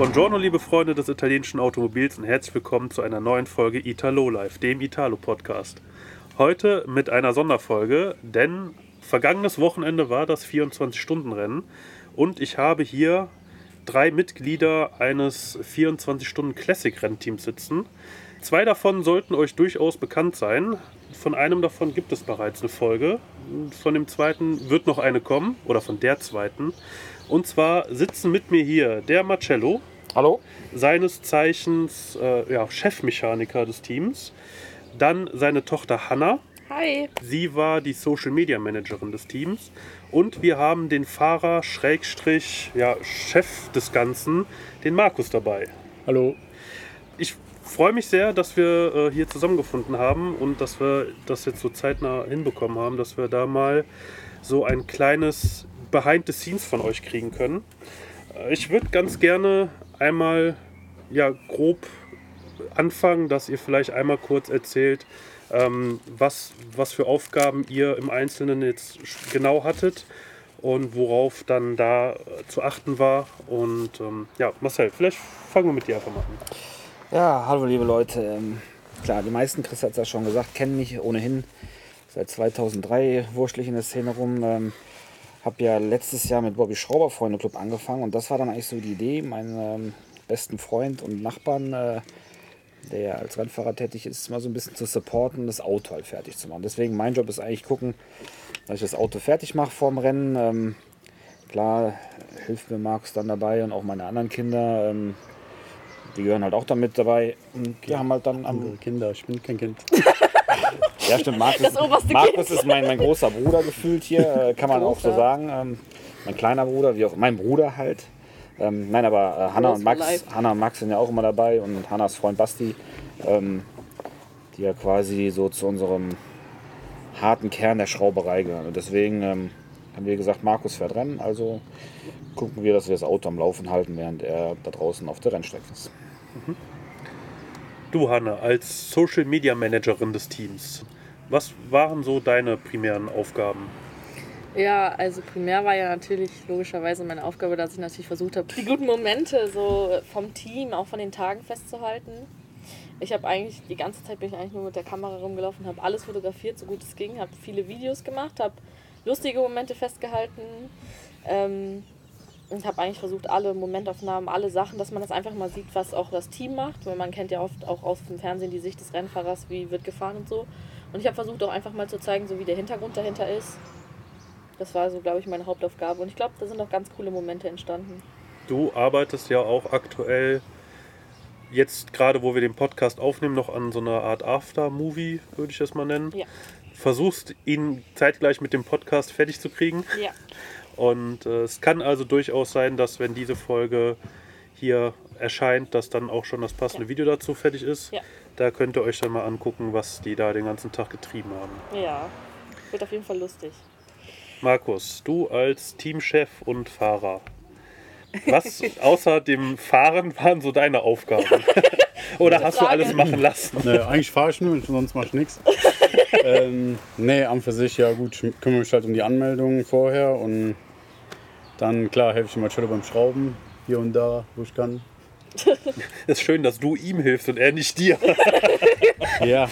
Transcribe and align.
Buongiorno, 0.00 0.38
liebe 0.38 0.58
Freunde 0.58 0.94
des 0.94 1.10
italienischen 1.10 1.60
Automobils 1.60 2.16
und 2.16 2.24
herzlich 2.24 2.54
willkommen 2.54 2.90
zu 2.90 3.02
einer 3.02 3.20
neuen 3.20 3.44
Folge 3.44 3.86
Italo 3.86 4.30
Live, 4.30 4.56
dem 4.56 4.80
Italo-Podcast. 4.80 5.82
Heute 6.38 6.86
mit 6.88 7.10
einer 7.10 7.34
Sonderfolge, 7.34 8.14
denn 8.22 8.70
vergangenes 9.02 9.58
Wochenende 9.58 10.08
war 10.08 10.24
das 10.24 10.46
24-Stunden-Rennen 10.46 11.64
und 12.16 12.40
ich 12.40 12.56
habe 12.56 12.82
hier 12.82 13.28
drei 13.84 14.10
Mitglieder 14.10 14.98
eines 15.00 15.58
24-Stunden-Classic-Rennteams 15.58 17.44
sitzen. 17.44 17.84
Zwei 18.40 18.64
davon 18.64 19.02
sollten 19.02 19.34
euch 19.34 19.54
durchaus 19.54 19.98
bekannt 19.98 20.34
sein. 20.34 20.78
Von 21.12 21.34
einem 21.34 21.60
davon 21.60 21.92
gibt 21.92 22.10
es 22.10 22.22
bereits 22.22 22.62
eine 22.62 22.70
Folge. 22.70 23.18
Von 23.82 23.92
dem 23.92 24.08
zweiten 24.08 24.70
wird 24.70 24.86
noch 24.86 24.96
eine 24.98 25.20
kommen, 25.20 25.56
oder 25.66 25.82
von 25.82 26.00
der 26.00 26.20
zweiten. 26.20 26.72
Und 27.28 27.46
zwar 27.46 27.92
sitzen 27.94 28.32
mit 28.32 28.50
mir 28.50 28.64
hier 28.64 29.02
der 29.02 29.24
Marcello, 29.24 29.82
Hallo? 30.14 30.40
seines 30.74 31.22
Zeichens 31.22 32.18
äh, 32.20 32.52
ja, 32.52 32.68
Chefmechaniker 32.70 33.66
des 33.66 33.82
Teams. 33.82 34.32
Dann 34.98 35.30
seine 35.32 35.64
Tochter 35.64 36.10
Hanna. 36.10 36.40
Hi. 36.68 37.08
Sie 37.22 37.54
war 37.54 37.80
die 37.80 37.92
Social 37.92 38.30
Media 38.30 38.58
Managerin 38.58 39.12
des 39.12 39.26
Teams. 39.26 39.70
Und 40.10 40.42
wir 40.42 40.58
haben 40.58 40.88
den 40.88 41.04
Fahrer, 41.04 41.62
Schrägstrich, 41.62 42.70
ja, 42.74 42.96
Chef 43.02 43.70
des 43.72 43.92
Ganzen, 43.92 44.46
den 44.84 44.94
Markus 44.94 45.30
dabei. 45.30 45.68
Hallo. 46.06 46.34
Ich 47.18 47.36
freue 47.62 47.92
mich 47.92 48.06
sehr, 48.06 48.32
dass 48.32 48.56
wir 48.56 48.94
äh, 48.94 49.10
hier 49.12 49.28
zusammengefunden 49.28 49.96
haben 49.96 50.34
und 50.34 50.60
dass 50.60 50.80
wir 50.80 51.06
das 51.26 51.44
jetzt 51.44 51.60
so 51.60 51.68
zeitnah 51.68 52.24
hinbekommen 52.28 52.78
haben, 52.78 52.96
dass 52.96 53.16
wir 53.16 53.28
da 53.28 53.46
mal 53.46 53.84
so 54.42 54.64
ein 54.64 54.86
kleines 54.86 55.66
Behind 55.90 56.26
the 56.26 56.32
Scenes 56.32 56.64
von 56.64 56.80
euch 56.80 57.02
kriegen 57.02 57.30
können. 57.30 57.64
Äh, 58.34 58.52
ich 58.52 58.70
würde 58.70 58.88
ganz 58.90 59.20
gerne 59.20 59.70
einmal 60.00 60.56
ja, 61.10 61.32
grob 61.48 61.86
anfangen, 62.74 63.28
dass 63.28 63.48
ihr 63.48 63.58
vielleicht 63.58 63.90
einmal 63.90 64.18
kurz 64.18 64.48
erzählt, 64.48 65.06
ähm, 65.52 66.00
was, 66.18 66.52
was 66.76 66.92
für 66.92 67.06
Aufgaben 67.06 67.64
ihr 67.68 67.96
im 67.96 68.10
Einzelnen 68.10 68.62
jetzt 68.62 68.98
genau 69.32 69.62
hattet 69.62 70.04
und 70.58 70.94
worauf 70.94 71.44
dann 71.44 71.76
da 71.76 72.16
zu 72.48 72.62
achten 72.62 72.98
war. 72.98 73.28
Und 73.46 74.00
ähm, 74.00 74.26
ja, 74.38 74.52
Marcel, 74.60 74.90
vielleicht 74.90 75.16
fangen 75.16 75.66
wir 75.66 75.72
mit 75.72 75.86
dir 75.86 75.96
einfach 75.96 76.12
mal 76.12 76.20
an. 76.20 76.26
Ja, 77.12 77.44
hallo 77.46 77.64
liebe 77.64 77.84
Leute. 77.84 78.20
Ähm, 78.20 78.60
klar, 79.04 79.22
die 79.22 79.30
meisten, 79.30 79.62
Chris 79.62 79.82
hat 79.82 79.92
es 79.92 79.96
ja 79.96 80.04
schon 80.04 80.24
gesagt, 80.24 80.54
kennen 80.54 80.76
mich 80.76 81.00
ohnehin 81.00 81.44
seit 82.14 82.28
2003 82.28 83.28
wurschtel 83.34 83.62
ich 83.62 83.68
in 83.68 83.74
der 83.74 83.82
Szene 83.82 84.10
rum. 84.10 84.72
Habe 85.44 85.64
ja 85.64 85.78
letztes 85.78 86.28
Jahr 86.28 86.42
mit 86.42 86.56
Bobby 86.56 86.76
Schrauber 86.76 87.10
Freunde 87.10 87.38
Club 87.38 87.56
angefangen 87.56 88.02
und 88.02 88.14
das 88.14 88.30
war 88.30 88.38
dann 88.38 88.50
eigentlich 88.50 88.66
so 88.66 88.76
die 88.76 88.92
Idee, 88.92 89.22
meinen 89.22 89.58
ähm, 89.58 89.94
besten 90.28 90.58
Freund 90.58 91.02
und 91.02 91.22
Nachbarn, 91.22 91.72
äh, 91.72 92.00
der 92.92 93.18
als 93.18 93.38
Rennfahrer 93.38 93.74
tätig 93.74 94.06
ist, 94.06 94.28
mal 94.30 94.40
so 94.40 94.48
ein 94.48 94.52
bisschen 94.52 94.74
zu 94.74 94.86
supporten 94.86 95.46
das 95.46 95.60
Auto 95.60 95.94
halt 95.94 96.06
fertig 96.06 96.36
zu 96.36 96.48
machen. 96.48 96.62
Deswegen 96.62 96.96
mein 96.96 97.14
Job 97.14 97.28
ist 97.28 97.38
eigentlich 97.38 97.64
gucken, 97.64 97.94
dass 98.66 98.76
ich 98.76 98.82
das 98.82 98.94
Auto 98.94 99.18
fertig 99.18 99.54
mache 99.54 99.70
vorm 99.70 99.98
Rennen. 99.98 100.36
Ähm, 100.36 100.76
klar, 101.48 101.94
hilft 102.46 102.70
mir 102.70 102.78
Markus 102.78 103.12
dann 103.12 103.28
dabei 103.28 103.64
und 103.64 103.72
auch 103.72 103.82
meine 103.82 104.04
anderen 104.04 104.28
Kinder. 104.28 104.90
Ähm, 104.90 105.14
die 106.16 106.22
gehören 106.22 106.44
halt 106.44 106.54
auch 106.54 106.64
damit 106.64 106.98
dabei. 106.98 107.36
Und 107.54 107.76
wir 107.86 107.98
haben 107.98 108.12
halt 108.12 108.26
dann 108.26 108.38
am 108.38 108.46
Andere 108.46 108.76
Kinder, 108.76 109.10
ich 109.10 109.24
bin 109.24 109.42
kein 109.42 109.58
Kind. 109.58 109.78
ja, 111.10 111.18
stimmt. 111.18 111.38
Markus, 111.38 111.62
Das 111.62 111.76
oberste 111.80 112.12
Markus 112.12 112.46
Kind. 112.46 112.50
ist 112.50 112.66
mein, 112.66 112.86
mein 112.86 112.98
großer 112.98 113.30
Bruder 113.30 113.62
gefühlt 113.62 114.04
hier, 114.04 114.48
äh, 114.48 114.54
kann 114.54 114.68
man 114.68 114.82
auch 114.82 114.98
so 114.98 115.12
sagen. 115.12 115.48
Ähm, 115.50 115.80
mein 116.24 116.36
kleiner 116.36 116.66
Bruder, 116.66 116.96
wie 116.96 117.04
auch 117.04 117.16
mein 117.16 117.36
Bruder 117.36 117.76
halt. 117.76 118.04
Ähm, 118.58 118.90
nein, 118.90 119.04
aber 119.04 119.50
äh, 119.50 119.54
Hanna, 119.54 119.70
und 119.70 119.82
Max. 119.82 120.24
Hanna 120.34 120.52
und 120.52 120.58
Max 120.58 120.78
sind 120.80 120.90
ja 120.90 120.98
auch 120.98 121.08
immer 121.08 121.22
dabei 121.22 121.60
und 121.60 121.90
Hannas 121.90 122.14
Freund 122.14 122.36
Basti, 122.36 122.74
ähm, 123.26 123.62
die 124.56 124.62
ja 124.62 124.74
quasi 124.74 125.30
so 125.30 125.48
zu 125.48 125.66
unserem 125.66 126.10
harten 127.20 127.50
Kern 127.50 127.78
der 127.78 127.86
Schrauberei 127.86 128.42
gehören. 128.42 128.66
Und 128.66 128.76
deswegen 128.76 129.22
ähm, 129.22 129.50
haben 129.96 130.06
wir 130.06 130.16
gesagt, 130.16 130.44
Markus 130.44 130.76
fährt 130.76 130.94
Rennen, 130.94 131.20
also 131.20 131.60
gucken 132.36 132.62
wir, 132.62 132.72
dass 132.74 132.88
wir 132.88 132.94
das 132.94 133.02
Auto 133.02 133.28
am 133.28 133.38
Laufen 133.38 133.70
halten, 133.70 133.96
während 133.96 134.22
er 134.22 134.56
da 134.62 134.70
draußen 134.70 135.08
auf 135.08 135.20
der 135.20 135.32
Rennstrecke 135.32 135.64
ist. 135.72 135.90
Du, 137.90 138.08
Hanne, 138.08 138.38
als 138.40 138.90
Social 138.90 139.24
Media 139.24 139.54
Managerin 139.54 140.12
des 140.12 140.28
Teams, 140.28 140.84
was 141.30 141.54
waren 141.70 142.02
so 142.02 142.20
deine 142.20 142.56
primären 142.56 143.08
Aufgaben? 143.08 143.68
Ja, 144.56 144.88
also 144.88 145.22
primär 145.22 145.64
war 145.64 145.76
ja 145.76 145.88
natürlich 145.88 146.30
logischerweise 146.48 147.04
meine 147.04 147.24
Aufgabe, 147.24 147.56
dass 147.56 147.74
ich 147.74 147.78
natürlich 147.78 148.08
versucht 148.08 148.36
habe, 148.36 148.52
die 148.52 148.64
guten 148.64 148.84
Momente 148.84 149.48
so 149.48 150.00
vom 150.12 150.34
Team, 150.34 150.72
auch 150.72 150.88
von 150.88 150.98
den 150.98 151.12
Tagen 151.12 151.42
festzuhalten. 151.42 152.26
Ich 152.98 153.12
habe 153.12 153.26
eigentlich, 153.28 153.62
die 153.68 153.76
ganze 153.76 154.02
Zeit 154.04 154.18
bin 154.18 154.28
ich 154.28 154.34
eigentlich 154.34 154.52
nur 154.52 154.64
mit 154.64 154.76
der 154.76 154.82
Kamera 154.82 155.16
rumgelaufen, 155.18 155.66
habe 155.66 155.80
alles 155.80 156.04
fotografiert, 156.04 156.58
so 156.58 156.66
gut 156.66 156.82
es 156.82 156.96
ging, 156.96 157.20
habe 157.20 157.30
viele 157.40 157.68
Videos 157.68 158.02
gemacht, 158.02 158.40
habe 158.40 158.54
lustige 159.04 159.38
Momente 159.38 159.76
festgehalten 159.76 160.42
ähm, 161.24 161.84
und 162.50 162.64
habe 162.66 162.82
eigentlich 162.82 162.98
versucht, 162.98 163.30
alle 163.30 163.54
Momentaufnahmen, 163.54 164.28
alle 164.28 164.50
Sachen, 164.50 164.78
dass 164.78 164.90
man 164.90 165.00
das 165.00 165.12
einfach 165.12 165.32
mal 165.32 165.48
sieht, 165.48 165.72
was 165.74 165.94
auch 165.94 166.10
das 166.10 166.28
Team 166.28 166.56
macht, 166.56 166.84
weil 166.84 166.96
man 166.96 167.12
kennt 167.12 167.30
ja 167.30 167.40
oft 167.40 167.66
auch 167.68 167.84
aus 167.84 168.04
dem 168.08 168.18
Fernsehen 168.18 168.50
die 168.50 168.58
Sicht 168.58 168.80
des 168.80 168.92
Rennfahrers, 168.92 169.46
wie 169.48 169.70
wird 169.70 169.84
gefahren 169.84 170.16
und 170.16 170.28
so. 170.28 170.46
Und 170.92 171.00
ich 171.00 171.06
habe 171.06 171.14
versucht 171.14 171.42
auch 171.42 171.50
einfach 171.50 171.72
mal 171.72 171.88
zu 171.88 171.98
zeigen, 171.98 172.26
so 172.26 172.38
wie 172.38 172.44
der 172.44 172.56
Hintergrund 172.56 172.96
dahinter 172.96 173.28
ist. 173.28 173.56
Das 174.58 174.74
war 174.74 174.90
so, 174.90 175.00
glaube 175.00 175.20
ich, 175.20 175.26
meine 175.26 175.46
Hauptaufgabe. 175.46 176.02
Und 176.02 176.08
ich 176.08 176.16
glaube, 176.16 176.34
da 176.38 176.46
sind 176.46 176.60
auch 176.60 176.68
ganz 176.68 176.90
coole 176.94 177.10
Momente 177.10 177.48
entstanden. 177.48 178.02
Du 178.46 178.72
arbeitest 178.74 179.30
ja 179.30 179.38
auch 179.38 179.72
aktuell, 179.72 180.42
jetzt 181.50 181.92
gerade 181.92 182.22
wo 182.22 182.34
wir 182.34 182.40
den 182.40 182.54
Podcast 182.54 183.00
aufnehmen, 183.00 183.34
noch 183.34 183.48
an 183.48 183.72
so 183.72 183.78
einer 183.80 184.02
Art 184.02 184.22
After-Movie, 184.22 185.20
würde 185.36 185.52
ich 185.52 185.58
das 185.58 185.74
mal 185.74 185.86
nennen. 185.86 186.12
Ja. 186.14 186.26
Versuchst 186.74 187.34
ihn 187.44 187.84
zeitgleich 187.94 188.40
mit 188.40 188.52
dem 188.52 188.64
Podcast 188.64 189.12
fertig 189.12 189.40
zu 189.40 189.48
kriegen. 189.48 189.84
Ja. 190.00 190.10
Und 190.76 191.26
äh, 191.26 191.42
es 191.42 191.60
kann 191.60 191.82
also 191.82 192.04
durchaus 192.04 192.52
sein, 192.52 192.76
dass 192.76 192.98
wenn 192.98 193.14
diese 193.14 193.36
Folge 193.36 193.96
hier 194.54 194.94
erscheint, 195.18 195.74
dass 195.74 195.90
dann 195.90 196.10
auch 196.10 196.24
schon 196.24 196.40
das 196.40 196.52
passende 196.52 196.84
Ja. 196.84 196.88
Video 196.88 197.04
dazu 197.04 197.34
fertig 197.34 197.62
ist. 197.62 197.92
Ja. 197.92 198.00
Da 198.36 198.50
könnt 198.50 198.76
ihr 198.76 198.82
euch 198.82 199.00
dann 199.00 199.12
mal 199.12 199.24
angucken, 199.24 199.72
was 199.72 200.00
die 200.00 200.16
da 200.16 200.32
den 200.32 200.44
ganzen 200.44 200.72
Tag 200.72 200.90
getrieben 200.90 201.30
haben. 201.40 201.82
Ja. 201.82 202.08
Wird 202.70 202.82
auf 202.82 202.92
jeden 202.92 203.04
Fall 203.04 203.18
lustig. 203.18 203.52
Markus, 204.40 205.02
du 205.04 205.28
als 205.28 205.76
Teamchef 205.76 206.28
und 206.46 206.68
Fahrer, 206.68 207.20
was 208.26 208.62
außer 208.80 209.20
dem 209.20 209.58
Fahren 209.58 210.16
waren 210.16 210.40
so 210.40 210.52
deine 210.52 210.80
Aufgaben? 210.80 211.24
Oder 212.18 212.42
hast 212.42 212.60
du 212.60 212.66
alles 212.66 212.92
machen 212.92 213.20
lassen? 213.20 213.58
Ne, 213.64 213.86
eigentlich 213.86 214.10
fahre 214.10 214.30
ich 214.30 214.40
nur, 214.40 214.60
sonst 214.62 214.94
mache 214.94 215.06
ich 215.06 215.12
nichts. 215.12 215.40
ähm, 216.24 216.78
nee, 216.96 217.24
an 217.24 217.42
für 217.42 217.52
sich, 217.52 217.76
ja 217.76 217.92
gut, 217.92 218.22
ich 218.22 218.40
kümmere 218.40 218.60
mich 218.60 218.72
halt 218.72 218.84
um 218.84 218.94
die 218.94 219.02
Anmeldung 219.02 219.64
vorher 219.64 220.14
und 220.14 220.56
dann, 221.58 221.90
klar, 221.90 222.14
helfe 222.14 222.30
ich 222.30 222.36
Marcello 222.36 222.68
beim 222.68 222.82
Schrauben, 222.82 223.36
hier 223.66 223.78
und 223.78 223.92
da, 223.92 224.24
wo 224.34 224.42
ich 224.42 224.54
kann. 224.54 224.80
Es 226.06 226.18
ist 226.18 226.22
schön, 226.22 226.42
dass 226.42 226.58
du 226.58 226.74
ihm 226.76 227.00
hilfst 227.00 227.28
und 227.28 227.38
er 227.38 227.52
nicht 227.52 227.78
dir. 227.78 227.98
Ja, 229.24 229.50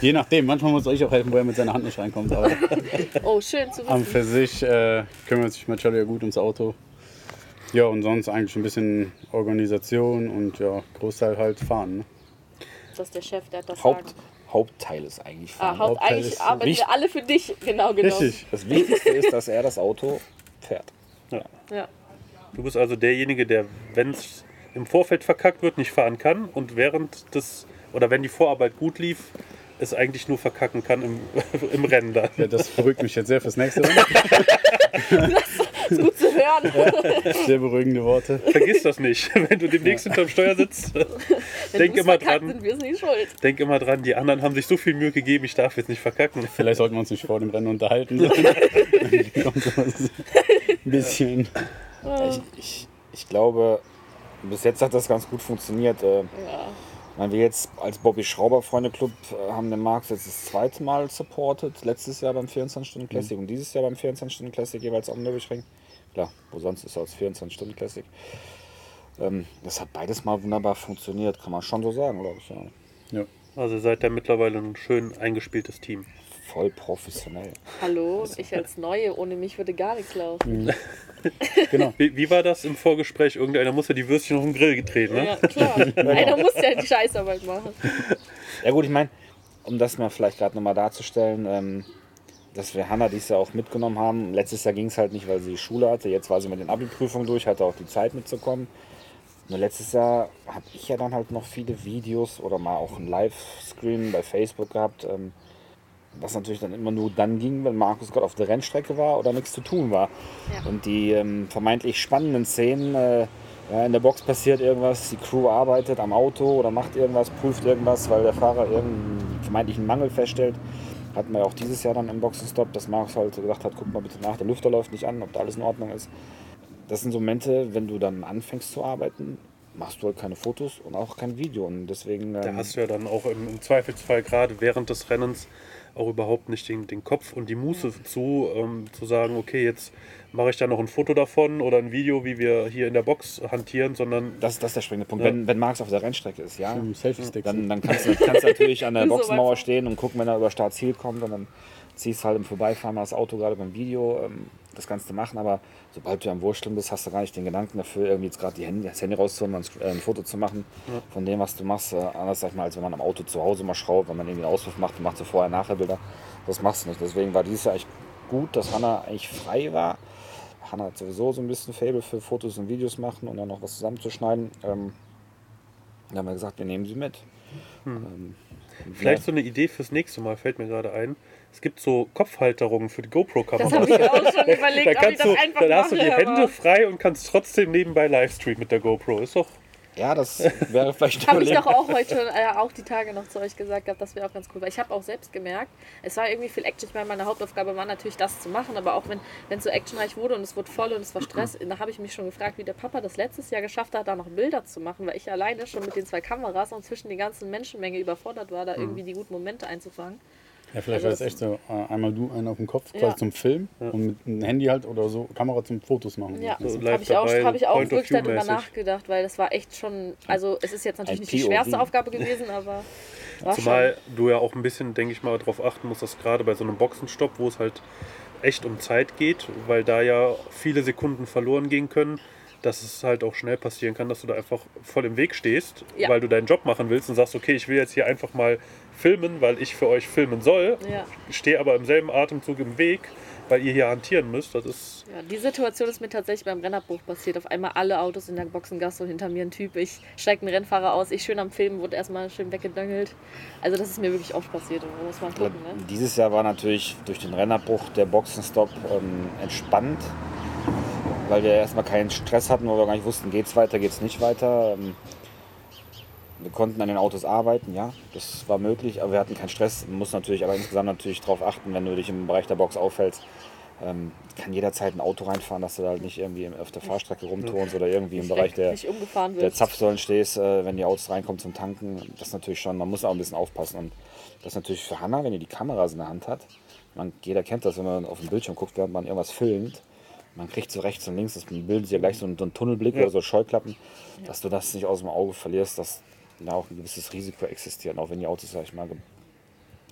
je 0.00 0.12
nachdem, 0.14 0.46
manchmal 0.46 0.72
muss 0.72 0.86
ich 0.86 1.04
auch 1.04 1.10
helfen, 1.10 1.30
wo 1.32 1.36
er 1.36 1.44
mit 1.44 1.54
seiner 1.56 1.74
Hand 1.74 1.84
nicht 1.84 1.98
reinkommt, 1.98 2.32
aber 2.32 2.50
Oh, 3.22 3.38
schön 3.40 3.70
zu 3.70 3.86
an 3.86 4.00
wissen. 4.00 4.10
für 4.12 4.24
sich 4.24 4.62
äh, 4.62 5.04
kümmert 5.28 5.52
sich 5.52 5.68
Marcello 5.68 5.96
ja 5.98 6.04
gut 6.04 6.22
ums 6.22 6.38
Auto. 6.38 6.74
Ja, 7.74 7.84
und 7.84 8.02
sonst 8.02 8.28
eigentlich 8.30 8.56
ein 8.56 8.62
bisschen 8.62 9.12
Organisation 9.32 10.28
und 10.30 10.58
ja, 10.58 10.82
Großteil 10.98 11.36
halt 11.36 11.60
fahren. 11.60 11.98
Ne? 11.98 12.04
Das 12.96 13.08
ist 13.08 13.14
der 13.14 13.20
Chef, 13.22 13.46
der 13.50 13.58
hat 13.60 13.68
das 13.68 13.84
Haupt, 13.84 14.08
Sagen. 14.08 14.20
Hauptteil 14.52 15.04
ist 15.04 15.24
eigentlich 15.26 15.54
Ah, 15.58 15.74
fahren. 15.74 15.78
Haupt, 15.78 15.90
Hauptteil 16.00 16.12
eigentlich 16.16 16.32
ist 16.32 16.40
arbeiten 16.40 16.64
wichtig. 16.70 16.86
wir 16.86 16.90
alle 16.94 17.08
für 17.08 17.22
dich. 17.22 17.54
Genau, 17.64 17.94
genau. 17.94 18.16
Richtig. 18.18 18.46
Das 18.50 18.68
Wichtigste 18.68 19.10
ist, 19.10 19.32
dass 19.32 19.48
er 19.48 19.62
das 19.62 19.78
Auto 19.78 20.18
fährt. 20.60 20.86
Ja. 21.30 21.88
Du 22.54 22.62
bist 22.62 22.76
also 22.76 22.96
derjenige, 22.96 23.46
der, 23.46 23.66
wenn 23.94 24.10
es 24.10 24.44
im 24.74 24.86
Vorfeld 24.86 25.24
verkackt 25.24 25.62
wird, 25.62 25.78
nicht 25.78 25.92
fahren 25.92 26.18
kann 26.18 26.44
und 26.46 26.76
während 26.76 27.34
des, 27.34 27.66
oder 27.92 28.10
wenn 28.10 28.22
die 28.22 28.28
Vorarbeit 28.28 28.76
gut 28.78 28.98
lief, 28.98 29.18
es 29.78 29.94
eigentlich 29.94 30.28
nur 30.28 30.38
verkacken 30.38 30.84
kann 30.84 31.02
im, 31.02 31.20
im 31.72 31.84
Rennen 31.84 32.12
dann. 32.12 32.28
Ja, 32.36 32.46
das 32.46 32.68
beruhigt 32.68 33.02
mich 33.02 33.14
jetzt 33.14 33.28
sehr 33.28 33.40
fürs 33.40 33.56
nächste 33.56 33.82
Rennen. 33.82 34.04
Ist 35.90 36.00
gut 36.00 36.16
zu 36.16 36.26
hören. 36.26 36.72
Sehr 37.46 37.58
beruhigende 37.58 38.04
Worte. 38.04 38.38
Vergiss 38.38 38.82
das 38.82 39.00
nicht, 39.00 39.30
wenn 39.48 39.58
du 39.58 39.68
demnächst 39.68 40.04
hinterm 40.04 40.28
Steuer 40.28 40.54
sitzt. 40.54 40.94
Wenn 40.94 41.06
denk 41.78 41.96
immer 41.96 42.18
verkackt, 42.18 42.42
dran, 42.42 42.48
sind 42.48 42.62
wir 42.62 42.74
es 42.74 42.80
nicht 42.80 43.00
schuld. 43.00 43.28
denk 43.42 43.58
immer 43.60 43.78
dran, 43.78 44.02
die 44.02 44.14
anderen 44.14 44.42
haben 44.42 44.54
sich 44.54 44.66
so 44.66 44.76
viel 44.76 44.94
Mühe 44.94 45.10
gegeben, 45.10 45.44
ich 45.44 45.54
darf 45.54 45.76
jetzt 45.76 45.88
nicht 45.88 46.00
verkacken. 46.00 46.46
Vielleicht 46.54 46.78
sollten 46.78 46.94
wir 46.94 47.00
uns 47.00 47.10
nicht 47.10 47.26
vor 47.26 47.40
dem 47.40 47.50
Rennen 47.50 47.66
unterhalten. 47.66 48.24
Ein 48.24 49.30
bisschen. 50.84 51.48
Ich, 52.30 52.40
ich, 52.58 52.88
ich 53.12 53.28
glaube, 53.28 53.80
bis 54.42 54.64
jetzt 54.64 54.82
hat 54.82 54.94
das 54.94 55.08
ganz 55.08 55.28
gut 55.28 55.42
funktioniert. 55.42 56.02
Äh, 56.02 56.20
Ja. 56.20 56.68
Meine, 57.16 57.32
wir 57.32 57.40
jetzt 57.40 57.68
als 57.80 57.98
Bobby 57.98 58.24
Schrauber 58.24 58.62
Freunde 58.62 58.90
Club 58.90 59.10
äh, 59.32 59.52
haben 59.52 59.70
den 59.70 59.80
Marx 59.80 60.08
jetzt 60.08 60.26
das 60.26 60.44
zweite 60.46 60.82
Mal 60.82 61.10
supportet. 61.10 61.84
Letztes 61.84 62.20
Jahr 62.20 62.32
beim 62.32 62.46
24-Stunden 62.46 63.08
Classic 63.08 63.36
und 63.36 63.46
dieses 63.48 63.74
Jahr 63.74 63.82
beim 63.84 63.94
24-Stunden 63.94 64.52
Classic 64.52 64.80
jeweils 64.80 65.10
am 65.10 65.22
Nürburgring. 65.22 65.64
Klar, 66.14 66.32
wo 66.50 66.58
sonst 66.60 66.84
ist 66.84 66.96
er 66.96 67.02
als 67.02 67.14
24-Stunden 67.16 67.74
Classic. 67.76 68.04
Ähm, 69.18 69.44
das 69.64 69.80
hat 69.80 69.92
beides 69.92 70.24
mal 70.24 70.42
wunderbar 70.42 70.76
funktioniert, 70.76 71.42
kann 71.42 71.52
man 71.52 71.62
schon 71.62 71.82
so 71.82 71.92
sagen, 71.92 72.20
glaube 72.20 72.38
ich. 72.38 72.48
Ja. 72.48 73.20
Ja. 73.20 73.24
Also 73.56 73.78
seid 73.80 74.02
ihr 74.04 74.10
mittlerweile 74.10 74.58
ein 74.58 74.76
schön 74.76 75.16
eingespieltes 75.18 75.80
Team. 75.80 76.06
Voll 76.52 76.70
professionell. 76.70 77.52
Hallo, 77.82 78.26
ich 78.36 78.56
als 78.56 78.76
Neue, 78.76 79.16
ohne 79.18 79.36
mich 79.36 79.58
würde 79.58 79.74
gar 79.74 79.94
nichts 79.96 80.14
laufen. 80.14 80.72
Genau. 81.70 81.94
Wie, 81.98 82.16
wie 82.16 82.30
war 82.30 82.42
das 82.42 82.64
im 82.64 82.76
Vorgespräch? 82.76 83.36
Irgendeiner 83.36 83.72
muss 83.72 83.88
ja 83.88 83.94
die 83.94 84.08
Würstchen 84.08 84.36
auf 84.38 84.44
den 84.44 84.54
Grill 84.54 84.76
gedreht, 84.76 85.12
ne? 85.12 85.26
Ja, 85.26 85.36
klar. 85.36 85.76
Einer 85.96 86.36
muss 86.36 86.54
ja 86.54 86.74
die 86.74 86.86
Scheißarbeit 86.86 87.44
machen. 87.44 87.70
Ja 88.64 88.70
gut, 88.70 88.84
ich 88.84 88.90
meine, 88.90 89.08
um 89.64 89.78
das 89.78 89.98
mal 89.98 90.10
vielleicht 90.10 90.38
gerade 90.38 90.54
nochmal 90.54 90.74
darzustellen, 90.74 91.46
ähm, 91.48 91.84
dass 92.54 92.74
wir 92.74 92.88
Hanna 92.88 93.08
dies 93.08 93.28
Jahr 93.28 93.38
auch 93.38 93.54
mitgenommen 93.54 93.98
haben. 93.98 94.34
Letztes 94.34 94.64
Jahr 94.64 94.74
ging 94.74 94.86
es 94.86 94.98
halt 94.98 95.12
nicht, 95.12 95.28
weil 95.28 95.40
sie 95.40 95.56
Schule 95.56 95.90
hatte. 95.90 96.08
Jetzt 96.08 96.30
war 96.30 96.40
sie 96.40 96.48
mit 96.48 96.60
den 96.60 96.70
Abi-Prüfungen 96.70 97.26
durch, 97.26 97.46
hatte 97.46 97.64
auch 97.64 97.76
die 97.76 97.86
Zeit 97.86 98.14
mitzukommen. 98.14 98.66
Nur 99.48 99.58
letztes 99.58 99.92
Jahr 99.92 100.30
habe 100.46 100.64
ich 100.74 100.88
ja 100.88 100.96
dann 100.96 101.12
halt 101.12 101.32
noch 101.32 101.44
viele 101.44 101.84
Videos 101.84 102.40
oder 102.40 102.58
mal 102.58 102.76
auch 102.76 102.96
einen 102.96 103.08
Livestream 103.08 104.12
bei 104.12 104.22
Facebook 104.22 104.70
gehabt, 104.70 105.04
ähm, 105.04 105.32
was 106.18 106.34
natürlich 106.34 106.60
dann 106.60 106.74
immer 106.74 106.90
nur 106.90 107.10
dann 107.10 107.38
ging, 107.38 107.64
wenn 107.64 107.76
Markus 107.76 108.10
gerade 108.10 108.24
auf 108.24 108.34
der 108.34 108.48
Rennstrecke 108.48 108.96
war 108.96 109.18
oder 109.18 109.32
nichts 109.32 109.52
zu 109.52 109.60
tun 109.60 109.90
war. 109.90 110.08
Ja. 110.52 110.68
Und 110.68 110.84
die 110.84 111.12
ähm, 111.12 111.46
vermeintlich 111.48 112.00
spannenden 112.00 112.44
Szenen, 112.44 112.94
äh, 112.94 113.26
ja, 113.70 113.86
in 113.86 113.92
der 113.92 114.00
Box 114.00 114.22
passiert 114.22 114.60
irgendwas, 114.60 115.10
die 115.10 115.16
Crew 115.16 115.48
arbeitet 115.48 116.00
am 116.00 116.12
Auto 116.12 116.44
oder 116.58 116.70
macht 116.70 116.96
irgendwas, 116.96 117.30
prüft 117.30 117.64
irgendwas, 117.64 118.10
weil 118.10 118.24
der 118.24 118.32
Fahrer 118.32 118.64
irgendeinen 118.64 119.38
vermeintlichen 119.42 119.86
Mangel 119.86 120.10
feststellt. 120.10 120.56
Hatten 121.14 121.32
wir 121.32 121.40
ja 121.40 121.44
auch 121.44 121.54
dieses 121.54 121.82
Jahr 121.82 121.94
dann 121.94 122.08
im 122.08 122.20
Boxenstopp, 122.20 122.72
dass 122.72 122.88
Markus 122.88 123.16
halt 123.16 123.36
gesagt 123.36 123.64
hat, 123.64 123.72
guck 123.76 123.92
mal 123.92 124.02
bitte 124.02 124.18
nach, 124.22 124.36
der 124.36 124.46
Lüfter 124.46 124.70
läuft 124.70 124.92
nicht 124.92 125.06
an, 125.06 125.22
ob 125.22 125.32
da 125.32 125.40
alles 125.40 125.56
in 125.56 125.62
Ordnung 125.62 125.90
ist. 125.90 126.08
Das 126.88 127.02
sind 127.02 127.12
so 127.12 127.20
Momente, 127.20 127.72
wenn 127.72 127.86
du 127.86 127.98
dann 127.98 128.24
anfängst 128.24 128.72
zu 128.72 128.84
arbeiten, 128.84 129.38
machst 129.74 130.02
du 130.02 130.08
halt 130.08 130.18
keine 130.18 130.36
Fotos 130.36 130.80
und 130.82 130.94
auch 130.94 131.16
kein 131.16 131.38
Video. 131.38 131.66
Und 131.66 131.86
deswegen. 131.86 132.34
Da 132.34 132.44
ähm, 132.44 132.56
hast 132.56 132.76
du 132.76 132.80
ja 132.80 132.86
dann 132.86 133.06
auch 133.06 133.26
im, 133.26 133.48
im 133.48 133.60
Zweifelsfall 133.60 134.22
gerade 134.22 134.60
während 134.60 134.90
des 134.90 135.08
Rennens 135.10 135.48
auch 135.94 136.08
überhaupt 136.08 136.48
nicht 136.48 136.68
den, 136.68 136.86
den 136.86 137.02
Kopf 137.02 137.32
und 137.32 137.48
die 137.48 137.54
Muße 137.54 138.02
zu, 138.04 138.48
ähm, 138.54 138.84
zu 138.92 139.06
sagen, 139.06 139.36
okay, 139.36 139.64
jetzt 139.64 139.92
mache 140.32 140.50
ich 140.50 140.56
da 140.56 140.66
noch 140.66 140.78
ein 140.78 140.86
Foto 140.86 141.14
davon 141.14 141.60
oder 141.60 141.78
ein 141.78 141.90
Video, 141.90 142.24
wie 142.24 142.38
wir 142.38 142.68
hier 142.68 142.86
in 142.86 142.94
der 142.94 143.02
Box 143.02 143.42
hantieren, 143.50 143.94
sondern 143.94 144.34
das, 144.40 144.58
das 144.58 144.70
ist 144.70 144.76
der 144.76 144.80
springende 144.82 145.06
Punkt. 145.06 145.24
Ja. 145.24 145.30
Wenn, 145.30 145.46
wenn 145.46 145.58
Marx 145.58 145.80
auf 145.80 145.88
der 145.88 146.02
Rennstrecke 146.02 146.42
ist, 146.42 146.58
ja, 146.58 146.74
dann, 146.74 147.68
dann 147.68 147.80
kannst, 147.80 148.06
du, 148.06 148.14
kannst 148.14 148.42
du 148.44 148.46
natürlich 148.46 148.84
an 148.86 148.94
der 148.94 149.06
Boxenmauer 149.08 149.56
stehen 149.56 149.86
und 149.86 149.96
gucken, 149.96 150.20
wenn 150.20 150.28
er 150.28 150.36
über 150.36 150.50
Start-Ziel 150.50 150.94
kommt 150.94 151.22
und 151.22 151.30
dann 151.32 151.46
ziehst 151.96 152.24
halt 152.24 152.36
im 152.36 152.44
Vorbeifahren 152.44 152.94
mal 152.94 153.02
das 153.02 153.12
Auto 153.12 153.36
gerade 153.36 153.56
beim 153.56 153.74
Video 153.74 154.22
ähm, 154.24 154.46
das 154.74 154.86
Ganze 154.86 155.12
machen, 155.12 155.38
aber 155.38 155.60
sobald 155.92 156.24
du 156.24 156.30
am 156.30 156.40
Wursteln 156.42 156.74
bist, 156.74 156.92
hast 156.92 157.06
du 157.06 157.10
gar 157.10 157.20
nicht 157.20 157.34
den 157.34 157.44
Gedanken 157.44 157.78
dafür, 157.78 158.06
irgendwie 158.06 158.26
jetzt 158.26 158.38
gerade 158.38 158.54
die 158.54 158.64
Hände, 158.64 158.88
das 158.88 159.02
Handy 159.02 159.16
rauszuholen 159.16 159.56
und 159.56 159.70
ein, 159.76 159.82
äh, 159.82 159.90
ein 159.90 160.00
Foto 160.00 160.22
zu 160.22 160.36
machen 160.36 160.64
von 161.10 161.24
dem, 161.24 161.40
was 161.40 161.56
du 161.56 161.64
machst. 161.64 161.92
Äh, 161.92 161.96
anders 161.96 162.40
sag 162.40 162.50
ich 162.50 162.56
mal, 162.56 162.64
als 162.64 162.76
wenn 162.76 162.82
man 162.82 162.94
am 162.94 163.00
Auto 163.00 163.22
zu 163.24 163.40
Hause 163.42 163.64
mal 163.64 163.74
schraubt, 163.74 164.08
wenn 164.08 164.16
man 164.16 164.26
irgendwie 164.26 164.44
einen 164.44 164.54
Auswurf 164.54 164.78
macht 164.78 164.96
und 164.98 165.02
macht 165.02 165.16
so 165.16 165.24
vorher-nachher-Bilder. 165.24 165.98
Das 166.46 166.62
machst 166.62 166.84
du 166.84 166.90
nicht. 166.90 167.00
Deswegen 167.00 167.34
war 167.34 167.44
dieses 167.44 167.64
Jahr 167.64 167.74
echt 167.74 167.88
gut, 168.28 168.54
dass 168.54 168.74
Hanna 168.74 169.02
eigentlich 169.02 169.28
frei 169.28 169.72
war. 169.72 169.98
Hanna 170.70 170.84
hat 170.84 170.98
sowieso 170.98 171.32
so 171.32 171.40
ein 171.40 171.48
bisschen 171.48 171.74
Fable 171.74 172.02
für 172.02 172.20
Fotos 172.20 172.58
und 172.58 172.68
Videos 172.68 172.98
machen 172.98 173.28
und 173.28 173.36
dann 173.36 173.48
noch 173.48 173.60
was 173.60 173.74
zusammenzuschneiden. 173.74 174.50
Ähm, 174.62 174.92
dann 176.10 176.18
haben 176.18 176.26
wir 176.26 176.32
gesagt, 176.34 176.58
wir 176.58 176.66
nehmen 176.66 176.86
sie 176.86 176.94
mit. 176.94 177.18
Ähm, 177.86 178.34
vielleicht 178.94 179.24
so 179.24 179.32
eine 179.32 179.40
Idee 179.40 179.68
fürs 179.68 179.92
nächste 179.92 180.20
Mal, 180.20 180.36
fällt 180.36 180.58
mir 180.58 180.66
gerade 180.66 180.92
ein. 180.92 181.16
Es 181.52 181.60
gibt 181.60 181.80
so 181.80 182.08
Kopfhalterungen 182.14 182.88
für 182.88 183.02
die 183.02 183.08
Das 183.08 183.14
GoPro-Kamera. 183.14 183.70
habe 183.72 183.90
ich 183.90 184.10
auch 184.10 184.16
schon 184.16 184.24
Da 184.46 184.52
überlegt, 184.54 184.86
ob 184.86 184.92
ich 184.92 184.98
kannst 184.98 185.20
das 185.20 185.26
du, 185.26 185.34
einfach 185.38 185.60
dann 185.60 185.74
hast 185.74 185.92
du 185.92 185.96
die 185.96 186.02
Hände 186.12 186.32
aber- 186.32 186.48
frei 186.48 186.86
und 186.86 186.98
kannst 186.98 187.26
trotzdem 187.28 187.70
nebenbei 187.70 188.06
Livestreamen 188.06 188.60
mit 188.60 188.70
der 188.72 188.80
GoPro. 188.80 189.18
Ist 189.20 189.34
doch 189.36 189.46
Ja, 189.96 190.14
das 190.14 190.38
wäre 190.68 190.94
vielleicht 190.94 191.26
Habe 191.28 191.42
ich 191.42 191.50
doch 191.52 191.66
auch 191.66 191.88
heute, 191.88 192.14
äh, 192.32 192.56
auch 192.56 192.70
die 192.70 192.84
Tage 192.84 193.12
noch 193.12 193.28
zu 193.28 193.40
euch 193.40 193.56
gesagt 193.56 193.86
gehabt, 193.86 194.00
das 194.00 194.14
wäre 194.14 194.26
auch 194.26 194.32
ganz 194.32 194.48
cool. 194.54 194.60
Weil 194.62 194.68
ich 194.68 194.78
habe 194.78 194.94
auch 194.94 195.02
selbst 195.02 195.32
gemerkt, 195.32 195.70
es 196.02 196.16
war 196.16 196.30
irgendwie 196.30 196.48
viel 196.48 196.64
Action. 196.64 196.88
Ich 196.88 196.94
meine, 196.94 197.06
meine 197.08 197.24
Hauptaufgabe 197.26 197.74
war 197.76 197.84
natürlich 197.84 198.16
das 198.16 198.38
zu 198.40 198.48
machen, 198.48 198.76
aber 198.76 198.94
auch 198.94 199.08
wenn 199.08 199.18
wenn 199.48 199.58
es 199.58 199.64
so 199.64 199.70
actionreich 199.70 200.16
wurde 200.16 200.36
und 200.36 200.42
es 200.42 200.56
wurde 200.56 200.70
voll 200.70 200.92
und 200.92 201.02
es 201.02 201.14
war 201.16 201.20
Stress, 201.22 201.58
da 201.60 201.78
habe 201.80 201.90
ich 201.90 201.98
mich 201.98 202.14
schon 202.14 202.26
gefragt, 202.26 202.56
wie 202.58 202.64
der 202.64 202.72
Papa 202.74 203.00
das 203.00 203.16
letztes 203.16 203.50
Jahr 203.50 203.60
geschafft 203.60 203.94
hat, 203.96 204.06
da 204.06 204.14
noch 204.14 204.28
Bilder 204.28 204.64
zu 204.64 204.78
machen, 204.80 205.06
weil 205.06 205.16
ich 205.16 205.30
alleine 205.30 205.66
schon 205.66 205.84
mit 205.84 205.96
den 205.96 206.06
zwei 206.06 206.20
Kameras 206.20 206.72
und 206.72 206.84
zwischen 206.84 207.08
die 207.10 207.16
ganzen 207.16 207.50
Menschenmenge 207.50 207.98
überfordert 207.98 208.52
war, 208.52 208.64
da 208.64 208.76
irgendwie 208.76 209.02
die 209.02 209.12
guten 209.14 209.32
Momente 209.34 209.66
einzufangen. 209.66 210.20
Ja, 210.72 210.80
vielleicht 210.82 211.04
Also 211.04 211.04
wäre 211.04 211.12
es 211.12 211.18
das 211.18 211.26
echt 211.26 211.38
so, 211.38 211.58
äh, 211.68 211.92
einmal 211.92 212.12
du, 212.12 212.30
einen 212.32 212.48
auf 212.48 212.56
dem 212.58 212.66
Kopf, 212.66 212.92
Ja. 212.94 213.00
quasi 213.00 213.16
zum 213.16 213.32
Film 213.32 213.68
und 213.78 214.06
mit 214.06 214.16
einem 214.26 214.42
Handy 214.42 214.66
halt 214.66 214.86
oder 214.86 215.08
so, 215.08 215.28
Kamera 215.34 215.64
zum 215.64 215.80
Fotos 215.80 216.16
machen. 216.16 216.40
Ja, 216.42 216.56
So 216.60 216.80
habe 216.80 217.02
ich 217.02 217.16
auch, 217.16 217.26
hab 217.28 217.54
ich 217.54 217.66
auch 217.66 217.80
wirklich 217.80 218.08
darüber 218.08 218.44
nachgedacht, 218.44 219.08
weil 219.08 219.22
das 219.22 219.38
war 219.38 219.52
echt 219.52 219.76
schon, 219.76 220.14
also 220.26 220.58
es 220.62 220.72
ist 220.72 220.84
jetzt 220.84 220.98
natürlich 220.98 221.20
nicht 221.20 221.32
die 221.32 221.38
schwerste 221.40 221.80
Aufgabe 221.80 222.10
gewesen, 222.10 222.50
aber 222.50 222.84
war 223.42 223.52
Zumal 223.54 223.96
du 224.14 224.30
ja 224.30 224.36
auch 224.38 224.54
ein 224.54 224.62
bisschen, 224.62 224.94
denke 224.94 225.12
ich 225.12 225.22
mal, 225.22 225.38
darauf 225.38 225.64
achten 225.64 225.88
musst, 225.88 226.02
dass 226.02 226.18
gerade 226.18 226.44
bei 226.44 226.54
so 226.54 226.64
einem 226.64 226.76
Boxenstopp, 226.76 227.32
wo 227.38 227.48
es 227.48 227.58
halt 227.58 227.80
echt 228.42 228.64
um 228.64 228.78
Zeit 228.80 229.16
geht, 229.16 229.48
weil 229.66 229.84
da 229.84 230.02
ja 230.02 230.34
viele 230.50 230.82
Sekunden 230.82 231.26
verloren 231.26 231.68
gehen 231.68 231.88
können, 231.88 232.20
dass 232.62 232.82
es 232.82 233.02
halt 233.04 233.24
auch 233.24 233.34
schnell 233.34 233.56
passieren 233.56 233.94
kann, 233.94 234.08
dass 234.08 234.20
du 234.20 234.26
da 234.26 234.34
einfach 234.34 234.60
voll 234.82 235.06
im 235.06 235.16
Weg 235.16 235.34
stehst, 235.34 235.84
Ja. 235.96 236.08
weil 236.08 236.20
du 236.20 236.28
deinen 236.28 236.46
Job 236.46 236.64
machen 236.64 236.90
willst 236.90 237.08
und 237.08 237.14
sagst, 237.14 237.34
okay, 237.34 237.52
ich 237.52 237.68
will 237.68 237.76
jetzt 237.76 237.92
hier 237.92 238.06
einfach 238.06 238.34
mal 238.34 238.58
filmen, 239.00 239.40
weil 239.40 239.60
ich 239.60 239.74
für 239.74 239.88
euch 239.88 240.06
filmen 240.06 240.42
soll, 240.42 240.76
ja. 240.90 241.06
stehe 241.30 241.58
aber 241.58 241.74
im 241.74 241.84
selben 241.86 242.10
Atemzug 242.10 242.58
im 242.58 242.76
Weg, 242.76 243.00
weil 243.48 243.64
ihr 243.64 243.72
hier 243.72 243.88
hantieren 243.88 244.30
müsst. 244.30 244.54
Das 244.54 244.66
ist 244.66 245.06
Ja, 245.10 245.22
die 245.22 245.38
Situation 245.38 245.88
ist 245.88 246.00
mir 246.00 246.10
tatsächlich 246.10 246.44
beim 246.44 246.60
Rennabbruch 246.60 247.00
passiert. 247.06 247.38
Auf 247.38 247.46
einmal 247.46 247.72
alle 247.74 248.00
Autos 248.00 248.28
in 248.28 248.36
der 248.36 248.44
Boxengasse 248.44 249.02
und 249.02 249.08
hinter 249.08 249.30
mir 249.30 249.42
ein 249.42 249.50
Typ. 249.50 249.76
Ich 249.76 250.00
steige 250.16 250.44
ein 250.44 250.48
Rennfahrer 250.48 250.92
aus, 250.92 251.10
ich 251.10 251.22
schön 251.22 251.38
am 251.38 251.50
Filmen, 251.50 251.80
wurde 251.80 251.96
erstmal 251.96 252.28
schön 252.28 252.52
weggedöngelt. 252.52 253.14
Also 253.62 253.78
das 253.78 253.90
ist 253.90 254.00
mir 254.00 254.12
wirklich 254.12 254.34
oft 254.34 254.52
passiert 254.52 254.82
und 254.84 254.90
da 254.98 255.06
muss 255.06 255.20
man 255.20 255.32
gucken. 255.32 255.62
Ne? 255.62 255.84
Dieses 255.88 256.16
Jahr 256.16 256.30
war 256.30 256.42
natürlich 256.42 256.94
durch 257.06 257.18
den 257.18 257.32
Rennabbruch 257.32 257.88
der 257.90 258.04
Boxenstopp 258.04 258.70
ähm, 258.90 259.30
entspannt, 259.42 259.98
weil 261.30 261.42
wir 261.42 261.54
erstmal 261.54 261.84
keinen 261.84 262.10
Stress 262.10 262.50
hatten, 262.50 262.68
weil 262.68 262.76
wir 262.76 262.86
gar 262.86 262.94
nicht 262.94 263.06
wussten, 263.06 263.30
geht's 263.30 263.56
weiter, 263.56 263.78
geht's 263.78 264.02
nicht 264.02 264.20
weiter. 264.20 264.74
Ähm, 264.74 264.94
wir 266.42 266.50
konnten 266.50 266.80
an 266.80 266.88
den 266.88 266.96
Autos 266.96 267.24
arbeiten, 267.24 267.74
ja, 267.74 267.92
das 268.14 268.48
war 268.48 268.58
möglich, 268.58 269.02
aber 269.02 269.12
wir 269.12 269.20
hatten 269.20 269.34
keinen 269.34 269.48
Stress. 269.48 269.86
Man 269.88 269.98
muss 269.98 270.12
natürlich 270.12 270.44
aber 270.44 270.54
insgesamt 270.54 270.86
natürlich 270.86 271.20
darauf 271.20 271.42
achten, 271.42 271.72
wenn 271.74 271.84
du 271.84 271.94
dich 271.94 272.08
im 272.08 272.26
Bereich 272.26 272.46
der 272.46 272.54
Box 272.54 272.76
auffällst, 272.76 273.22
ähm, 273.82 274.12
kann 274.36 274.52
jederzeit 274.52 274.94
ein 274.94 275.00
Auto 275.00 275.24
reinfahren, 275.24 275.62
dass 275.62 275.76
du 275.76 275.82
da 275.82 275.88
halt 275.88 276.02
nicht 276.02 276.18
irgendwie 276.18 276.50
auf 276.58 276.70
der 276.70 276.82
Fahrstrecke 276.82 277.26
rumturnst 277.26 277.74
oder 277.74 277.88
irgendwie 277.88 278.18
im 278.18 278.28
Bereich 278.28 278.52
der, 278.54 278.74
der. 279.38 279.52
Zapfsäulen 279.52 279.98
stehst, 279.98 280.36
äh, 280.36 280.64
wenn 280.64 280.76
die 280.76 280.84
Autos 280.84 281.08
reinkommen 281.08 281.38
zum 281.38 281.54
Tanken, 281.54 281.96
das 282.18 282.28
ist 282.28 282.34
natürlich 282.34 282.60
schon, 282.60 282.76
man 282.76 282.88
muss 282.88 283.04
auch 283.04 283.12
ein 283.12 283.18
bisschen 283.18 283.36
aufpassen. 283.36 283.78
Und 283.78 283.92
das 284.42 284.52
ist 284.52 284.56
natürlich 284.56 284.84
für 284.84 285.00
Hanna, 285.00 285.24
wenn 285.24 285.32
die 285.32 285.38
die 285.38 285.46
Kameras 285.46 285.92
in 285.92 285.98
der 285.98 286.08
Hand 286.08 286.28
hat, 286.28 286.46
man, 286.94 287.12
jeder 287.22 287.42
kennt 287.42 287.64
das, 287.64 287.78
wenn 287.78 287.84
man 287.84 288.04
auf 288.04 288.20
den 288.20 288.28
Bildschirm 288.28 288.54
guckt, 288.54 288.76
während 288.76 288.92
man 288.92 289.04
irgendwas 289.04 289.30
filmt, 289.30 289.82
man 290.36 290.48
kriegt 290.48 290.70
so 290.70 290.80
rechts 290.80 291.06
und 291.08 291.16
links, 291.16 291.34
das 291.34 291.44
bilden 291.44 291.84
sich 291.84 291.92
ja 291.92 291.98
gleich 291.98 292.18
so 292.18 292.26
einen, 292.26 292.38
so 292.38 292.44
einen 292.44 292.54
Tunnelblick 292.54 292.94
oder 292.96 293.10
so 293.10 293.20
Scheuklappen, 293.20 293.76
dass 294.26 294.40
du 294.40 294.48
das 294.48 294.74
nicht 294.74 294.86
aus 294.86 295.00
dem 295.00 295.08
Auge 295.08 295.32
verlierst, 295.32 295.78
dass 295.78 296.02
da 296.46 296.52
auch 296.52 296.70
ein 296.70 296.76
gewisses 296.76 297.12
Risiko 297.12 297.46
existiert, 297.46 297.98
auch 297.98 298.10
wenn 298.10 298.20
die 298.20 298.26
Autos, 298.26 298.52
sag 298.52 298.64
ich 298.64 298.72
mal, 298.72 298.88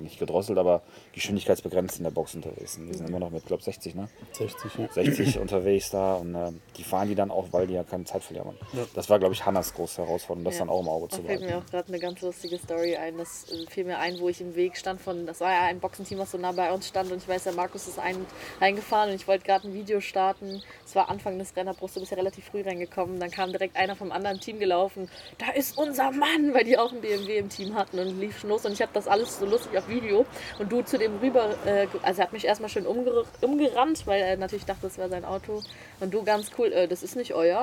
nicht 0.01 0.19
gedrosselt, 0.19 0.59
aber 0.59 0.83
geschwindigkeitsbegrenzt 1.13 1.99
in 1.99 2.05
der 2.05 2.11
Box 2.11 2.35
unterwegs 2.35 2.75
sind. 2.75 2.89
Die 2.89 2.95
sind 2.97 3.09
immer 3.09 3.19
noch 3.19 3.31
mit, 3.31 3.45
glaube 3.47 3.63
60, 3.63 3.95
ne? 3.95 4.09
60, 4.33 4.75
ja. 4.79 4.89
60 4.93 5.39
unterwegs 5.39 5.91
da 5.91 6.15
und 6.15 6.35
äh, 6.35 6.53
die 6.77 6.85
fahren 6.85 7.09
die 7.09 7.15
dann 7.15 7.31
auch, 7.31 7.47
weil 7.53 7.67
die 7.67 7.75
ja 7.75 7.85
keine 7.85 8.05
Zeit 8.05 8.23
verlieren. 8.23 8.57
Das 8.95 9.11
war, 9.11 9.19
glaube 9.19 9.35
ich, 9.35 9.45
Hannas 9.45 9.75
große 9.75 10.03
Herausforderung, 10.05 10.45
das 10.45 10.55
Ja. 10.55 10.61
dann 10.61 10.71
auch 10.71 10.81
im 10.81 10.89
Auge 10.89 11.09
Da 11.09 11.17
zu 11.17 11.23
fällt 11.23 11.41
behalten. 11.41 11.47
mir 11.47 11.59
auch 11.59 11.71
gerade 11.71 11.89
eine 11.89 11.99
ganz 11.99 12.21
lustige 12.23 12.59
Story 12.59 12.97
ein. 12.97 13.19
Das 13.19 13.47
äh, 13.51 13.67
fiel 13.71 13.85
mir 13.85 13.99
ein, 13.99 14.19
wo 14.21 14.29
ich 14.29 14.41
im 14.41 14.55
Weg 14.55 14.77
stand 14.77 15.01
von, 15.01 15.27
das 15.27 15.41
war 15.41 15.53
ja 15.53 15.63
ein 15.67 15.81
Boxenteam, 15.81 16.19
was 16.19 16.31
so 16.31 16.39
nah 16.39 16.53
bei 16.53 16.73
uns 16.73 16.89
stand 16.89 17.11
und 17.13 17.19
ich 17.19 17.29
weiß, 17.29 17.45
der 17.45 17.53
Markus 17.55 17.89
ist 17.89 17.99
ein, 17.99 18.17
reingefahren 18.61 19.11
und 19.11 19.17
ich 19.17 19.27
wollte 19.29 19.45
gerade 19.45 19.69
ein 19.69 19.75
Video 19.75 20.01
starten. 20.01 20.63
Es 20.85 20.95
war 20.95 21.09
Anfang 21.09 21.39
des 21.39 21.55
Rennerbruchs, 21.57 21.95
du 21.95 22.01
bist 22.01 22.13
ja 22.13 22.17
relativ 22.17 22.45
früh 22.47 22.63
reingekommen. 22.63 23.21
Dann 23.21 23.31
kam 23.31 23.51
direkt 23.51 23.77
einer 23.77 23.97
vom 23.97 24.13
anderen 24.13 24.41
Team 24.41 24.59
gelaufen. 24.59 25.09
Da 25.39 25.51
ist 25.53 25.77
unser 25.79 26.11
Mann, 26.13 26.55
weil 26.55 26.65
die 26.65 26.79
auch 26.79 26.93
ein 26.93 27.01
BMW 27.01 27.39
im 27.39 27.49
Team 27.49 27.75
hatten 27.75 27.99
und 27.99 28.19
lief 28.21 28.39
schon 28.41 28.51
los 28.51 28.65
und 28.65 28.73
ich 28.73 28.83
habe 28.83 28.93
das 28.95 29.07
alles 29.09 29.39
so 29.39 29.47
lustig 29.47 29.77
auf 29.79 29.88
Video 29.89 30.27
und 30.59 30.71
du 30.71 30.83
zu 30.83 30.99
dem 30.99 31.19
rüber, 31.19 31.51
äh, 31.65 31.87
also 32.03 32.21
er 32.21 32.27
hat 32.27 32.33
mich 32.33 32.45
erstmal 32.45 32.71
schön 32.71 32.87
umger 32.87 33.25
umgerannt, 33.41 34.07
weil 34.07 34.23
er 34.23 34.37
natürlich 34.37 34.65
dachte, 34.65 34.83
das 34.83 34.99
wäre 34.99 35.09
sein 35.09 35.25
Auto 35.25 35.63
und 36.01 36.13
du 36.13 36.23
ganz 36.23 36.51
cool, 36.59 36.73
äh, 36.73 36.89
das 36.89 37.03
ist 37.03 37.17
nicht 37.17 37.35
euer. 37.35 37.63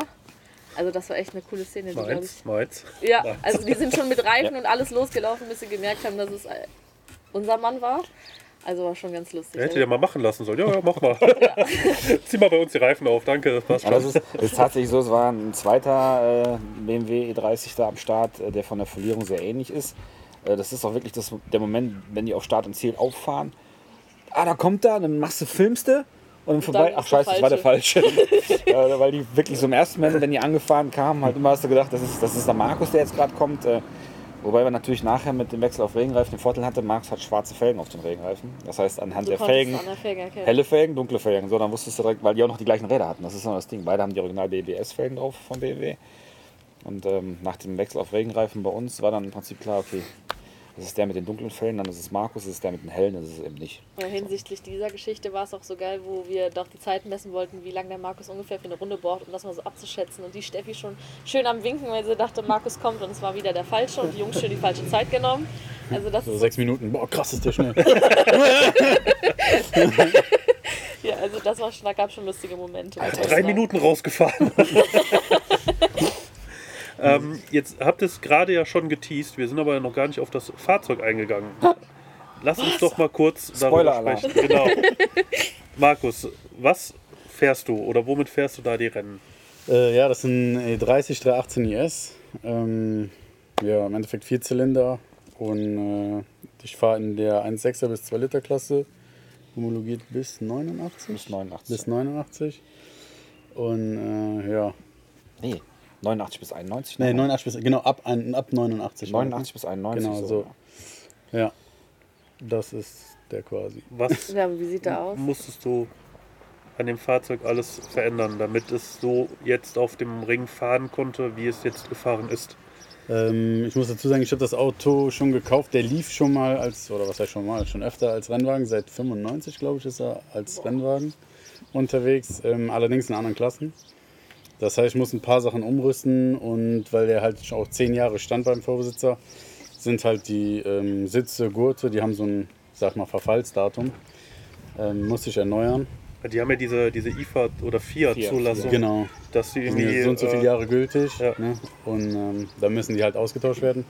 Also 0.75 0.91
das 0.91 1.09
war 1.09 1.17
echt 1.17 1.31
eine 1.31 1.41
coole 1.41 1.63
Szene, 1.63 1.93
die 1.93 1.99
ich 1.99 2.05
meins, 2.05 2.45
meins. 2.45 2.83
ja, 3.01 3.23
also 3.41 3.65
die 3.65 3.73
sind 3.75 3.95
schon 3.95 4.09
mit 4.09 4.23
Reifen 4.25 4.57
und 4.57 4.65
alles 4.65 4.91
losgelaufen, 4.91 5.47
bis 5.47 5.61
sie 5.61 5.67
gemerkt 5.67 6.05
haben, 6.05 6.17
dass 6.17 6.29
es 6.29 6.45
äh, 6.45 6.67
unser 7.31 7.57
Mann 7.57 7.81
war. 7.81 8.03
Also 8.65 8.83
war 8.83 8.95
schon 8.95 9.13
ganz 9.13 9.31
lustig. 9.31 9.61
Hätte 9.61 9.79
ja 9.79 9.85
mal 9.85 9.99
machen 9.99 10.23
lassen 10.23 10.43
sollen. 10.43 10.57
Ja, 10.57 10.67
ja, 10.67 10.79
mach 10.81 10.99
mal. 10.99 11.15
Zieh 12.25 12.39
mal 12.39 12.49
bei 12.49 12.59
uns 12.59 12.71
die 12.71 12.79
Reifen 12.79 13.07
auf, 13.07 13.23
danke, 13.23 13.61
das 13.67 13.83
schon. 13.83 13.91
das 13.91 14.05
ist, 14.05 14.15
das 14.15 14.41
ist 14.41 14.55
tatsächlich 14.55 14.89
so, 14.89 14.99
es 14.99 15.09
war 15.09 15.31
ein 15.31 15.53
zweiter 15.53 16.57
äh, 16.57 16.81
BMW 16.83 17.31
E30 17.31 17.75
da 17.77 17.87
am 17.87 17.95
Start, 17.95 18.39
äh, 18.39 18.51
der 18.51 18.63
von 18.63 18.79
der 18.79 18.87
Verlierung 18.87 19.23
sehr 19.23 19.39
ähnlich 19.39 19.69
ist. 19.69 19.95
Äh, 20.45 20.55
das 20.55 20.73
ist 20.73 20.85
auch 20.85 20.93
wirklich 20.93 21.13
das, 21.13 21.33
der 21.51 21.59
Moment, 21.59 21.95
wenn 22.13 22.25
die 22.25 22.33
auf 22.33 22.43
Start 22.43 22.65
und 22.65 22.73
Ziel 22.75 22.95
auffahren. 22.97 23.53
Ah, 24.31 24.45
da 24.45 24.53
kommt 24.53 24.83
er, 24.85 24.99
dann 24.99 25.19
machst 25.19 25.41
du, 25.41 25.45
filmst 25.45 25.87
du 25.87 26.05
Und 26.45 26.63
vorbei, 26.63 26.89
dann 26.89 26.99
ach 26.99 27.07
scheiße, 27.07 27.31
das 27.31 27.41
war 27.41 27.49
der 27.49 27.57
falsche. 27.57 27.99
äh, 28.65 28.99
weil 28.99 29.11
die 29.11 29.25
wirklich 29.33 29.57
so 29.57 29.65
im 29.65 29.73
ersten 29.73 30.01
Moment, 30.01 30.21
wenn 30.21 30.31
die 30.31 30.39
angefahren 30.39 30.91
kamen, 30.91 31.23
halt 31.23 31.35
immer 31.35 31.51
hast 31.51 31.63
du 31.63 31.69
gedacht, 31.69 31.91
das 31.91 32.01
ist, 32.01 32.21
das 32.21 32.35
ist 32.35 32.45
der 32.45 32.53
Markus, 32.53 32.91
der 32.91 33.01
jetzt 33.01 33.15
gerade 33.15 33.33
kommt. 33.33 33.65
Äh, 33.65 33.81
wobei 34.43 34.63
wir 34.63 34.71
natürlich 34.71 35.03
nachher 35.03 35.31
mit 35.31 35.51
dem 35.53 35.61
Wechsel 35.61 35.81
auf 35.81 35.95
Regenreifen 35.95 36.31
den 36.31 36.39
Vorteil 36.39 36.65
hatte, 36.65 36.81
Markus 36.81 37.11
hat 37.11 37.21
schwarze 37.21 37.55
Felgen 37.55 37.79
auf 37.79 37.89
den 37.89 38.01
Regenreifen. 38.01 38.49
Das 38.65 38.77
heißt, 38.77 39.01
anhand 39.01 39.27
Du 39.27 39.31
der 39.31 39.39
Felgen, 39.39 39.75
an 39.75 39.85
der 39.85 39.95
Felge 39.95 40.21
erkennen. 40.21 40.45
helle 40.45 40.63
Felgen, 40.65 40.95
dunkle 40.95 41.19
Felgen. 41.19 41.47
So, 41.49 41.57
dann 41.57 41.71
wusstest 41.71 41.97
du 41.97 42.03
direkt, 42.03 42.23
weil 42.23 42.35
die 42.35 42.43
auch 42.43 42.47
noch 42.49 42.57
die 42.57 42.65
gleichen 42.65 42.85
Räder 42.85 43.07
hatten. 43.07 43.23
Das 43.23 43.33
ist 43.33 43.45
noch 43.45 43.55
das 43.55 43.67
Ding. 43.67 43.85
Beide 43.85 44.03
haben 44.03 44.13
die 44.13 44.19
original 44.19 44.49
BBS-Felgen 44.49 45.15
drauf 45.15 45.35
von 45.47 45.59
BMW. 45.61 45.95
Und 46.83 47.05
ähm, 47.07 47.37
nach 47.41 47.55
dem 47.55 47.77
Wechsel 47.79 47.99
auf 47.99 48.13
Regenreifen 48.13 48.61
bei 48.61 48.69
uns 48.69 49.01
war 49.01 49.09
dann 49.09 49.23
im 49.23 49.31
Prinzip 49.31 49.59
klar, 49.59 49.79
okay, 49.79 50.03
das 50.77 50.87
ist 50.87 50.97
der 50.97 51.05
mit 51.05 51.15
den 51.15 51.25
dunklen 51.25 51.49
Fällen, 51.49 51.77
dann 51.77 51.85
ist 51.87 51.99
es 51.99 52.11
Markus, 52.11 52.43
das 52.43 52.51
ist 52.51 52.63
der 52.63 52.71
mit 52.73 52.83
den 52.83 52.89
hellen, 52.89 53.13
das 53.13 53.23
ist 53.25 53.39
es 53.39 53.45
eben 53.45 53.55
nicht. 53.55 53.81
Ja, 54.01 54.07
hinsichtlich 54.07 54.61
dieser 54.61 54.89
Geschichte 54.89 55.31
war 55.31 55.43
es 55.43 55.53
auch 55.53 55.63
so 55.63 55.77
geil, 55.77 56.01
wo 56.03 56.25
wir 56.27 56.49
doch 56.49 56.67
die 56.67 56.79
Zeit 56.79 57.05
messen 57.05 57.31
wollten, 57.31 57.63
wie 57.63 57.71
lange 57.71 57.87
der 57.89 57.97
Markus 57.97 58.27
ungefähr 58.27 58.59
für 58.59 58.65
eine 58.65 58.75
Runde 58.75 58.97
braucht, 58.97 59.25
um 59.25 59.31
das 59.31 59.45
mal 59.45 59.53
so 59.53 59.61
abzuschätzen. 59.63 60.25
Und 60.25 60.35
die 60.35 60.41
Steffi 60.41 60.73
schon 60.73 60.97
schön 61.25 61.47
am 61.47 61.63
Winken, 61.63 61.87
weil 61.87 62.03
sie 62.03 62.15
dachte, 62.15 62.41
Markus 62.41 62.77
kommt 62.79 63.01
und 63.01 63.11
es 63.11 63.21
war 63.21 63.33
wieder 63.35 63.53
der 63.53 63.63
falsche 63.63 64.01
und 64.01 64.13
die 64.13 64.19
Jungs 64.19 64.37
schön 64.39 64.49
die 64.49 64.57
falsche 64.57 64.85
Zeit 64.89 65.09
genommen. 65.09 65.47
Also 65.89 66.09
das 66.09 66.25
So 66.25 66.33
ist 66.33 66.39
sechs 66.41 66.57
Minuten. 66.57 66.91
Boah, 66.91 67.09
krass 67.09 67.31
ist 67.33 67.45
der 67.45 67.53
schnell. 67.53 67.73
ja, 71.03 71.15
also 71.21 71.39
das 71.39 71.59
war 71.59 71.71
schon, 71.71 71.85
da 71.85 71.93
gab 71.93 72.11
schon 72.11 72.25
lustige 72.25 72.57
Momente. 72.57 72.99
ich 72.99 73.19
Drei. 73.21 73.43
Minuten 73.43 73.77
rausgefahren. 73.77 74.51
ähm, 76.99 77.39
jetzt 77.51 77.79
habt 77.79 78.01
ihr 78.01 78.05
es 78.05 78.21
gerade 78.21 78.53
ja 78.53 78.65
schon 78.65 78.89
geteased, 78.89 79.37
wir 79.37 79.47
sind 79.47 79.59
aber 79.59 79.79
noch 79.79 79.93
gar 79.93 80.07
nicht 80.07 80.19
auf 80.19 80.29
das 80.29 80.51
Fahrzeug 80.57 81.03
eingegangen. 81.03 81.49
Lass 82.43 82.59
uns 82.59 82.77
doch 82.79 82.97
mal 82.97 83.09
kurz 83.09 83.51
darüber 83.59 84.17
sprechen. 84.17 84.47
Genau. 84.47 84.67
Markus, 85.77 86.27
was 86.57 86.93
fährst 87.29 87.67
du 87.67 87.75
oder 87.75 88.05
womit 88.05 88.29
fährst 88.29 88.57
du 88.57 88.61
da 88.61 88.77
die 88.77 88.87
Rennen? 88.87 89.19
Äh, 89.67 89.95
ja, 89.95 90.07
das 90.07 90.21
sind 90.21 90.57
E30 90.57 91.23
318 91.23 91.71
IS. 91.71 92.15
Ähm, 92.43 93.09
ja, 93.61 93.85
im 93.85 93.95
Endeffekt 93.95 94.25
vier 94.25 94.41
Zylinder. 94.41 94.99
Und 95.37 96.19
äh, 96.19 96.23
ich 96.63 96.75
fahre 96.75 96.97
in 96.97 97.17
der 97.17 97.45
1,6er 97.45 97.87
bis 97.87 98.03
2 98.05 98.17
Liter 98.17 98.41
Klasse. 98.41 98.85
Homologiert 99.55 100.01
bis 100.09 100.41
89. 100.41 101.07
Bis 101.07 101.29
89. 101.29 101.77
Bis 101.77 101.87
89. 101.87 102.61
Und 103.55 103.97
äh, 103.97 104.51
ja. 104.51 104.73
Nee, 105.41 105.61
89 106.05 106.39
bis 106.39 106.53
91. 106.53 106.99
Nee, 106.99 107.05
ne? 107.07 107.13
89 107.15 107.45
bis, 107.45 107.63
genau, 107.63 107.79
ab, 107.79 108.01
ein, 108.05 108.35
ab 108.35 108.53
89. 108.53 109.11
89 109.11 109.53
bis 109.53 109.65
91. 109.65 110.03
Genau, 110.03 110.23
so. 110.25 110.45
Ja. 111.31 111.51
Das 112.39 112.73
ist 112.73 113.17
der 113.31 113.41
quasi. 113.43 113.83
Was 113.89 114.29
Ja, 114.33 114.45
aber 114.45 114.59
wie 114.59 114.65
sieht 114.65 114.85
der 114.85 115.01
aus? 115.01 115.17
musstest 115.17 115.65
du 115.65 115.87
an 116.77 116.85
dem 116.87 116.97
Fahrzeug 116.97 117.39
alles 117.45 117.81
verändern, 117.91 118.37
damit 118.37 118.71
es 118.71 118.99
so 118.99 119.29
jetzt 119.43 119.77
auf 119.77 119.95
dem 119.95 120.23
Ring 120.23 120.45
fahren 120.45 120.91
konnte, 120.91 121.35
wie 121.37 121.47
es 121.47 121.63
jetzt 121.63 121.89
gefahren 121.89 122.29
ist? 122.29 122.57
Ähm, 123.07 123.65
ich 123.65 123.75
muss 123.75 123.87
dazu 123.87 124.09
sagen, 124.09 124.21
ich 124.23 124.31
habe 124.31 124.39
das 124.39 124.53
Auto 124.53 125.11
schon 125.11 125.31
gekauft. 125.31 125.73
Der 125.73 125.83
lief 125.83 126.11
schon 126.11 126.33
mal 126.33 126.57
als, 126.57 126.89
oder 126.91 127.07
was 127.07 127.19
heißt 127.19 127.31
schon 127.31 127.45
mal, 127.45 127.65
schon 127.65 127.83
öfter 127.83 128.11
als 128.11 128.29
Rennwagen. 128.29 128.65
Seit 128.65 128.89
95, 128.89 129.57
glaube 129.59 129.77
ich, 129.77 129.85
ist 129.85 130.01
er 130.01 130.21
als 130.33 130.63
Rennwagen 130.65 131.13
unterwegs. 131.71 132.41
Ähm, 132.43 132.69
allerdings 132.69 133.09
in 133.09 133.15
anderen 133.15 133.35
Klassen. 133.35 133.73
Das 134.59 134.77
heißt, 134.77 134.95
ich 134.95 134.99
muss 134.99 135.13
ein 135.13 135.19
paar 135.19 135.41
Sachen 135.41 135.63
umrüsten 135.63 136.37
und 136.37 136.85
weil 136.91 137.07
der 137.07 137.21
halt 137.21 137.43
schon 137.45 137.57
auch 137.59 137.67
zehn 137.69 137.93
Jahre 137.93 138.19
stand 138.19 138.45
beim 138.45 138.61
Vorbesitzer, 138.61 139.17
sind 139.77 140.03
halt 140.05 140.27
die 140.27 140.59
ähm, 140.59 141.07
Sitze, 141.07 141.49
Gurte, 141.51 141.89
die 141.89 142.01
haben 142.01 142.13
so 142.13 142.23
ein, 142.23 142.47
sag 142.73 142.95
mal, 142.95 143.05
Verfallsdatum. 143.05 143.91
Ähm, 144.79 145.07
muss 145.07 145.27
ich 145.27 145.37
erneuern. 145.37 145.87
Die 146.31 146.41
haben 146.41 146.49
ja 146.49 146.55
diese, 146.55 146.91
diese 146.91 147.09
IFA 147.09 147.49
oder 147.61 147.79
Fiat-Zulassung, 147.79 148.71
Genau. 148.71 149.07
dass 149.31 149.53
sie 149.53 149.59
Die 149.61 149.69
sind 149.69 149.79
irgendwie. 149.79 149.97
ja 149.97 150.03
so 150.05 150.09
und 150.09 150.19
so 150.19 150.27
viele 150.27 150.41
äh, 150.41 150.45
Jahre 150.45 150.65
gültig. 150.67 151.11
ja. 151.19 151.33
Ne? 151.37 151.53
Und 151.85 152.15
ähm, 152.15 152.49
da 152.59 152.69
müssen 152.69 152.97
die 152.97 153.03
halt 153.03 153.15
ausgetauscht 153.15 153.61
werden. 153.61 153.85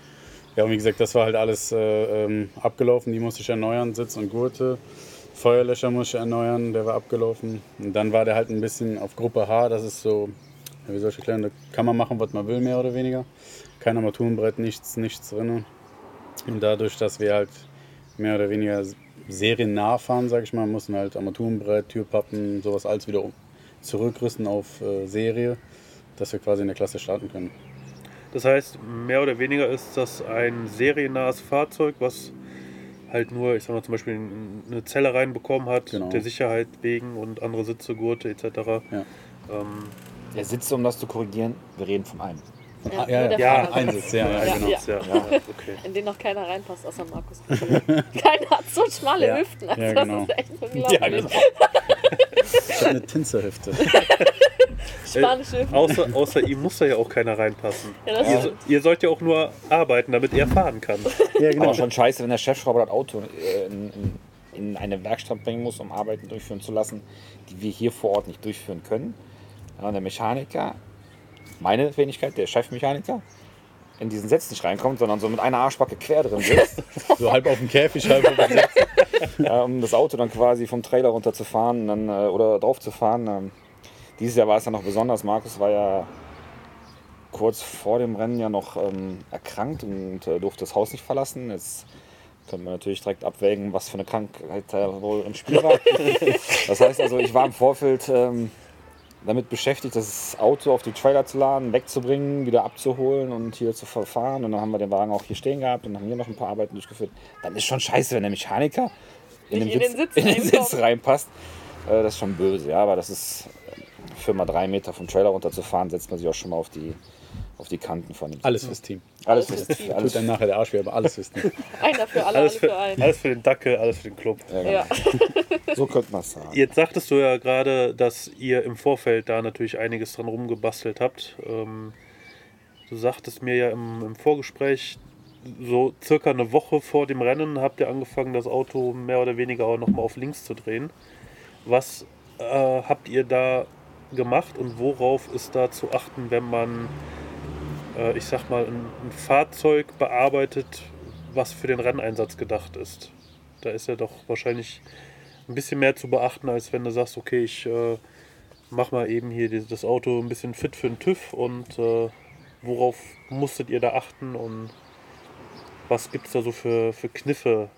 Ja, 0.56 0.64
und 0.66 0.72
wie 0.72 0.76
gesagt, 0.76 1.00
das 1.00 1.16
war 1.16 1.26
halt 1.26 1.36
alles 1.36 1.72
äh, 1.72 1.78
ähm, 2.26 2.50
abgelaufen. 2.62 3.14
Die 3.14 3.20
musste 3.20 3.42
ich 3.42 3.50
erneuern, 3.50 3.94
Sitz 3.94 4.18
und 4.18 4.30
Gurte. 4.30 4.78
Feuerlöscher 5.34 5.92
musste 5.92 6.18
ich 6.18 6.22
erneuern, 6.22 6.74
der 6.74 6.86
war 6.86 6.96
abgelaufen. 6.96 7.62
Und 7.80 7.94
dann 7.94 8.12
war 8.12 8.26
der 8.26 8.36
halt 8.36 8.50
ein 8.50 8.62
bisschen 8.62 8.98
auf 8.98 9.16
Gruppe 9.16 9.48
H. 9.48 9.70
Das 9.70 9.84
ist 9.84 10.02
so, 10.02 10.30
ja, 10.88 10.94
wie 10.94 11.00
soll 11.00 11.10
ich 11.10 11.18
erklären, 11.18 11.42
da 11.42 11.50
kann 11.72 11.86
man 11.86 11.98
machen, 11.98 12.20
was 12.20 12.34
man 12.34 12.48
will, 12.48 12.60
mehr 12.62 12.80
oder 12.80 12.94
weniger. 12.94 13.25
Kein 13.80 13.98
Armaturenbrett, 13.98 14.60
nichts, 14.60 14.98
nichts 14.98 15.30
drin. 15.30 15.65
Und 16.48 16.62
dadurch, 16.62 16.98
dass 16.98 17.20
wir 17.20 17.34
halt 17.34 17.50
mehr 18.18 18.36
oder 18.36 18.50
weniger 18.50 18.84
seriennah 19.27 19.98
fahren, 19.98 20.30
sag 20.30 20.44
ich 20.44 20.54
mal, 20.54 20.68
mussten 20.68 20.96
halt 20.96 21.15
Armaturenbrett, 21.15 21.89
Türpappen, 21.89 22.62
sowas 22.62 22.86
alles 22.86 23.08
wieder 23.08 23.24
zurückrüsten 23.82 24.48
auf 24.48 24.82
äh, 24.82 25.06
Serie, 25.08 25.58
dass 26.18 26.34
wir 26.34 26.39
quasi 26.39 26.62
in 26.62 26.68
der 26.68 26.75
Klasse 26.75 27.00
starten 27.00 27.32
können. 27.32 27.51
Das 28.34 28.46
heißt, 28.46 28.80
mehr 28.84 29.22
oder 29.24 29.39
weniger 29.39 29.70
ist 29.70 29.96
das 29.96 30.22
ein 30.22 30.68
seriennahes 30.68 31.39
Fahrzeug, 31.39 31.96
was 32.00 32.32
halt 33.12 33.32
nur, 33.32 33.56
ich 33.56 33.63
sag 33.63 33.74
mal 33.74 33.84
zum 33.84 33.94
Beispiel 33.94 34.20
eine 34.70 34.84
Zelle 34.84 35.13
reinbekommen 35.13 35.70
hat, 35.70 35.92
Genau. 35.92 36.10
der 36.10 36.22
Sicherheit 36.22 36.68
wegen 36.82 37.15
und 37.15 37.42
andere 37.42 37.63
Sitze, 37.63 37.96
Gurte 37.96 38.30
etc. 38.30 38.44
Ja. 38.92 39.06
Ähm, 39.50 39.86
Der 40.36 40.46
Sitz, 40.46 40.72
um 40.72 40.84
das 40.84 41.00
zu 41.00 41.08
korrigieren, 41.08 41.56
wir 41.77 41.88
reden 41.88 42.06
vom 42.06 42.22
einen. 42.22 42.42
Ja, 42.92 43.00
Ah, 43.01 43.10
ja, 43.10 43.22
ja, 43.32 43.32
ja, 43.32 43.38
ja, 43.38 43.63
Ja, 43.63 44.54
genau. 44.54 44.68
ja. 44.68 44.77
ja, 44.86 45.00
ja, 45.00 45.25
okay. 45.25 45.75
In 45.86 45.94
den 45.96 46.06
noch 46.06 46.20
keiner 46.20 46.48
reinpasst, 46.48 46.86
außer 46.86 47.04
Markus. 47.06 47.42
keiner 47.48 48.50
hat 48.51 48.63
so 48.72 48.84
schmale 48.92 49.27
Ja. 49.27 49.38
Hüften. 49.38 49.70
Also 49.70 49.82
Ja, 49.82 49.94
genau. 49.94 50.25
Das 50.25 50.30
ist 50.30 50.38
echt 50.38 50.51
unglaublich. 50.62 51.00
Ja, 51.01 51.10
genau. 51.10 51.30
Ich 52.70 52.75
habe 52.82 52.89
eine 52.92 53.01
Tinzerhüfte. 53.01 53.72
Spanische 55.08 55.60
Hüften. 55.62 55.74
Außer, 55.75 56.08
außer 56.13 56.42
ihm 56.42 56.62
muss 56.62 56.77
da 56.77 56.86
ja 56.86 56.96
auch 56.98 57.10
keiner 57.10 57.38
reinpassen. 57.38 57.96
Ja, 58.06 58.20
das 58.22 58.27
Ihr, 58.46 58.54
ihr 58.68 58.82
sollt 58.82 59.01
ja 59.01 59.10
auch 59.10 59.22
nur 59.22 59.51
arbeiten, 59.70 60.12
damit 60.12 60.34
er 60.34 60.48
fahren 60.48 60.80
kann. 60.82 61.00
Ja, 61.39 61.50
genau. 61.51 61.65
Aber 61.65 61.74
schon 61.74 61.89
scheiße, 61.89 62.22
wenn 62.22 62.30
der 62.30 62.38
Chefschrauber 62.38 62.82
das 62.82 62.89
Auto 62.89 63.20
äh, 63.22 63.65
in, 63.65 63.92
in, 63.94 64.20
in 64.54 64.77
eine 64.77 65.04
Werkstatt 65.04 65.44
bringen 65.44 65.63
muss, 65.63 65.80
um 65.80 65.92
Arbeiten 65.92 66.27
durchführen 66.27 66.62
zu 66.62 66.72
lassen, 66.72 67.01
die 67.50 67.62
wir 67.62 67.72
hier 67.72 67.92
vor 67.92 68.12
Ort 68.12 68.27
nicht 68.27 68.44
durchführen 68.46 68.84
können. 68.88 69.13
Ja, 69.79 69.88
und 69.88 69.94
der 69.94 70.01
Mechaniker, 70.01 70.75
meine 71.60 71.96
Wenigkeit, 71.98 72.38
der 72.38 72.48
Chefmechaniker, 72.48 73.22
in 74.00 74.10
diesen 74.10 74.27
Sitz 74.27 74.50
nicht 74.50 74.63
reinkommt, 74.63 75.00
sondern 75.00 75.20
so 75.20 75.29
mit 75.29 75.39
einer 75.39 75.58
Arschbacke 75.58 75.96
quer 75.96 76.24
drin 76.24 76.41
sitzt, 76.41 76.84
So 77.17 77.32
halb 77.32 77.48
auf 77.48 77.58
dem 77.58 77.70
Käfig, 77.70 78.10
halb 78.10 78.25
auf 78.25 78.36
dem 78.36 78.58
Sitz. 78.58 79.38
ja, 79.38 79.63
um 79.63 79.82
das 79.82 79.94
Auto 79.94 80.17
dann 80.17 80.29
quasi 80.29 80.67
vom 80.67 80.84
Trailer 80.84 81.10
runterzufahren 81.10 81.88
dann, 81.88 82.10
äh, 82.10 82.27
oder 82.27 82.60
drauf 82.60 82.79
zu 82.79 82.91
fahren. 82.91 83.27
Ähm, 83.27 83.51
dieses 84.20 84.36
Jahr 84.36 84.48
war 84.48 84.58
es 84.58 84.65
ja 84.65 84.72
noch 84.72 84.84
besonders. 84.84 85.24
Markus 85.24 85.60
war 85.60 85.70
ja 85.70 86.08
kurz 87.32 87.62
vor 87.62 88.00
dem 88.00 88.15
Rennen 88.15 88.39
ja 88.39 88.50
noch 88.50 88.77
ähm, 88.77 89.20
erkrankt 89.32 89.84
und 89.84 90.25
äh, 90.27 90.39
durfte 90.39 90.62
das 90.62 90.75
Haus 90.75 90.91
nicht 90.91 91.03
verlassen. 91.03 91.51
Jetzt 91.51 91.86
können 92.50 92.63
wir 92.63 92.72
natürlich 92.72 93.01
direkt 93.01 93.24
abwägen, 93.24 93.74
was 93.74 93.89
für 93.89 93.96
eine 93.96 94.05
Krankheit 94.05 94.65
da 94.67 95.01
wohl 95.01 95.22
im 95.22 95.34
Spiel 95.34 95.62
war. 95.62 95.79
das 96.67 96.79
heißt 96.79 97.01
also, 97.01 97.17
ich 97.17 97.34
war 97.34 97.46
im 97.46 97.53
Vorfeld 97.53 98.10
ähm, 98.10 98.51
damit 99.25 99.50
beschäftigt, 99.50 99.96
das 99.96 100.38
Auto 100.39 100.72
auf 100.74 100.84
die 100.84 100.91
Trailer 100.91 101.25
zu 101.25 101.38
laden, 101.38 101.74
wegzubringen, 101.74 102.46
wieder 102.46 102.63
abzuholen 102.63 103.32
und 103.32 103.55
hier 103.55 103.74
zu 103.74 103.86
verfahren. 103.86 104.44
Und 104.44 104.51
dann 104.51 104.62
haben 104.62 104.72
wir 104.72 104.77
den 104.77 104.91
Wagen 104.91 105.12
auch 105.12 105.24
hier 105.24 105.36
stehen 105.36 105.60
gehabt 105.60 105.86
und 105.86 105.96
haben 105.96 106.05
hier 106.05 106.15
noch 106.15 106.27
ein 106.27 106.36
paar 106.36 106.50
Arbeiten 106.50 106.75
durchgeführt. 106.75 107.12
Dann 107.44 107.55
ist 107.55 107.65
schon 107.65 107.79
scheiße, 107.79 108.15
wenn 108.15 108.24
der 108.24 108.29
Mechaniker 108.29 108.91
in 109.50 109.60
den, 109.60 109.70
in 109.70 109.79
Sitz, 109.79 109.91
den 109.91 109.98
Sitz 109.98 110.15
in 110.15 110.25
den 110.25 110.44
Sitz 110.44 110.74
reinpasst. 110.79 111.27
Äh, 111.88 112.03
das 112.03 112.13
ist 112.13 112.20
schon 112.20 112.36
böse, 112.36 112.70
ja, 112.70 112.84
aber 112.84 112.96
das 112.96 113.10
ist 113.10 113.48
äh, 113.75 113.82
für 114.15 114.34
mal 114.34 114.46
drei 114.46 114.67
Meter 114.67 114.94
vom 114.94 115.08
Trailer 115.08 115.29
runterzufahren, 115.29 115.89
setzt 115.89 116.10
man 116.10 116.20
sich 116.20 116.27
auch 116.27 116.34
schon 116.34 116.51
mal 116.51 116.58
auf 116.58 116.70
die, 116.70 116.94
auf 117.58 117.68
die 117.70 117.78
Kanten 117.78 118.14
von 118.14 118.32
dem 118.32 118.40
Alles 118.44 118.66
fürs 118.66 118.82
Team. 118.82 119.02
Alles, 119.26 119.48
fürs- 119.48 119.68
Team. 119.68 119.92
alles 119.94 120.12
Tut 120.12 120.20
einem 120.20 120.28
nachher 120.28 120.48
der 120.48 120.58
Arsch 120.58 120.74
weh, 120.74 120.80
aber 120.80 120.94
alles 120.94 121.16
fürs 121.16 121.32
Team. 121.32 121.52
Einer 121.82 122.06
für 122.08 122.20
alle, 122.26 122.28
alle 122.28 122.38
Alles 122.40 122.54
für 122.56 122.68
für, 122.68 122.78
einen. 122.78 123.02
alles 123.02 123.18
für 123.18 123.30
den 123.30 123.44
Dackel, 123.44 123.78
alles 123.78 123.98
für 124.00 124.10
den 124.10 124.18
Club. 124.18 124.40
Ja, 124.52 124.62
genau. 124.62 124.72
Ja. 124.72 124.86
So 125.76 125.86
könnte 125.88 126.12
man 126.12 126.22
es 126.22 126.32
sagen. 126.32 126.50
Jetzt 126.54 126.76
sagtest 126.76 127.10
du 127.12 127.16
ja 127.16 127.38
gerade, 127.38 127.96
dass 127.96 128.30
ihr 128.38 128.64
im 128.64 128.76
Vorfeld 128.76 129.30
da 129.30 129.42
natürlich 129.42 129.80
einiges 129.80 130.14
dran 130.14 130.28
rumgebastelt 130.28 131.00
habt. 131.02 131.36
Ähm, 131.46 131.94
du 132.90 132.98
sagtest 132.98 133.42
mir 133.42 133.56
ja 133.56 133.70
im, 133.72 134.04
im 134.06 134.16
Vorgespräch, 134.16 134.98
so 135.62 135.94
circa 136.04 136.32
eine 136.32 136.52
Woche 136.52 136.82
vor 136.82 137.08
dem 137.08 137.22
Rennen 137.22 137.60
habt 137.62 137.80
ihr 137.80 137.88
angefangen, 137.88 138.34
das 138.34 138.48
Auto 138.48 138.94
mehr 138.94 139.20
oder 139.22 139.38
weniger 139.38 139.66
auch 139.66 139.78
nochmal 139.78 140.04
auf 140.04 140.18
links 140.18 140.44
zu 140.44 140.56
drehen. 140.56 140.90
Was 141.66 142.06
äh, 142.40 142.44
habt 142.44 143.08
ihr 143.10 143.24
da 143.24 143.66
gemacht 144.14 144.58
und 144.58 144.80
worauf 144.80 145.34
ist 145.34 145.56
da 145.56 145.70
zu 145.72 145.92
achten, 145.92 146.30
wenn 146.30 146.44
man, 146.44 146.88
äh, 147.98 148.18
ich 148.18 148.25
sag 148.25 148.50
mal, 148.50 148.66
ein, 148.66 148.86
ein 149.04 149.12
Fahrzeug 149.12 149.98
bearbeitet, 149.98 150.84
was 151.34 151.52
für 151.54 151.68
den 151.68 151.80
Renneinsatz 151.80 152.38
gedacht 152.38 152.78
ist? 152.78 153.12
Da 153.62 153.72
ist 153.72 153.88
ja 153.88 153.96
doch 153.96 154.12
wahrscheinlich 154.28 154.82
ein 155.48 155.56
bisschen 155.56 155.80
mehr 155.80 155.96
zu 155.96 156.10
beachten, 156.10 156.50
als 156.50 156.74
wenn 156.74 156.84
du 156.84 156.92
sagst, 156.92 157.18
okay, 157.18 157.44
ich 157.44 157.66
äh, 157.66 157.98
mach 158.70 158.92
mal 158.92 159.10
eben 159.10 159.32
hier 159.32 159.50
das 159.62 159.86
Auto 159.86 160.20
ein 160.20 160.30
bisschen 160.30 160.54
fit 160.54 160.75
für 160.75 160.88
den 160.88 161.00
TÜV 161.00 161.34
und 161.34 161.78
äh, 161.78 162.10
worauf 162.62 162.98
musstet 163.30 163.70
ihr 163.70 163.80
da 163.80 163.94
achten 163.94 164.36
und 164.36 164.70
was 165.88 166.12
gibt 166.12 166.25
es 166.25 166.34
da 166.34 166.42
so 166.42 166.52
für, 166.52 166.94
für 166.94 167.10
Kniffe 167.10 167.70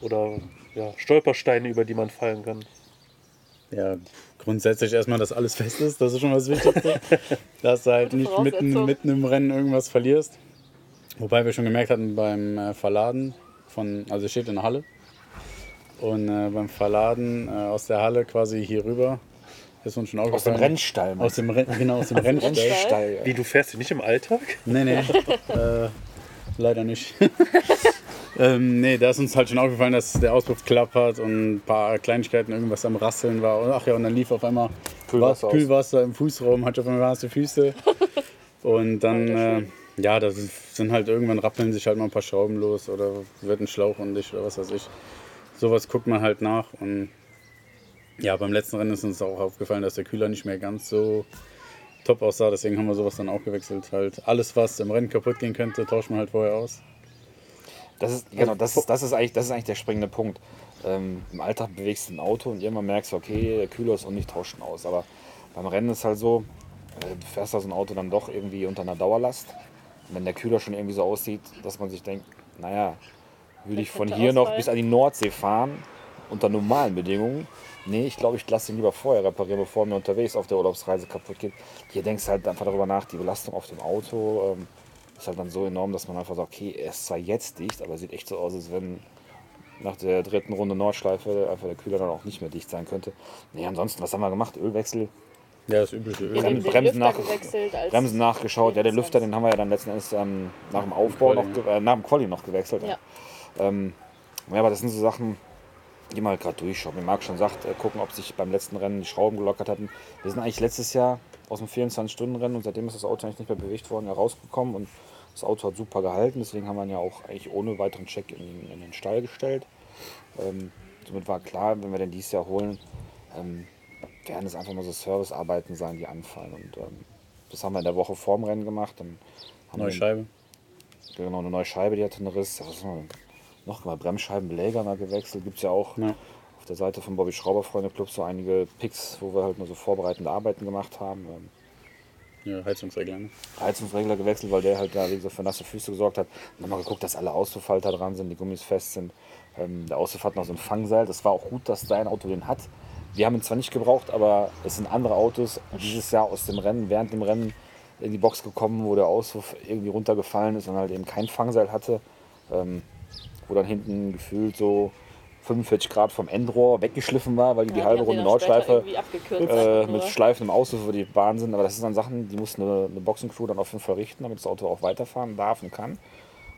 oder 0.00 0.38
ja, 0.74 0.92
Stolpersteine, 0.96 1.68
über 1.68 1.84
die 1.84 1.94
man 1.94 2.10
fallen 2.10 2.44
kann? 2.44 2.64
Ja, 3.70 3.96
grundsätzlich 4.38 4.92
erstmal, 4.92 5.18
dass 5.18 5.32
alles 5.32 5.54
fest 5.54 5.80
ist, 5.80 6.00
das 6.00 6.14
ist 6.14 6.20
schon 6.20 6.32
das 6.32 6.48
Wichtigste. 6.48 7.00
dass 7.62 7.84
du 7.84 7.92
halt 7.92 8.12
nicht 8.12 8.38
mitten, 8.38 8.84
mitten 8.84 9.08
im 9.08 9.24
Rennen 9.24 9.50
irgendwas 9.50 9.88
verlierst. 9.88 10.38
Wobei 11.18 11.44
wir 11.44 11.52
schon 11.52 11.64
gemerkt 11.64 11.90
hatten 11.90 12.14
beim 12.14 12.56
äh, 12.56 12.74
Verladen 12.74 13.34
von, 13.66 14.06
also 14.08 14.26
es 14.26 14.30
steht 14.30 14.48
in 14.48 14.54
der 14.54 14.64
Halle. 14.64 14.84
Und 16.00 16.28
äh, 16.28 16.48
beim 16.50 16.68
Verladen 16.68 17.48
äh, 17.48 17.50
aus 17.50 17.86
der 17.86 18.00
Halle 18.00 18.24
quasi 18.24 18.64
hier 18.64 18.84
rüber 18.84 19.18
ist 19.84 19.96
uns 19.96 20.10
schon 20.10 20.20
Aus 20.20 20.26
dem 20.26 20.34
aufgefallen. 20.34 20.58
Rennstall. 20.58 21.16
Aus 21.18 21.34
dem 21.34 21.50
Renn, 21.50 21.66
genau, 21.78 21.98
aus 21.98 22.08
dem 22.08 22.18
Rennstall. 22.18 22.52
Rennstall. 22.54 23.14
ja. 23.18 23.26
Wie, 23.26 23.34
du 23.34 23.44
fährst 23.44 23.70
hier 23.70 23.78
nicht 23.78 23.90
im 23.90 24.00
Alltag? 24.00 24.40
Nee, 24.64 24.84
nee. 24.84 24.98
äh, 25.48 25.88
leider 26.56 26.84
nicht. 26.84 27.14
ähm, 28.38 28.80
nee, 28.80 28.98
da 28.98 29.10
ist 29.10 29.18
uns 29.18 29.34
halt 29.36 29.48
schon 29.48 29.58
aufgefallen, 29.58 29.92
dass 29.92 30.12
der 30.12 30.32
Auspuff 30.32 30.64
klappert 30.64 31.18
und 31.18 31.54
ein 31.56 31.60
paar 31.60 31.98
Kleinigkeiten, 31.98 32.52
irgendwas 32.52 32.84
am 32.84 32.96
Rasseln 32.96 33.42
war. 33.42 33.60
Und 33.60 33.70
ach 33.72 33.86
ja, 33.86 33.94
und 33.94 34.02
dann 34.04 34.14
lief 34.14 34.30
auf 34.30 34.44
einmal 34.44 34.70
Kühlwasser. 35.08 35.48
Kühlwasser 35.48 36.02
im 36.02 36.14
Fußraum, 36.14 36.64
hatte 36.64 36.80
auf 36.82 36.86
einmal 36.86 37.00
nasse 37.08 37.28
Füße. 37.28 37.74
Und 38.64 39.00
dann, 39.00 39.28
äh, 39.28 39.62
ja, 39.98 40.18
das 40.18 40.36
ist- 40.36 40.74
sind 40.74 40.90
halt 40.90 41.08
irgendwann 41.08 41.38
rappeln 41.38 41.72
sich 41.72 41.86
halt 41.86 41.96
mal 41.96 42.04
ein 42.04 42.10
paar 42.10 42.22
Schrauben 42.22 42.56
los 42.56 42.88
oder 42.88 43.12
wird 43.40 43.60
ein 43.60 43.68
Schlauch 43.68 44.00
undicht 44.00 44.34
oder 44.34 44.44
was 44.44 44.58
weiß 44.58 44.72
ich. 44.72 44.88
Sowas 45.56 45.86
guckt 45.88 46.08
man 46.08 46.20
halt 46.20 46.42
nach 46.42 46.66
und 46.80 47.08
ja, 48.18 48.36
beim 48.36 48.52
letzten 48.52 48.76
Rennen 48.76 48.92
ist 48.92 49.04
uns 49.04 49.22
auch 49.22 49.38
aufgefallen, 49.38 49.82
dass 49.82 49.94
der 49.94 50.02
Kühler 50.04 50.28
nicht 50.28 50.44
mehr 50.44 50.58
ganz 50.58 50.88
so 50.88 51.24
top 52.04 52.20
aussah. 52.20 52.50
Deswegen 52.50 52.76
haben 52.78 52.86
wir 52.88 52.94
sowas 52.96 53.14
dann 53.16 53.28
auch 53.28 53.42
gewechselt. 53.44 53.90
Halt 53.92 54.26
alles, 54.26 54.56
was 54.56 54.80
im 54.80 54.90
Rennen 54.90 55.08
kaputt 55.08 55.38
gehen 55.38 55.52
könnte, 55.52 55.86
tauscht 55.86 56.10
man 56.10 56.18
halt 56.18 56.30
vorher 56.30 56.54
aus. 56.54 56.82
Das 57.98 58.12
ist, 58.12 58.30
genau, 58.30 58.54
das 58.54 58.76
ist, 58.76 58.88
das 58.88 59.02
ist, 59.02 59.12
eigentlich, 59.12 59.32
das 59.32 59.46
ist 59.46 59.50
eigentlich 59.50 59.64
der 59.64 59.74
springende 59.74 60.08
Punkt. 60.08 60.40
Ähm, 60.84 61.24
Im 61.32 61.40
Alltag 61.40 61.74
bewegst 61.74 62.08
du 62.08 62.14
ein 62.14 62.20
Auto 62.20 62.50
und 62.50 62.62
irgendwann 62.62 62.86
merkst 62.86 63.12
du, 63.12 63.16
okay, 63.16 63.56
der 63.56 63.66
Kühler 63.66 63.94
ist 63.94 64.04
und 64.04 64.14
nicht 64.14 64.30
tauschen 64.30 64.62
aus. 64.62 64.86
Aber 64.86 65.04
beim 65.54 65.66
Rennen 65.66 65.90
ist 65.90 66.04
halt 66.04 66.18
so, 66.18 66.44
äh, 67.00 67.14
du 67.14 67.26
fährst 67.26 67.54
da 67.54 67.60
so 67.60 67.68
ein 67.68 67.72
Auto 67.72 67.94
dann 67.94 68.10
doch 68.10 68.28
irgendwie 68.28 68.66
unter 68.66 68.82
einer 68.82 68.94
Dauerlast. 68.94 69.48
Und 70.08 70.14
wenn 70.14 70.24
der 70.24 70.34
Kühler 70.34 70.60
schon 70.60 70.74
irgendwie 70.74 70.94
so 70.94 71.02
aussieht, 71.02 71.40
dass 71.62 71.80
man 71.80 71.90
sich 71.90 72.02
denkt, 72.02 72.24
naja, 72.58 72.94
würde 73.64 73.82
ich 73.82 73.90
von 73.90 74.12
hier 74.12 74.32
noch 74.32 74.54
bis 74.54 74.68
an 74.68 74.76
die 74.76 74.82
Nordsee 74.82 75.30
fahren, 75.30 75.82
unter 76.30 76.48
normalen 76.48 76.94
Bedingungen. 76.94 77.46
Nee, 77.86 78.06
ich 78.06 78.16
glaube, 78.16 78.36
ich 78.36 78.48
lasse 78.48 78.72
ihn 78.72 78.76
lieber 78.76 78.92
vorher 78.92 79.24
reparieren, 79.24 79.60
bevor 79.60 79.86
mir 79.86 79.94
unterwegs 79.96 80.36
auf 80.36 80.46
der 80.46 80.58
Urlaubsreise 80.58 81.06
kaputt 81.06 81.38
geht. 81.38 81.52
Hier 81.90 82.02
denkst 82.02 82.26
du 82.26 82.30
halt 82.30 82.46
einfach 82.46 82.66
darüber 82.66 82.86
nach, 82.86 83.04
die 83.06 83.16
Belastung 83.16 83.54
auf 83.54 83.66
dem 83.66 83.80
Auto 83.80 84.56
ähm, 84.56 84.66
ist 85.18 85.26
halt 85.26 85.38
dann 85.38 85.50
so 85.50 85.66
enorm, 85.66 85.92
dass 85.92 86.08
man 86.08 86.16
einfach 86.16 86.34
sagt, 86.36 86.54
okay, 86.54 86.70
er 86.78 86.90
ist 86.90 87.06
zwar 87.06 87.18
jetzt 87.18 87.58
dicht, 87.58 87.82
aber 87.82 87.98
sieht 87.98 88.12
echt 88.12 88.28
so 88.28 88.38
aus, 88.38 88.54
als 88.54 88.70
wenn 88.70 89.00
nach 89.80 89.96
der 89.96 90.22
dritten 90.22 90.52
Runde 90.52 90.74
Nordschleife 90.74 91.48
einfach 91.50 91.66
der 91.66 91.76
Kühler 91.76 91.98
dann 91.98 92.08
auch 92.08 92.24
nicht 92.24 92.40
mehr 92.40 92.50
dicht 92.50 92.68
sein 92.70 92.84
könnte. 92.86 93.12
Nee, 93.52 93.66
ansonsten, 93.66 94.02
was 94.02 94.12
haben 94.12 94.20
wir 94.20 94.30
gemacht? 94.30 94.56
Ölwechsel, 94.56 95.08
Ja, 95.68 95.80
das 95.80 95.92
übliche 95.92 96.24
Öl. 96.24 96.34
Wir 96.34 96.42
haben 96.44 96.62
Bremsen- 96.62 96.92
den 96.94 96.98
nach- 96.98 97.90
Bremsen 97.90 98.18
nachgeschaut. 98.18 98.74
Ja, 98.76 98.82
der 98.82 98.92
Lüfter, 98.92 99.20
den 99.20 99.34
haben 99.34 99.42
wir 99.42 99.50
ja 99.50 99.56
dann 99.56 99.68
letzten 99.70 99.90
Endes 99.90 100.12
ähm, 100.12 100.50
nach 100.72 100.82
dem 100.82 100.92
Aufbau 100.92 101.34
noch, 101.34 101.44
äh, 101.66 101.78
nach 101.80 101.94
dem 101.94 102.02
Quali 102.02 102.26
noch 102.26 102.42
gewechselt. 102.44 102.82
Ja. 102.84 102.96
Ähm, 103.58 103.92
ja, 104.50 104.60
aber 104.60 104.70
das 104.70 104.80
sind 104.80 104.88
so 104.88 104.98
Sachen, 105.00 105.36
die 106.16 106.20
man 106.22 106.30
halt 106.30 106.40
gerade 106.40 106.56
durchschaut. 106.56 106.96
Wie 106.96 107.02
Marc 107.02 107.22
schon 107.22 107.36
sagt, 107.38 107.64
äh, 107.66 107.74
gucken, 107.78 108.00
ob 108.00 108.10
sich 108.12 108.34
beim 108.34 108.50
letzten 108.50 108.76
Rennen 108.76 109.00
die 109.00 109.06
Schrauben 109.06 109.36
gelockert 109.36 109.68
hatten. 109.68 109.90
Wir 110.22 110.30
sind 110.30 110.40
eigentlich 110.40 110.58
letztes 110.60 110.94
Jahr 110.94 111.20
aus 111.48 111.58
dem 111.60 111.68
24-Stunden-Rennen 111.68 112.56
und 112.56 112.62
seitdem 112.64 112.86
ist 112.88 112.94
das 112.94 113.04
Auto 113.04 113.26
eigentlich 113.26 113.40
nicht 113.40 113.48
mehr 113.48 113.58
bewegt 113.58 113.90
worden, 113.90 114.06
ja, 114.06 114.12
rausgekommen 114.12 114.74
und 114.74 114.88
das 115.32 115.44
Auto 115.44 115.68
hat 115.68 115.76
super 115.76 116.02
gehalten. 116.02 116.40
Deswegen 116.40 116.66
haben 116.68 116.76
wir 116.76 116.84
ihn 116.84 116.90
ja 116.90 116.98
auch 116.98 117.24
eigentlich 117.24 117.50
ohne 117.52 117.78
weiteren 117.78 118.06
Check 118.06 118.32
in, 118.32 118.38
den- 118.38 118.70
in 118.72 118.80
den 118.80 118.92
Stall 118.92 119.22
gestellt. 119.22 119.66
Ähm, 120.38 120.70
somit 121.06 121.26
war 121.28 121.40
klar, 121.40 121.80
wenn 121.82 121.90
wir 121.92 121.98
den 121.98 122.10
dieses 122.10 122.32
Jahr 122.32 122.46
holen, 122.46 122.78
ähm, 123.36 123.66
werden 124.26 124.46
es 124.46 124.54
einfach 124.54 124.72
mal 124.72 124.82
so 124.84 124.92
Servicearbeiten 124.92 125.74
sein, 125.74 125.96
die 125.96 126.06
anfallen. 126.06 126.52
Und 126.54 126.76
ähm, 126.76 127.04
das 127.50 127.64
haben 127.64 127.72
wir 127.72 127.78
in 127.78 127.84
der 127.84 127.96
Woche 127.96 128.14
vorm 128.14 128.44
Rennen 128.44 128.64
gemacht. 128.64 128.94
Dann 128.98 129.18
haben 129.70 129.78
Neue 129.80 129.88
wir 129.88 129.92
Scheibe. 129.94 130.26
Genau, 131.16 131.38
eine 131.38 131.50
neue 131.50 131.64
Scheibe, 131.64 131.96
die 131.96 132.04
hatte 132.04 132.18
einen 132.18 132.28
Riss. 132.28 132.60
Was 132.60 132.84
haben 132.84 132.96
wir 133.02 133.04
noch 133.66 133.84
mal 133.84 133.96
Bremsscheibenbeläger 133.96 134.82
mal 134.84 134.96
gewechselt. 134.96 135.44
Gibt 135.44 135.56
es 135.56 135.62
ja 135.62 135.70
auch 135.70 135.96
Ja. 135.98 136.14
Auf 136.68 136.76
der 136.76 136.86
Seite 136.86 137.00
vom 137.00 137.16
Bobby 137.16 137.32
Schrauber 137.32 137.62
Freunde 137.62 137.88
Club 137.88 138.10
so 138.10 138.22
einige 138.22 138.68
Picks, 138.78 139.16
wo 139.20 139.34
wir 139.34 139.42
halt 139.42 139.56
nur 139.56 139.66
so 139.66 139.74
vorbereitende 139.74 140.30
Arbeiten 140.30 140.66
gemacht 140.66 141.00
haben. 141.00 141.26
Ähm, 141.26 141.48
Ja, 142.44 142.62
Heizungsregler. 142.62 143.18
Ne? 143.18 143.30
Heizungsregler 143.58 144.16
gewechselt, 144.16 144.52
weil 144.52 144.60
der 144.60 144.76
halt 144.76 144.94
da 144.94 145.10
wie 145.10 145.16
gesagt, 145.16 145.34
für 145.34 145.42
nasse 145.42 145.64
Füße 145.64 145.92
gesorgt 145.92 146.18
hat. 146.18 146.26
Dann 146.58 146.68
mal 146.68 146.76
geguckt, 146.76 147.02
dass 147.02 147.16
alle 147.16 147.32
Auspuffhalter 147.32 147.90
dran 147.92 148.16
sind, 148.16 148.28
die 148.28 148.36
Gummis 148.36 148.62
fest 148.62 148.92
sind. 148.92 149.12
Ähm, 149.56 149.86
der 149.86 149.96
Auspuff 149.96 150.24
hat 150.24 150.36
noch 150.36 150.44
so 150.44 150.52
ein 150.52 150.58
Fangseil. 150.58 151.06
Das 151.06 151.24
war 151.24 151.32
auch 151.32 151.48
gut, 151.48 151.66
dass 151.70 151.86
dein 151.86 152.06
Auto 152.06 152.28
den 152.28 152.46
hat. 152.46 152.58
Wir 153.14 153.24
haben 153.24 153.34
ihn 153.34 153.42
zwar 153.42 153.56
nicht 153.56 153.70
gebraucht, 153.70 154.10
aber 154.10 154.50
es 154.62 154.76
sind 154.76 154.92
andere 154.92 155.14
Autos 155.14 155.60
dieses 155.80 156.10
Jahr 156.10 156.24
aus 156.24 156.44
dem 156.44 156.58
Rennen, 156.58 156.90
während 156.90 157.14
dem 157.14 157.22
Rennen 157.22 157.54
in 158.00 158.12
die 158.12 158.18
Box 158.18 158.42
gekommen, 158.42 158.84
wo 158.84 158.94
der 158.94 159.06
Auspuff 159.06 159.56
irgendwie 159.66 159.88
runtergefallen 159.88 160.54
ist 160.56 160.68
und 160.68 160.76
halt 160.76 160.90
eben 160.90 161.06
kein 161.06 161.28
Fangseil 161.28 161.72
hatte. 161.72 162.02
Ähm, 162.52 162.82
wo 163.48 163.54
dann 163.54 163.64
hinten 163.64 164.12
gefühlt 164.12 164.54
so 164.54 164.92
45 165.48 165.88
Grad 165.90 166.12
vom 166.12 166.28
Endrohr 166.28 166.80
weggeschliffen 166.82 167.36
war, 167.36 167.56
weil 167.56 167.66
die 167.66 167.72
die 167.72 167.80
Ja, 167.80 167.86
halbe 167.86 168.00
haben 168.00 168.06
den 168.06 168.18
Runde 168.18 168.22
Nordschleife 168.22 168.84
äh, 169.30 169.86
mit 169.86 170.04
schleifendem 170.04 170.50
Auspuff 170.50 170.82
über 170.84 170.92
die 170.92 171.04
Bahn 171.04 171.38
sind. 171.38 171.54
Aber 171.54 171.62
das 171.62 171.74
sind 171.74 171.84
dann 171.84 171.94
Sachen, 171.94 172.28
die 172.28 172.36
muss 172.36 172.56
eine, 172.56 172.88
eine 172.90 173.00
Boxencrew 173.00 173.46
dann 173.46 173.58
auf 173.58 173.72
jeden 173.72 173.82
Fall 173.82 173.96
richten, 173.96 174.22
damit 174.22 174.38
das 174.38 174.46
Auto 174.46 174.68
auch 174.68 174.82
weiterfahren 174.82 175.36
darf 175.36 175.62
und 175.62 175.72
kann. 175.72 175.98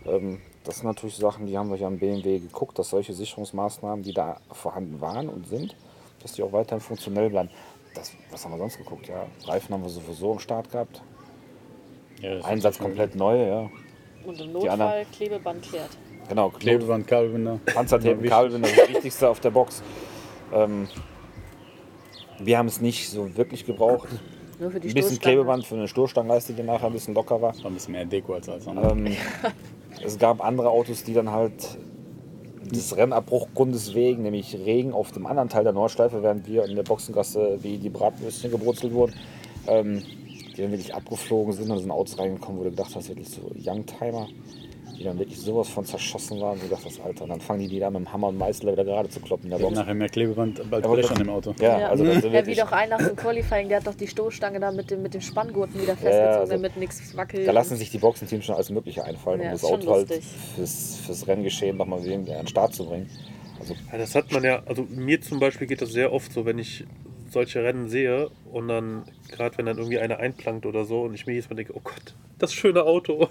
Ähm, 0.07 0.40
das 0.64 0.76
sind 0.79 0.87
natürlich 0.87 1.16
Sachen, 1.16 1.46
die 1.46 1.57
haben 1.57 1.70
wir 1.70 1.76
hier 1.76 1.87
am 1.87 1.98
BMW 1.98 2.38
geguckt, 2.38 2.79
dass 2.79 2.90
solche 2.90 3.12
Sicherungsmaßnahmen, 3.12 4.03
die 4.03 4.12
da 4.12 4.38
vorhanden 4.53 5.00
waren 5.00 5.29
und 5.29 5.46
sind, 5.46 5.76
dass 6.22 6.33
die 6.33 6.42
auch 6.42 6.53
weiterhin 6.53 6.81
funktionell 6.81 7.31
bleiben. 7.31 7.50
Das, 7.94 8.12
was 8.31 8.44
haben 8.44 8.53
wir 8.53 8.59
sonst 8.59 8.79
geguckt? 8.79 9.09
Ja, 9.09 9.26
Reifen 9.46 9.74
haben 9.74 9.83
wir 9.83 9.88
sowieso 9.90 10.33
am 10.33 10.38
Start 10.38 10.70
gehabt. 10.70 11.03
Ja, 12.20 12.40
Einsatz 12.40 12.79
komplett 12.79 13.14
neu, 13.14 13.46
ja. 13.46 13.70
Und 14.24 14.38
im 14.40 14.48
Die 14.48 14.53
Notfall 14.53 15.07
Klebeband 15.12 15.62
klärt. 15.62 15.90
Genau, 16.31 16.51
Klebeband, 16.51 17.09
Kabelbinder. 17.09 17.59
Panzertape, 17.66 18.14
Wichtig. 18.14 18.31
Kabelbinder, 18.31 18.69
das 18.69 18.88
Wichtigste 18.88 19.29
auf 19.29 19.40
der 19.40 19.51
Box. 19.51 19.83
Ähm, 20.55 20.87
wir 22.38 22.57
haben 22.57 22.69
es 22.69 22.81
nicht 22.81 23.11
so 23.11 23.37
wirklich 23.37 23.66
gebraucht. 23.66 24.09
Nur 24.61 24.71
für 24.71 24.79
die 24.79 24.88
Ein 24.88 24.95
bisschen. 24.95 25.19
Klebeband 25.19 25.66
für 25.66 25.75
eine 25.75 25.88
Stoßstangenleiste, 25.88 26.53
die 26.53 26.62
nachher 26.62 26.87
ein 26.87 26.93
bisschen 26.93 27.14
locker 27.14 27.43
war. 27.43 27.53
War 27.59 27.66
ein 27.66 27.75
bisschen 27.75 27.93
mehr 27.93 28.05
Deko 28.05 28.35
als 28.35 28.49
alles 28.49 28.69
andere. 28.69 28.93
Ähm, 28.93 29.16
es 30.05 30.19
gab 30.19 30.40
andere 30.45 30.71
Autos, 30.71 31.03
die 31.03 31.14
dann 31.14 31.33
halt 31.33 31.77
des 32.62 32.97
Rennabbruchgrundes 32.97 33.97
wegen, 33.97 34.23
nämlich 34.23 34.55
Regen 34.55 34.93
auf 34.93 35.11
dem 35.11 35.27
anderen 35.27 35.49
Teil 35.49 35.64
der 35.64 35.73
Nordschleife, 35.73 36.23
während 36.23 36.47
wir 36.47 36.64
in 36.64 36.77
der 36.77 36.85
Boxengasse 36.85 37.59
wie 37.62 37.77
die 37.77 37.90
Bratwürstchen 37.90 38.53
gebrutzelt 38.53 38.93
wurden, 38.93 39.14
ähm, 39.66 40.01
die 40.57 40.63
dann 40.63 40.71
wirklich 40.73 40.95
abgeflogen 40.95 41.53
sind 41.53 41.71
und 41.71 41.79
sind 41.79 41.91
Autos 41.91 42.19
reingekommen, 42.19 42.61
wo 42.61 42.65
du 42.65 42.71
gedacht 42.71 42.95
hast, 42.95 43.09
wirklich 43.09 43.29
so 43.29 43.51
Youngtimer, 43.57 44.29
die 44.99 45.05
dann 45.05 45.19
wirklich 45.19 45.39
sowas 45.39 45.69
von 45.69 45.85
zerschossen 45.85 46.41
waren, 46.41 46.59
wo 46.59 46.63
du 46.63 46.69
gedacht 46.69 46.85
hast, 46.85 47.01
Alter, 47.01 47.27
dann 47.27 47.41
fangen 47.41 47.61
die 47.61 47.69
die 47.69 47.79
da 47.79 47.89
mit 47.91 48.01
dem 48.01 48.13
Hammer 48.13 48.29
und 48.29 48.37
Meißel 48.37 48.71
wieder 48.73 48.85
gerade 48.85 49.09
zu 49.09 49.21
kloppen 49.21 49.49
Box. 49.49 49.75
nachher 49.75 49.95
mehr 49.95 50.09
Klebeband 50.11 50.61
Aber 50.61 50.81
Blech 50.81 51.03
das- 51.07 51.13
an 51.13 51.19
dem 51.19 51.31
Auto. 51.31 51.55
Ja, 51.61 51.81
Ja. 51.81 51.89
also 51.89 52.05
das 52.05 52.21
sind 52.21 52.35
Ja, 52.35 52.45
wie 52.47 52.55
doch 52.55 52.73
einer 52.73 52.99
im 53.09 53.17
Qualifying, 53.17 53.69
der 53.69 53.79
hat 53.79 53.87
doch 53.87 53.95
die 53.95 54.09
Stoßstange 54.09 54.61
da 54.61 54.71
mit 54.73 54.91
dem, 54.91 55.01
mit 55.03 55.15
dem 55.15 55.21
Spanngurten 55.23 55.77
wieder 55.81 55.95
ja, 55.95 55.97
festgezogen, 55.97 56.39
also 56.41 56.53
damit 56.53 56.77
nichts 56.77 57.17
wackelt. 57.17 57.47
da 57.49 57.53
lassen 57.53 57.77
sich 57.77 57.91
die 57.91 57.99
Boxenteams 57.99 58.45
schon 58.45 58.55
alles 58.57 58.69
Mögliche 58.71 59.05
einfallen, 59.05 59.41
Ja, 59.41 59.47
um 59.47 59.53
das 59.53 59.65
Auto 59.65 59.91
halt 59.93 60.13
fürs, 60.57 60.97
fürs 61.07 61.27
Renngeschehen 61.27 61.77
nochmal 61.79 62.01
an 62.01 62.25
den 62.27 62.47
Start 62.47 62.75
zu 62.75 62.85
bringen. 62.85 63.09
Also 63.59 63.75
Ja, 63.93 63.99
das 63.99 64.15
hat 64.15 64.31
man 64.33 64.43
ja, 64.45 64.63
also 64.67 64.83
mir 64.89 65.21
zum 65.23 65.39
Beispiel 65.39 65.67
geht 65.67 65.81
das 65.81 65.91
sehr 65.93 66.13
oft 66.13 66.33
so, 66.33 66.45
wenn 66.45 66.59
ich 66.59 66.85
solche 67.31 67.62
Rennen 67.62 67.88
sehe 67.88 68.31
und 68.53 68.69
dann, 68.69 69.05
gerade 69.31 69.57
wenn 69.57 69.66
dann 69.66 69.79
irgendwie 69.79 69.99
einer 69.99 70.19
einplankt 70.19 70.66
oder 70.66 70.85
so 70.85 71.03
und 71.03 71.14
ich 71.14 71.27
mir 71.27 71.33
jedes 71.33 71.49
Mal 71.49 71.57
denke, 71.57 71.75
oh 71.77 71.81
Gott, 71.83 72.14
das 72.38 72.53
schöne 72.53 72.83
Auto. 72.83 73.29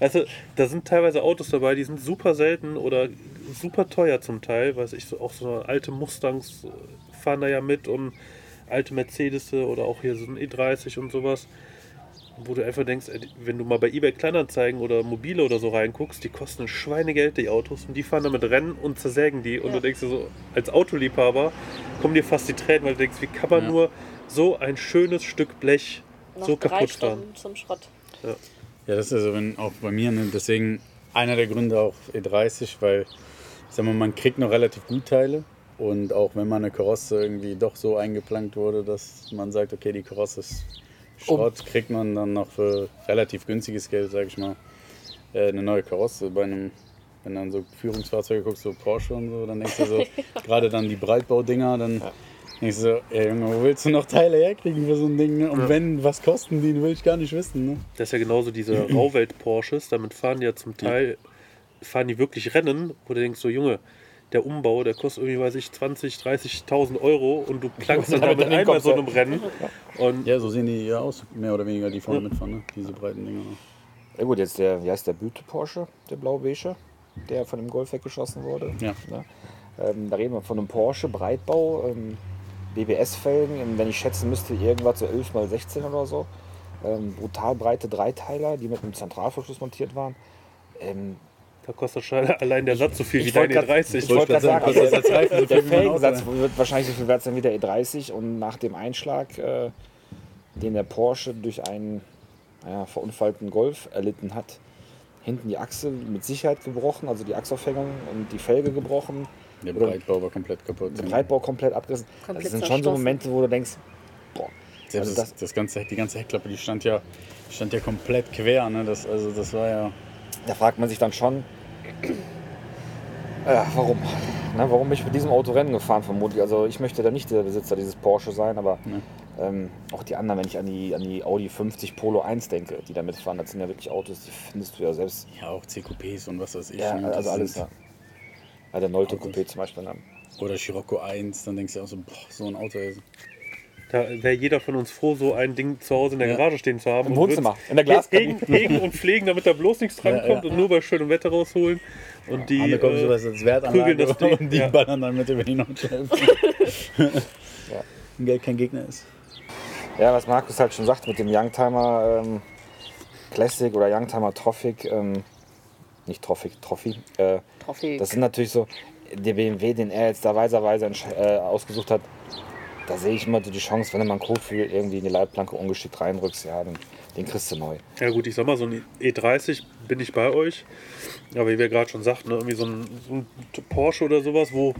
Also, 0.00 0.24
da 0.56 0.66
sind 0.66 0.86
teilweise 0.86 1.22
Autos 1.22 1.48
dabei, 1.48 1.74
die 1.74 1.84
sind 1.84 2.00
super 2.00 2.34
selten 2.34 2.76
oder 2.76 3.08
super 3.54 3.88
teuer 3.88 4.20
zum 4.20 4.42
Teil, 4.42 4.76
weiß 4.76 4.92
ich, 4.92 5.12
auch 5.18 5.32
so 5.32 5.62
alte 5.62 5.90
Mustangs 5.90 6.66
fahren 7.18 7.40
da 7.40 7.48
ja 7.48 7.60
mit 7.60 7.88
und 7.88 8.12
alte 8.68 8.94
Mercedes 8.94 9.52
oder 9.52 9.84
auch 9.84 10.02
hier 10.02 10.14
so 10.14 10.26
ein 10.26 10.36
E30 10.36 10.98
und 10.98 11.10
sowas. 11.10 11.48
Wo 12.44 12.54
du 12.54 12.64
einfach 12.64 12.84
denkst, 12.84 13.08
ey, 13.08 13.20
wenn 13.36 13.58
du 13.58 13.64
mal 13.64 13.78
bei 13.78 13.88
eBay 13.88 14.12
Kleinanzeigen 14.12 14.80
oder 14.80 15.02
Mobile 15.02 15.42
oder 15.42 15.58
so 15.58 15.70
reinguckst, 15.70 16.22
die 16.22 16.28
kosten 16.28 16.62
ein 16.62 16.68
Schweinegeld, 16.68 17.36
die 17.36 17.48
Autos, 17.48 17.84
und 17.86 17.94
die 17.96 18.02
fahren 18.02 18.22
damit 18.24 18.44
Rennen 18.44 18.72
und 18.72 18.98
zersägen 18.98 19.42
die. 19.42 19.58
Und 19.58 19.68
Ja. 19.70 19.76
du 19.76 19.80
denkst 19.82 20.00
dir 20.00 20.08
so, 20.08 20.28
als 20.54 20.70
Autoliebhaber 20.70 21.52
kommen 22.00 22.14
dir 22.14 22.22
fast 22.24 22.48
die 22.48 22.52
Tränen, 22.54 22.84
weil 22.84 22.92
du 22.92 22.98
denkst, 22.98 23.20
wie 23.20 23.26
kann 23.26 23.50
man 23.50 23.64
Ja. 23.64 23.70
nur 23.70 23.90
so 24.28 24.58
ein 24.58 24.76
schönes 24.76 25.24
Stück 25.24 25.58
Blech 25.60 26.02
Noch 26.36 26.46
so 26.46 26.56
kaputt 26.56 26.90
fahren? 26.90 27.22
Zum 27.34 27.56
Schrott. 27.56 27.88
Ja, 28.22 28.36
das 28.86 29.06
ist 29.06 29.12
also 29.14 29.34
wenn 29.34 29.58
auch 29.58 29.72
bei 29.82 29.90
mir, 29.90 30.10
ne, 30.10 30.28
deswegen 30.32 30.80
einer 31.14 31.36
der 31.36 31.46
Gründe 31.46 31.78
auch 31.80 31.94
E30, 32.14 32.76
weil 32.80 33.02
ich 33.68 33.74
sag 33.74 33.84
mal, 33.84 33.94
man 33.94 34.14
kriegt 34.14 34.38
noch 34.38 34.50
relativ 34.50 34.86
gut 34.86 35.06
Teile 35.06 35.44
und 35.76 36.12
auch 36.12 36.30
wenn 36.34 36.48
man 36.48 36.64
eine 36.64 36.70
Karosse 36.70 37.20
irgendwie 37.22 37.54
doch 37.56 37.76
so 37.76 37.96
eingeplankt 37.96 38.56
wurde, 38.56 38.84
dass 38.84 39.30
man 39.32 39.52
sagt, 39.52 39.72
okay, 39.72 39.92
die 39.92 40.02
Karosse 40.02 40.40
ist 40.40 40.64
Schrott, 41.18 41.64
kriegt 41.66 41.90
man 41.90 42.14
dann 42.14 42.32
noch 42.32 42.48
für 42.48 42.88
relativ 43.06 43.46
günstiges 43.46 43.90
Geld, 43.90 44.10
sag 44.10 44.26
ich 44.26 44.38
mal, 44.38 44.56
äh, 45.32 45.48
eine 45.48 45.62
neue 45.62 45.82
Karosse 45.82 46.30
bei 46.30 46.44
einem 46.44 46.70
wenn 47.24 47.34
dann 47.34 47.50
so 47.50 47.64
Führungsfahrzeuge 47.80 48.42
guckst, 48.42 48.62
so 48.62 48.72
Porsche 48.72 49.14
und 49.14 49.30
so, 49.30 49.46
dann 49.46 49.60
denkst 49.60 49.76
du 49.76 49.84
so, 49.86 50.04
gerade 50.44 50.68
dann 50.68 50.88
die 50.88 50.96
Breitbaudinger, 50.96 51.76
dann 51.76 52.00
Ich 52.60 52.76
so, 52.76 53.00
ey 53.10 53.28
Junge, 53.28 53.54
wo 53.54 53.62
willst 53.62 53.84
du 53.84 53.90
noch 53.90 54.06
Teile 54.06 54.38
herkriegen 54.38 54.86
für 54.86 54.96
so 54.96 55.06
ein 55.06 55.16
Ding? 55.16 55.38
Ne? 55.38 55.50
Und 55.50 55.68
wenn, 55.68 56.02
was 56.02 56.22
kosten 56.22 56.62
die, 56.62 56.80
will 56.80 56.92
ich 56.92 57.04
gar 57.04 57.16
nicht 57.16 57.32
wissen. 57.32 57.66
Ne? 57.66 57.76
Das 57.96 58.08
ist 58.08 58.12
ja 58.12 58.18
genauso 58.18 58.50
diese 58.50 58.88
Rauwelt-Porsches, 58.92 59.88
damit 59.88 60.14
fahren 60.14 60.40
die 60.40 60.46
ja 60.46 60.54
zum 60.54 60.76
Teil, 60.76 61.18
fahren 61.82 62.08
die 62.08 62.18
wirklich 62.18 62.54
Rennen, 62.54 62.94
wo 63.06 63.14
du 63.14 63.20
denkst, 63.20 63.40
so 63.40 63.48
Junge, 63.48 63.78
der 64.32 64.44
Umbau, 64.44 64.84
der 64.84 64.94
kostet 64.94 65.24
irgendwie, 65.24 65.40
weiß 65.40 65.54
ich, 65.54 65.72
20, 65.72 66.16
30.000 66.16 67.00
Euro 67.00 67.44
und 67.46 67.62
du 67.62 67.70
klangst 67.78 68.12
dann 68.12 68.20
damit 68.20 68.48
ein 68.48 68.66
bei 68.66 68.78
so 68.80 68.90
ja. 68.90 68.96
einem 68.96 69.08
Rennen. 69.08 69.40
Und 69.98 70.26
Ja, 70.26 70.38
so 70.38 70.48
sehen 70.48 70.66
die 70.66 70.86
ja 70.86 70.98
aus, 70.98 71.24
mehr 71.34 71.52
oder 71.52 71.66
weniger, 71.66 71.90
die 71.90 72.00
vorne 72.00 72.20
mitfahren, 72.20 72.52
ne? 72.52 72.62
diese 72.76 72.92
breiten 72.92 73.24
Dinger. 73.24 73.40
Ja 74.16 74.24
gut, 74.24 74.38
jetzt 74.38 74.58
der, 74.58 74.82
wie 74.84 74.90
heißt 74.90 75.06
der 75.06 75.12
Büte 75.12 75.42
Porsche, 75.44 75.88
der 76.08 76.16
blau-beige, 76.16 76.76
der 77.28 77.44
von 77.46 77.58
dem 77.58 77.68
Golf 77.68 77.92
weggeschossen 77.92 78.44
wurde. 78.44 78.74
Ja. 78.80 78.94
Ne? 79.10 79.24
Ähm, 79.80 80.10
da 80.10 80.16
reden 80.16 80.34
wir 80.34 80.40
von 80.40 80.58
einem 80.58 80.68
Porsche 80.68 81.08
Breitbau, 81.08 81.88
ähm, 81.88 82.16
BBS-Felgen, 82.74 83.60
ähm, 83.60 83.78
wenn 83.78 83.88
ich 83.88 83.98
schätzen 83.98 84.28
müsste, 84.30 84.54
irgendwas 84.54 85.00
so 85.00 85.06
11 85.06 85.34
mal 85.34 85.48
16 85.48 85.84
oder 85.84 86.06
so. 86.06 86.26
Ähm, 86.84 87.14
brutal 87.14 87.54
breite 87.54 87.88
Dreiteiler, 87.88 88.56
die 88.56 88.68
mit 88.68 88.82
einem 88.82 88.94
Zentralverschluss 88.94 89.60
montiert 89.60 89.94
waren. 89.94 90.14
Ähm, 90.80 91.16
da 91.68 91.74
kostet 91.74 92.02
schon 92.02 92.26
allein 92.40 92.64
der 92.64 92.76
Satz 92.76 92.96
so 92.96 93.04
viel 93.04 93.22
wie 93.22 93.28
Ich 93.28 93.34
wollte 93.34 93.54
deine 93.54 93.66
grad- 93.66 93.76
30. 93.76 94.04
ich 94.04 94.10
wollte 94.10 94.26
gerade 94.32 94.46
sagen, 94.46 94.64
also 94.64 94.80
der 94.80 95.20
ein 95.20 95.34
Auto, 95.42 95.68
Felgensatz 95.68 96.22
wird 96.26 96.56
wahrscheinlich 96.56 96.86
so 96.88 96.94
viel 96.94 97.06
wert 97.08 97.22
sein 97.22 97.36
wie 97.36 97.42
der 97.42 97.54
E30 97.60 98.10
und 98.10 98.38
nach 98.38 98.56
dem 98.56 98.74
Einschlag, 98.74 99.36
äh, 99.36 99.70
den 100.54 100.72
der 100.72 100.82
Porsche 100.82 101.34
durch 101.34 101.68
einen 101.68 102.00
naja, 102.64 102.86
verunfallten 102.86 103.50
Golf 103.50 103.88
erlitten 103.92 104.34
hat, 104.34 104.58
hinten 105.22 105.48
die 105.48 105.58
Achse 105.58 105.90
mit 105.90 106.24
Sicherheit 106.24 106.64
gebrochen, 106.64 107.06
also 107.06 107.22
die 107.22 107.34
Achsaufhängung 107.34 107.90
und 108.12 108.32
die 108.32 108.38
Felge 108.38 108.72
gebrochen, 108.72 109.28
Der 109.62 109.74
Breitbau 109.74 110.22
war 110.22 110.30
komplett 110.30 110.64
kaputt. 110.64 110.98
der 110.98 111.02
Breitbau 111.02 111.38
komplett 111.38 111.74
abgerissen. 111.74 112.06
Komplett 112.24 112.46
das 112.46 112.52
sind 112.52 112.66
schon 112.66 112.82
so. 112.82 112.92
Momente, 112.92 113.30
wo 113.30 113.42
du 113.42 113.48
denkst, 113.48 113.72
boah, 114.34 114.48
Selbst 114.88 115.10
Also 115.10 115.20
das, 115.20 115.34
das 115.34 115.52
ganze, 115.52 115.84
die 115.84 115.96
ganze 115.96 116.18
Heckklappe, 116.18 116.48
die 116.48 116.56
stand 116.56 116.82
ja, 116.84 117.02
stand 117.50 117.74
ja 117.74 117.80
komplett 117.80 118.32
quer. 118.32 118.70
Ne? 118.70 118.84
Das, 118.84 119.06
also 119.06 119.30
das 119.32 119.52
war 119.52 119.68
ja. 119.68 119.92
da 120.46 120.54
fragt 120.54 120.78
man 120.78 120.88
sich 120.88 120.98
dann 120.98 121.12
schon, 121.12 121.44
ja, 123.46 123.66
warum? 123.74 123.98
Na, 124.56 124.70
warum 124.70 124.88
bin 124.88 124.98
ich 124.98 125.04
mit 125.04 125.14
diesem 125.14 125.30
Auto 125.30 125.52
Rennen 125.52 125.72
gefahren 125.72 126.02
vermutlich? 126.02 126.40
Also 126.40 126.66
ich 126.66 126.80
möchte 126.80 127.02
da 127.02 127.10
nicht 127.10 127.30
der 127.30 127.42
Besitzer 127.42 127.76
dieses 127.76 127.94
Porsche 127.96 128.32
sein, 128.32 128.58
aber 128.58 128.78
Ne. 128.84 129.02
ähm, 129.38 129.70
auch 129.92 130.02
die 130.02 130.16
anderen, 130.16 130.40
wenn 130.40 130.46
ich 130.46 130.58
an 130.58 130.66
die, 130.66 130.94
an 130.94 131.02
die 131.02 131.22
Audi 131.24 131.48
50 131.48 131.96
Polo 131.96 132.20
1 132.20 132.48
denke, 132.48 132.78
die 132.88 132.92
da 132.92 133.02
mitfahren, 133.02 133.38
das 133.38 133.50
sind 133.50 133.60
ja 133.60 133.68
wirklich 133.68 133.90
Autos, 133.90 134.24
die 134.24 134.30
findest 134.30 134.78
du 134.78 134.82
ja 134.84 134.92
selbst. 134.92 135.28
Ja, 135.40 135.50
auch 135.50 135.64
CQPs 135.64 136.28
und 136.28 136.40
was 136.40 136.54
weiß 136.54 136.70
ich. 136.70 136.80
Ja, 136.80 136.94
ne? 136.94 137.08
Das 137.08 137.16
also 137.18 137.30
alles, 137.30 137.54
ja. 137.56 137.68
ja 138.72 138.80
der 138.80 138.88
Nolte. 138.88 139.16
Coupé 139.16 139.46
zum 139.46 139.58
Beispiel. 139.60 139.84
Ne? 139.84 139.94
Oder 140.40 140.56
Scirocco 140.56 140.98
1, 140.98 141.44
dann 141.44 141.56
denkst 141.56 141.74
du 141.74 141.82
auch 141.82 141.86
so, 141.86 141.96
boah, 141.96 142.14
so 142.28 142.46
ein 142.46 142.56
Auto. 142.56 142.78
Ey. 142.78 142.96
Da 143.90 144.06
wäre 144.08 144.34
jeder 144.34 144.60
von 144.60 144.76
uns 144.76 144.90
froh, 144.90 145.14
so 145.14 145.32
ein 145.32 145.54
Ding 145.54 145.80
zu 145.80 145.94
Hause 145.94 146.14
in 146.14 146.18
der 146.18 146.28
Ja. 146.28 146.36
Garage 146.36 146.58
stehen 146.58 146.78
zu 146.78 146.90
haben. 146.90 147.06
Im 147.08 147.12
und 147.12 147.18
Wohnzimmer, 147.18 147.56
in 147.70 147.76
der 147.76 147.84
Glaskabine. 147.84 148.34
Hegen, 148.40 148.52
hegen 148.52 148.80
und 148.80 148.94
pflegen, 148.94 149.26
damit 149.26 149.46
da 149.46 149.54
bloß 149.54 149.80
nichts 149.80 149.96
drankommt 149.96 150.28
Ja, 150.28 150.34
ja. 150.34 150.50
und 150.50 150.56
nur 150.56 150.68
bei 150.68 150.80
schönem 150.80 151.08
Wetter 151.08 151.30
rausholen. 151.30 151.80
Und 152.28 152.50
die. 152.50 152.76
Kommen 152.78 152.96
äh, 152.96 153.00
sowas 153.00 153.24
als 153.24 153.44
Wertanlage 153.44 153.94
prügeln 153.94 154.08
das 154.08 154.16
Ding, 154.18 154.38
und 154.38 154.52
die 154.52 154.58
ja. 154.58 154.68
ballern 154.68 155.00
dann 155.00 155.16
mit 155.16 155.28
über 155.28 155.42
die 155.42 155.54
Nordschleife. 155.54 156.08
Wenn 158.18 158.26
Geld 158.26 158.42
kein 158.42 158.56
Gegner 158.56 158.84
ist. 158.86 159.06
Ja, 159.98 160.12
was 160.12 160.26
Markus 160.26 160.60
halt 160.60 160.74
schon 160.74 160.84
sagt 160.84 161.06
mit 161.06 161.18
dem 161.18 161.28
Youngtimer 161.28 162.22
ähm, 162.24 162.42
Classic 163.30 163.74
oder 163.74 163.88
Youngtimer 163.88 164.34
Trophic, 164.34 164.84
ähm, 164.84 165.24
nicht 166.06 166.22
Trophic, 166.22 166.60
Trophy, 166.60 166.96
äh, 167.16 167.38
Trophäe. 167.64 167.98
Das 167.98 168.10
sind 168.10 168.20
natürlich 168.20 168.50
so, 168.50 168.66
der 169.12 169.34
BMW, 169.34 169.74
den 169.74 169.90
er 169.90 170.08
jetzt 170.08 170.24
da 170.24 170.34
weiserweise 170.34 170.90
äh, 171.16 171.38
ausgesucht 171.38 171.90
hat, 171.90 172.00
da 172.88 172.96
sehe 172.96 173.14
ich 173.14 173.26
immer 173.26 173.42
so 173.44 173.50
die 173.50 173.58
Chance, 173.58 173.92
wenn 173.92 174.00
du 174.00 174.06
mal 174.06 174.14
einen 174.14 174.20
Kotflügel 174.20 174.70
irgendwie 174.72 174.98
in 174.98 175.04
die 175.04 175.10
Leitplanke 175.10 175.54
ungeschickt 175.56 176.00
reinrückst, 176.00 176.44
ja, 176.46 176.64
den, 176.64 176.78
den 177.16 177.26
kriegst 177.26 177.50
du 177.52 177.56
neu. 177.56 177.76
Ja 178.00 178.10
gut, 178.10 178.26
ich 178.26 178.34
sag 178.34 178.46
mal, 178.46 178.56
so 178.56 178.64
ein 178.66 178.84
E30 179.00 179.62
bin 179.86 180.00
ich 180.00 180.12
bei 180.12 180.30
euch. 180.30 180.64
Aber 181.34 181.48
wie 181.50 181.58
wir 181.58 181.68
gerade 181.68 181.90
schon 181.90 182.02
sagten, 182.02 182.30
ne, 182.30 182.36
irgendwie 182.36 182.54
so 182.56 182.64
ein, 182.64 182.84
so 183.06 183.14
ein 183.14 183.26
Porsche 183.68 184.04
oder 184.04 184.22
sowas, 184.22 184.52
wo 184.52 184.74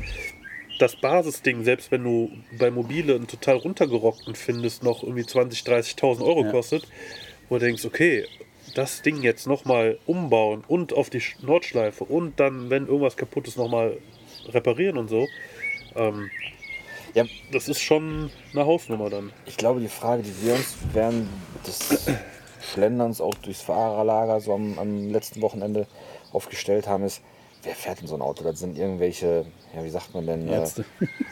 das 0.78 0.96
Basisding, 0.96 1.64
selbst 1.64 1.90
wenn 1.90 2.04
du 2.04 2.30
bei 2.56 2.70
Mobile 2.70 3.14
einen 3.16 3.26
total 3.26 3.56
runtergerockten 3.56 4.34
findest, 4.34 4.82
noch 4.82 5.02
irgendwie 5.02 5.22
20.000, 5.24 5.64
30.000 5.66 6.22
Euro 6.24 6.44
Ja. 6.44 6.50
kostet, 6.50 6.84
wo 7.48 7.56
du 7.58 7.64
denkst, 7.66 7.84
okay, 7.84 8.26
das 8.74 9.02
Ding 9.02 9.22
jetzt 9.22 9.46
nochmal 9.46 9.98
umbauen 10.06 10.62
und 10.68 10.92
auf 10.92 11.10
die 11.10 11.20
Sch- 11.20 11.34
Nordschleife 11.44 12.04
und 12.04 12.38
dann, 12.38 12.70
wenn 12.70 12.86
irgendwas 12.86 13.16
kaputt 13.16 13.48
ist, 13.48 13.56
nochmal 13.56 13.96
reparieren 14.48 14.98
und 14.98 15.08
so. 15.08 15.26
Ähm, 15.96 16.30
Ja, 17.18 17.24
das 17.50 17.68
ist 17.68 17.80
schon 17.80 18.30
eine 18.52 18.64
Hausnummer 18.64 19.10
dann. 19.10 19.32
ich 19.44 19.56
glaube, 19.56 19.80
die 19.80 19.88
Frage, 19.88 20.22
die 20.22 20.32
wir 20.40 20.54
uns 20.54 20.76
während 20.92 21.26
des 21.66 22.06
Schlenderns 22.72 23.20
auch 23.20 23.34
durchs 23.34 23.60
Fahrerlager 23.60 24.40
so 24.40 24.54
am, 24.54 24.78
am 24.78 25.10
letzten 25.10 25.42
Wochenende 25.42 25.88
aufgestellt 26.32 26.86
haben, 26.86 27.02
ist, 27.02 27.20
wer 27.64 27.74
fährt 27.74 28.00
in 28.02 28.06
so 28.06 28.14
ein 28.14 28.22
Auto? 28.22 28.44
Das 28.44 28.60
sind 28.60 28.78
irgendwelche, 28.78 29.46
ja, 29.74 29.82
wie 29.82 29.90
sagt 29.90 30.14
man 30.14 30.26
denn? 30.26 30.48
äh, 30.48 30.52
Ärzte. 30.58 30.84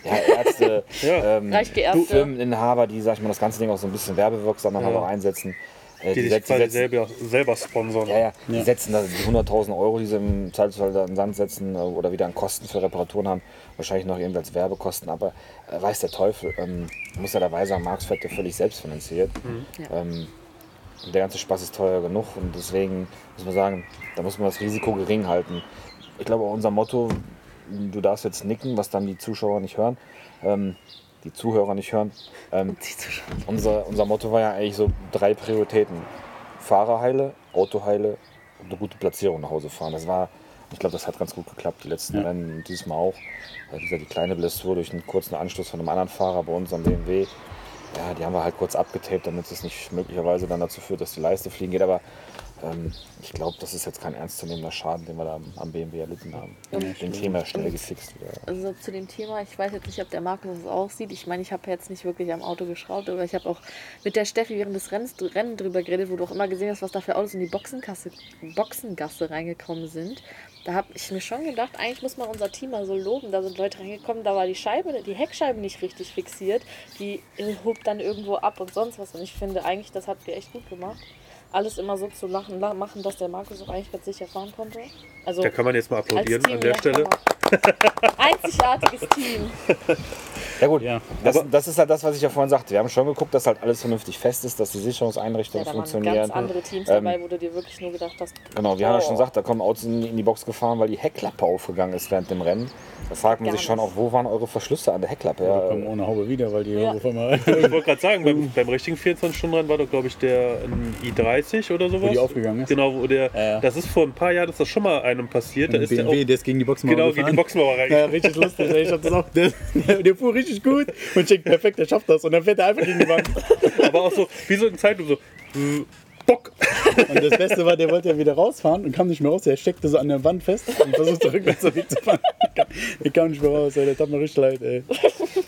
Ja, 0.03 0.16
Ärzte, 0.38 0.85
Ja. 1.03 1.37
ähm, 1.37 1.53
Reichgeerbte. 1.53 2.03
Firmeninhaber, 2.05 2.88
die, 2.88 3.01
sag 3.01 3.14
ich 3.14 3.22
mal, 3.22 3.29
das 3.29 3.38
ganze 3.38 3.61
Ding 3.61 3.70
auch 3.70 3.79
so 3.79 3.87
ein 3.87 3.92
bisschen 3.92 4.16
werbewirksam 4.16 4.75
dann 4.75 4.83
Ja. 4.83 4.88
aber 4.88 5.03
auch 5.03 5.07
einsetzen. 5.09 5.55
Äh, 6.02 6.14
Die, 6.14 6.20
sich 6.22 6.30
set- 6.30 6.44
quasi 6.46 6.61
setzen- 6.62 6.72
selber, 6.72 7.06
selber 7.22 7.56
sponsern. 7.56 8.06
Ja, 8.09 8.18
ja, 8.18 8.32
die 8.48 8.56
Ja. 8.56 8.64
setzen 8.64 8.92
da 8.92 9.02
die 9.02 9.24
100.000 9.24 9.76
Euro, 9.76 9.98
die 9.98 10.06
sie 10.06 10.16
im 10.16 10.52
Zweifelsfall 10.52 10.92
da 10.92 11.00
in 11.02 11.06
den 11.09 11.16
Sand 11.16 11.37
setzen 11.37 11.74
äh, 11.74 11.78
oder 11.78 12.12
wieder 12.12 12.26
an 12.26 12.35
Kosten 12.35 12.66
für 12.68 12.82
Reparaturen 12.82 13.28
haben, 13.28 13.42
wahrscheinlich 13.76 14.06
noch 14.06 14.18
irgendwie 14.18 14.38
als 14.38 14.54
Werbekosten, 14.54 15.09
aber 15.09 15.32
äh, 15.70 15.80
weiß 15.80 16.00
der 16.00 16.11
Teufel, 16.11 16.52
ähm, 16.59 16.87
muss 17.18 17.32
ja 17.32 17.40
dabei 17.40 17.64
sagen, 17.66 17.82
Marx 17.82 18.09
wird 18.11 18.22
ja 18.24 18.28
völlig 18.30 18.54
selbstfinanziert. 18.56 19.30
Ja. 19.78 20.00
Ähm, 20.02 20.26
der 21.12 21.20
ganze 21.22 21.38
Spaß 21.38 21.62
ist 21.62 21.74
teuer 21.74 22.00
genug 22.02 22.24
und 22.37 22.54
deswegen 22.54 23.06
muss 23.37 23.44
man 23.46 23.54
sagen, 23.54 23.85
da 24.16 24.22
muss 24.22 24.38
man 24.38 24.48
das 24.48 24.61
Risiko 24.61 24.92
gering 24.94 25.26
halten. 25.26 25.62
Ich 26.18 26.24
glaube, 26.24 26.44
auch 26.44 26.52
unser 26.52 26.70
Motto, 26.70 27.09
du 27.70 28.00
darfst 28.00 28.24
jetzt 28.24 28.44
nicken, 28.44 28.76
was 28.76 28.90
dann 28.90 29.06
die 29.06 29.18
Zuschauer 29.18 29.61
nicht 29.61 29.76
hören, 29.76 29.96
ähm, 30.42 30.76
die 31.27 31.33
Zuhörer 31.33 31.75
nicht 31.75 31.93
hören. 31.93 32.12
Ähm, 32.53 32.77
unser, 33.47 33.87
unser 33.87 34.07
Motto 34.07 34.33
war 34.33 34.41
ja 34.41 34.53
eigentlich 34.53 34.77
so 34.77 34.91
drei 35.12 35.35
Prioritäten. 35.35 35.97
Fahrerheile, 36.61 37.33
Autoheile 37.53 38.17
und 38.61 38.67
eine 38.67 38.77
gute 38.77 38.97
Platzierung 38.99 39.41
nach 39.41 39.51
Hause 39.51 39.71
fahren. 39.71 39.93
Das 39.93 40.07
war, 40.07 40.29
ich 40.73 40.79
glaube, 40.79 40.93
das 40.93 41.07
hat 41.07 41.19
ganz 41.19 41.35
gut 41.35 41.47
geklappt, 41.47 41.85
die 41.85 41.89
letzten 41.89 42.17
Ja. 42.17 42.23
Rennen 42.23 42.57
und 42.57 42.69
dieses 42.69 42.87
Mal 42.87 42.97
auch. 42.97 43.15
Weil 43.71 43.81
dieser, 43.81 43.99
die 43.99 44.05
kleine 44.05 44.35
Blessur 44.35 44.75
durch 44.75 44.91
einen 44.93 45.07
kurzen 45.07 45.35
Anschluss 45.35 45.69
von 45.69 45.81
einem 45.81 45.89
anderen 45.89 46.09
Fahrer 46.09 46.43
bei 46.43 46.53
uns 46.53 46.73
am 46.73 46.83
BMW, 46.83 47.27
ja, 47.97 48.15
die 48.15 48.25
haben 48.25 48.33
wir 48.33 48.43
halt 48.45 48.59
kurz 48.59 48.75
abgetaped, 48.75 49.27
damit 49.27 49.51
es 49.51 49.62
nicht 49.62 49.93
möglicherweise 49.93 50.47
dann 50.47 50.61
dazu 50.61 50.81
führt, 50.81 51.01
dass 51.01 51.12
die 51.12 51.21
Leiste 51.21 51.51
fliegen 51.51 51.73
geht. 51.73 51.83
Aber 51.83 52.01
ähm, 52.62 52.92
ich 53.23 53.33
glaube, 53.33 53.57
das 53.61 53.75
ist 53.75 53.85
jetzt 53.85 54.01
kein 54.01 54.14
ernstzunehmender 54.14 54.71
Schaden, 54.71 55.05
den 55.07 55.16
wir 55.16 55.25
da 55.25 55.40
am, 55.57 55.73
BMW 55.73 56.01
erlitten 56.01 56.35
haben. 56.35 56.57
Den 56.73 57.12
kriegen 57.12 57.33
wir 57.33 57.45
schnell 57.45 57.71
gefixt 57.71 58.14
wieder. 58.14 58.31
Also 58.47 58.73
zu 58.73 58.92
dem 58.92 59.09
Thema, 59.09 59.42
ich 59.42 59.59
weiß 59.59 59.73
jetzt 59.73 59.87
nicht, 59.87 60.01
ob 60.01 60.11
der 60.11 60.21
Markus 60.21 60.59
es 60.59 60.66
auch 60.66 60.90
sieht. 60.90 61.12
Ich 61.12 61.27
meine, 61.27 61.42
ich 61.42 61.53
habe 61.53 61.71
jetzt 61.71 61.90
nicht 61.90 62.05
wirklich 62.05 62.33
am 62.33 62.42
Auto 62.42 62.64
geschraubt, 62.64 63.09
aber 63.09 63.25
ich 63.25 63.35
habe 63.35 63.49
auch 63.49 63.61
mit 64.05 64.16
der 64.16 64.25
Steffi 64.25 64.57
während 64.57 64.75
des 64.75 64.90
Rennens, 64.92 65.14
Rennen 65.21 65.57
drüber 65.57 65.83
geredet, 65.83 66.11
wo 66.11 66.16
du 66.16 66.25
auch 66.25 66.31
immer 66.31 66.49
gesehen 66.49 66.71
hast, 66.71 66.83
was 66.83 66.92
da 66.92 67.01
für 67.01 67.16
Autos 67.16 67.35
in 67.35 67.40
die 67.40 67.47
Boxengasse, 67.47 68.11
Boxengasse 68.55 69.31
reingekommen 69.31 69.88
sind. 69.88 70.23
Da 70.64 70.75
habe 70.75 70.88
ich 70.95 71.11
mir 71.12 71.21
schon 71.21 71.45
gedacht, 71.45 71.79
eigentlich 71.79 72.03
muss 72.03 72.16
man 72.16 72.29
unser 72.29 72.51
Team 72.51 72.71
mal 72.71 72.87
so 72.87 72.97
loben. 72.97 73.31
Da 73.31 73.42
sind 73.42 73.57
Leute 73.57 73.79
reingekommen, 73.79 74.25
da 74.25 74.35
war 74.35 74.47
die 74.47 74.57
Scheibe, 74.57 75.01
die 75.05 75.14
Heckscheibe 75.14 75.61
nicht 75.61 75.81
richtig 75.81 76.12
fixiert. 76.12 76.62
Die 76.99 77.23
hob 77.64 77.85
dann 77.85 78.01
irgendwo 78.01 78.35
ab 78.35 78.59
und 78.59 78.75
sonst 78.75 78.99
was. 78.99 79.14
Und 79.14 79.23
ich 79.23 79.33
finde 79.33 79.64
eigentlich, 79.64 79.92
das 79.92 80.09
habt 80.09 80.27
ihr 80.27 80.37
echt 80.37 80.53
gut 80.53 80.69
gemacht. 80.69 80.99
Alles 81.57 81.79
immer 81.79 81.97
so 81.97 82.09
zu 82.09 82.27
lachen, 82.27 82.61
la- 82.61 82.75
machen, 82.75 83.03
dass 83.03 83.16
der 83.16 83.29
Markus 83.29 83.62
auch 83.62 83.71
eigentlich 83.71 83.90
ganz 83.90 84.05
sicher 84.05 84.27
fahren 84.27 84.53
konnte. 84.55 84.79
Also 85.25 85.40
Da 85.42 85.49
kann 85.49 85.64
man 85.64 85.75
jetzt 85.75 85.90
mal 85.90 85.99
applaudieren 86.01 86.42
Team, 86.42 86.55
an 86.55 86.61
der 86.61 86.73
ja, 86.73 86.77
Stelle. 86.79 87.05
Einzigartiges 88.19 89.09
Team. 89.14 89.51
Ja 90.59 90.69
gut, 90.69 90.81
Ja. 90.81 91.03
das, 91.23 91.45
das 91.51 91.69
ist 91.69 91.79
halt 91.79 91.90
das, 91.90 92.03
was 92.03 92.16
ich 92.16 92.23
ja 92.23 92.31
vorhin 92.31 92.49
sagte. 92.49 92.71
Wir 92.71 92.79
haben 92.79 92.88
schon 92.88 93.07
geguckt, 93.07 93.35
dass 93.35 93.47
halt 93.47 93.62
alles 93.62 93.83
vernünftig 93.83 94.19
fest 94.19 94.42
ist, 94.47 94.59
dass 94.59 94.71
die 94.73 94.79
Ja, 94.79 94.85
Sicherungseinrichtungen 94.85 95.64
da 95.66 95.69
waren 95.71 95.77
funktionieren. 95.77 96.14
ganz 96.14 96.31
andere 96.31 96.62
Teams 96.62 96.88
Ähm, 96.88 97.05
dabei, 97.05 97.21
wo 97.21 97.29
du 97.29 97.37
dir 97.37 97.55
wirklich 97.55 97.79
nur 97.83 97.92
gedacht 97.92 98.14
hast, 98.21 98.33
Genau, 98.55 98.79
wir 98.79 98.87
haben 98.88 98.95
ja 98.95 99.01
schon 99.03 99.11
oh. 99.16 99.19
gesagt, 99.19 99.37
da 99.37 99.42
kommen 99.42 99.61
Autos 99.61 99.85
in, 99.85 100.03
in 100.03 100.16
die 100.16 100.23
Box 100.23 100.47
gefahren, 100.47 100.79
weil 100.79 100.88
die 100.88 100.97
Heckklappe 100.97 101.45
aufgegangen 101.45 101.92
ist 101.95 102.11
während 102.11 102.31
dem 102.31 102.40
Rennen. 102.40 102.71
Da 103.11 103.14
fragt 103.14 103.42
man 103.42 103.51
Gar 103.51 103.59
sich 103.59 103.66
schon 103.66 103.79
auch, 103.79 103.90
wo 103.97 104.11
waren 104.12 104.25
eure 104.25 104.47
Verschlüsse 104.47 104.95
an 104.95 105.03
der 105.03 105.11
Heckklappe? 105.11 105.42
Die 105.42 105.49
Ja, 105.51 105.61
kommen 105.69 105.87
ohne 105.87 106.07
Haube 106.07 106.27
wieder, 106.27 106.51
weil 106.51 106.64
die 106.64 106.73
Ja. 106.73 106.92
auf 106.92 107.05
einmal 107.05 107.35
Ich 107.47 107.47
wollte 107.47 107.83
gerade 107.83 108.01
sagen, 108.01 108.25
beim, 108.25 108.51
beim 108.55 108.69
richtigen 108.71 108.97
24-Stunden-Rennen 108.97 109.69
war 109.69 109.77
doch, 109.77 109.90
glaube 109.90 110.07
ich, 110.07 110.16
der 110.16 110.61
ein 110.64 110.97
i30 111.46 111.72
oder 111.72 111.88
sowas. 111.88 112.02
Wo 112.02 112.12
die 112.12 112.18
aufgegangen 112.18 112.62
ist? 112.62 112.68
Genau, 112.68 112.94
wo 112.94 113.06
der, 113.06 113.30
Ja, 113.35 113.42
ja. 113.42 113.61
das 113.61 113.76
ist 113.76 113.88
vor 113.88 114.04
ein 114.04 114.12
paar 114.12 114.32
Jahren, 114.32 114.48
ist 114.48 114.61
das 114.61 114.68
schon 114.68 114.82
mal 114.82 115.02
einem 115.02 115.28
passiert. 115.28 115.72
Da 115.72 115.78
ist 115.78 115.90
der 115.90 116.04
BMW, 116.04 116.22
auch, 116.22 116.26
der 116.26 116.35
ist 116.35 116.44
gegen 116.44 116.59
die 116.59 116.64
Boxmauer 116.64 116.94
genau, 116.94 117.12
gegen 117.12 117.26
die. 117.28 117.37
Boxmauer 117.37 117.78
rein. 117.78 117.90
Ja, 117.90 118.04
richtig 118.06 118.37
lustig. 118.37 118.70
Ich 118.70 118.90
hab 118.90 119.02
das 119.02 119.12
auch. 119.12 119.28
Der, 119.30 119.52
der, 119.74 120.02
der 120.02 120.16
fuhr 120.16 120.35
richtig 120.35 120.62
gut 120.62 120.87
und 121.14 121.26
checkt 121.26 121.44
perfekt, 121.44 121.78
der 121.78 121.87
schafft 121.87 122.09
das. 122.09 122.24
Und 122.24 122.32
dann 122.32 122.42
fährt 122.42 122.59
er 122.59 122.66
einfach 122.66 122.85
gegen 122.85 122.98
die 122.98 123.09
Wand. 123.09 123.28
Aber 123.82 124.02
auch 124.02 124.12
so, 124.12 124.28
wie 124.48 124.56
so 124.56 124.66
in 124.66 124.78
Zeitung, 124.78 125.06
so, 125.06 125.18
Bock. 126.26 126.52
Und 127.09 127.22
das 127.22 127.38
Beste 127.38 127.64
war, 127.64 127.76
der 127.76 127.90
wollte 127.90 128.09
ja 128.09 128.18
wieder 128.18 128.35
rausfahren 128.35 128.85
und 128.85 128.92
kam 128.92 129.06
nicht 129.06 129.20
mehr 129.20 129.30
raus. 129.30 129.42
Der 129.42 129.56
steckte 129.56 129.88
so 129.88 129.98
an 129.98 130.09
der 130.09 130.22
Wand 130.24 130.42
fest 130.42 130.68
und 130.85 130.94
versuchte 130.94 131.32
rückwärts 131.32 131.62
so 131.62 131.70
zu 131.70 132.02
fahren. 132.02 132.18
Der 132.42 132.64
kam, 132.64 132.74
der 133.04 133.11
kam 133.12 133.30
nicht 133.30 133.42
mehr 133.42 133.50
raus, 133.50 133.76
ey. 133.76 133.87
Der 133.87 133.96
tat 133.96 134.09
mir 134.09 134.20
richtig 134.20 134.38
leid, 134.38 134.61
ey. 134.62 134.82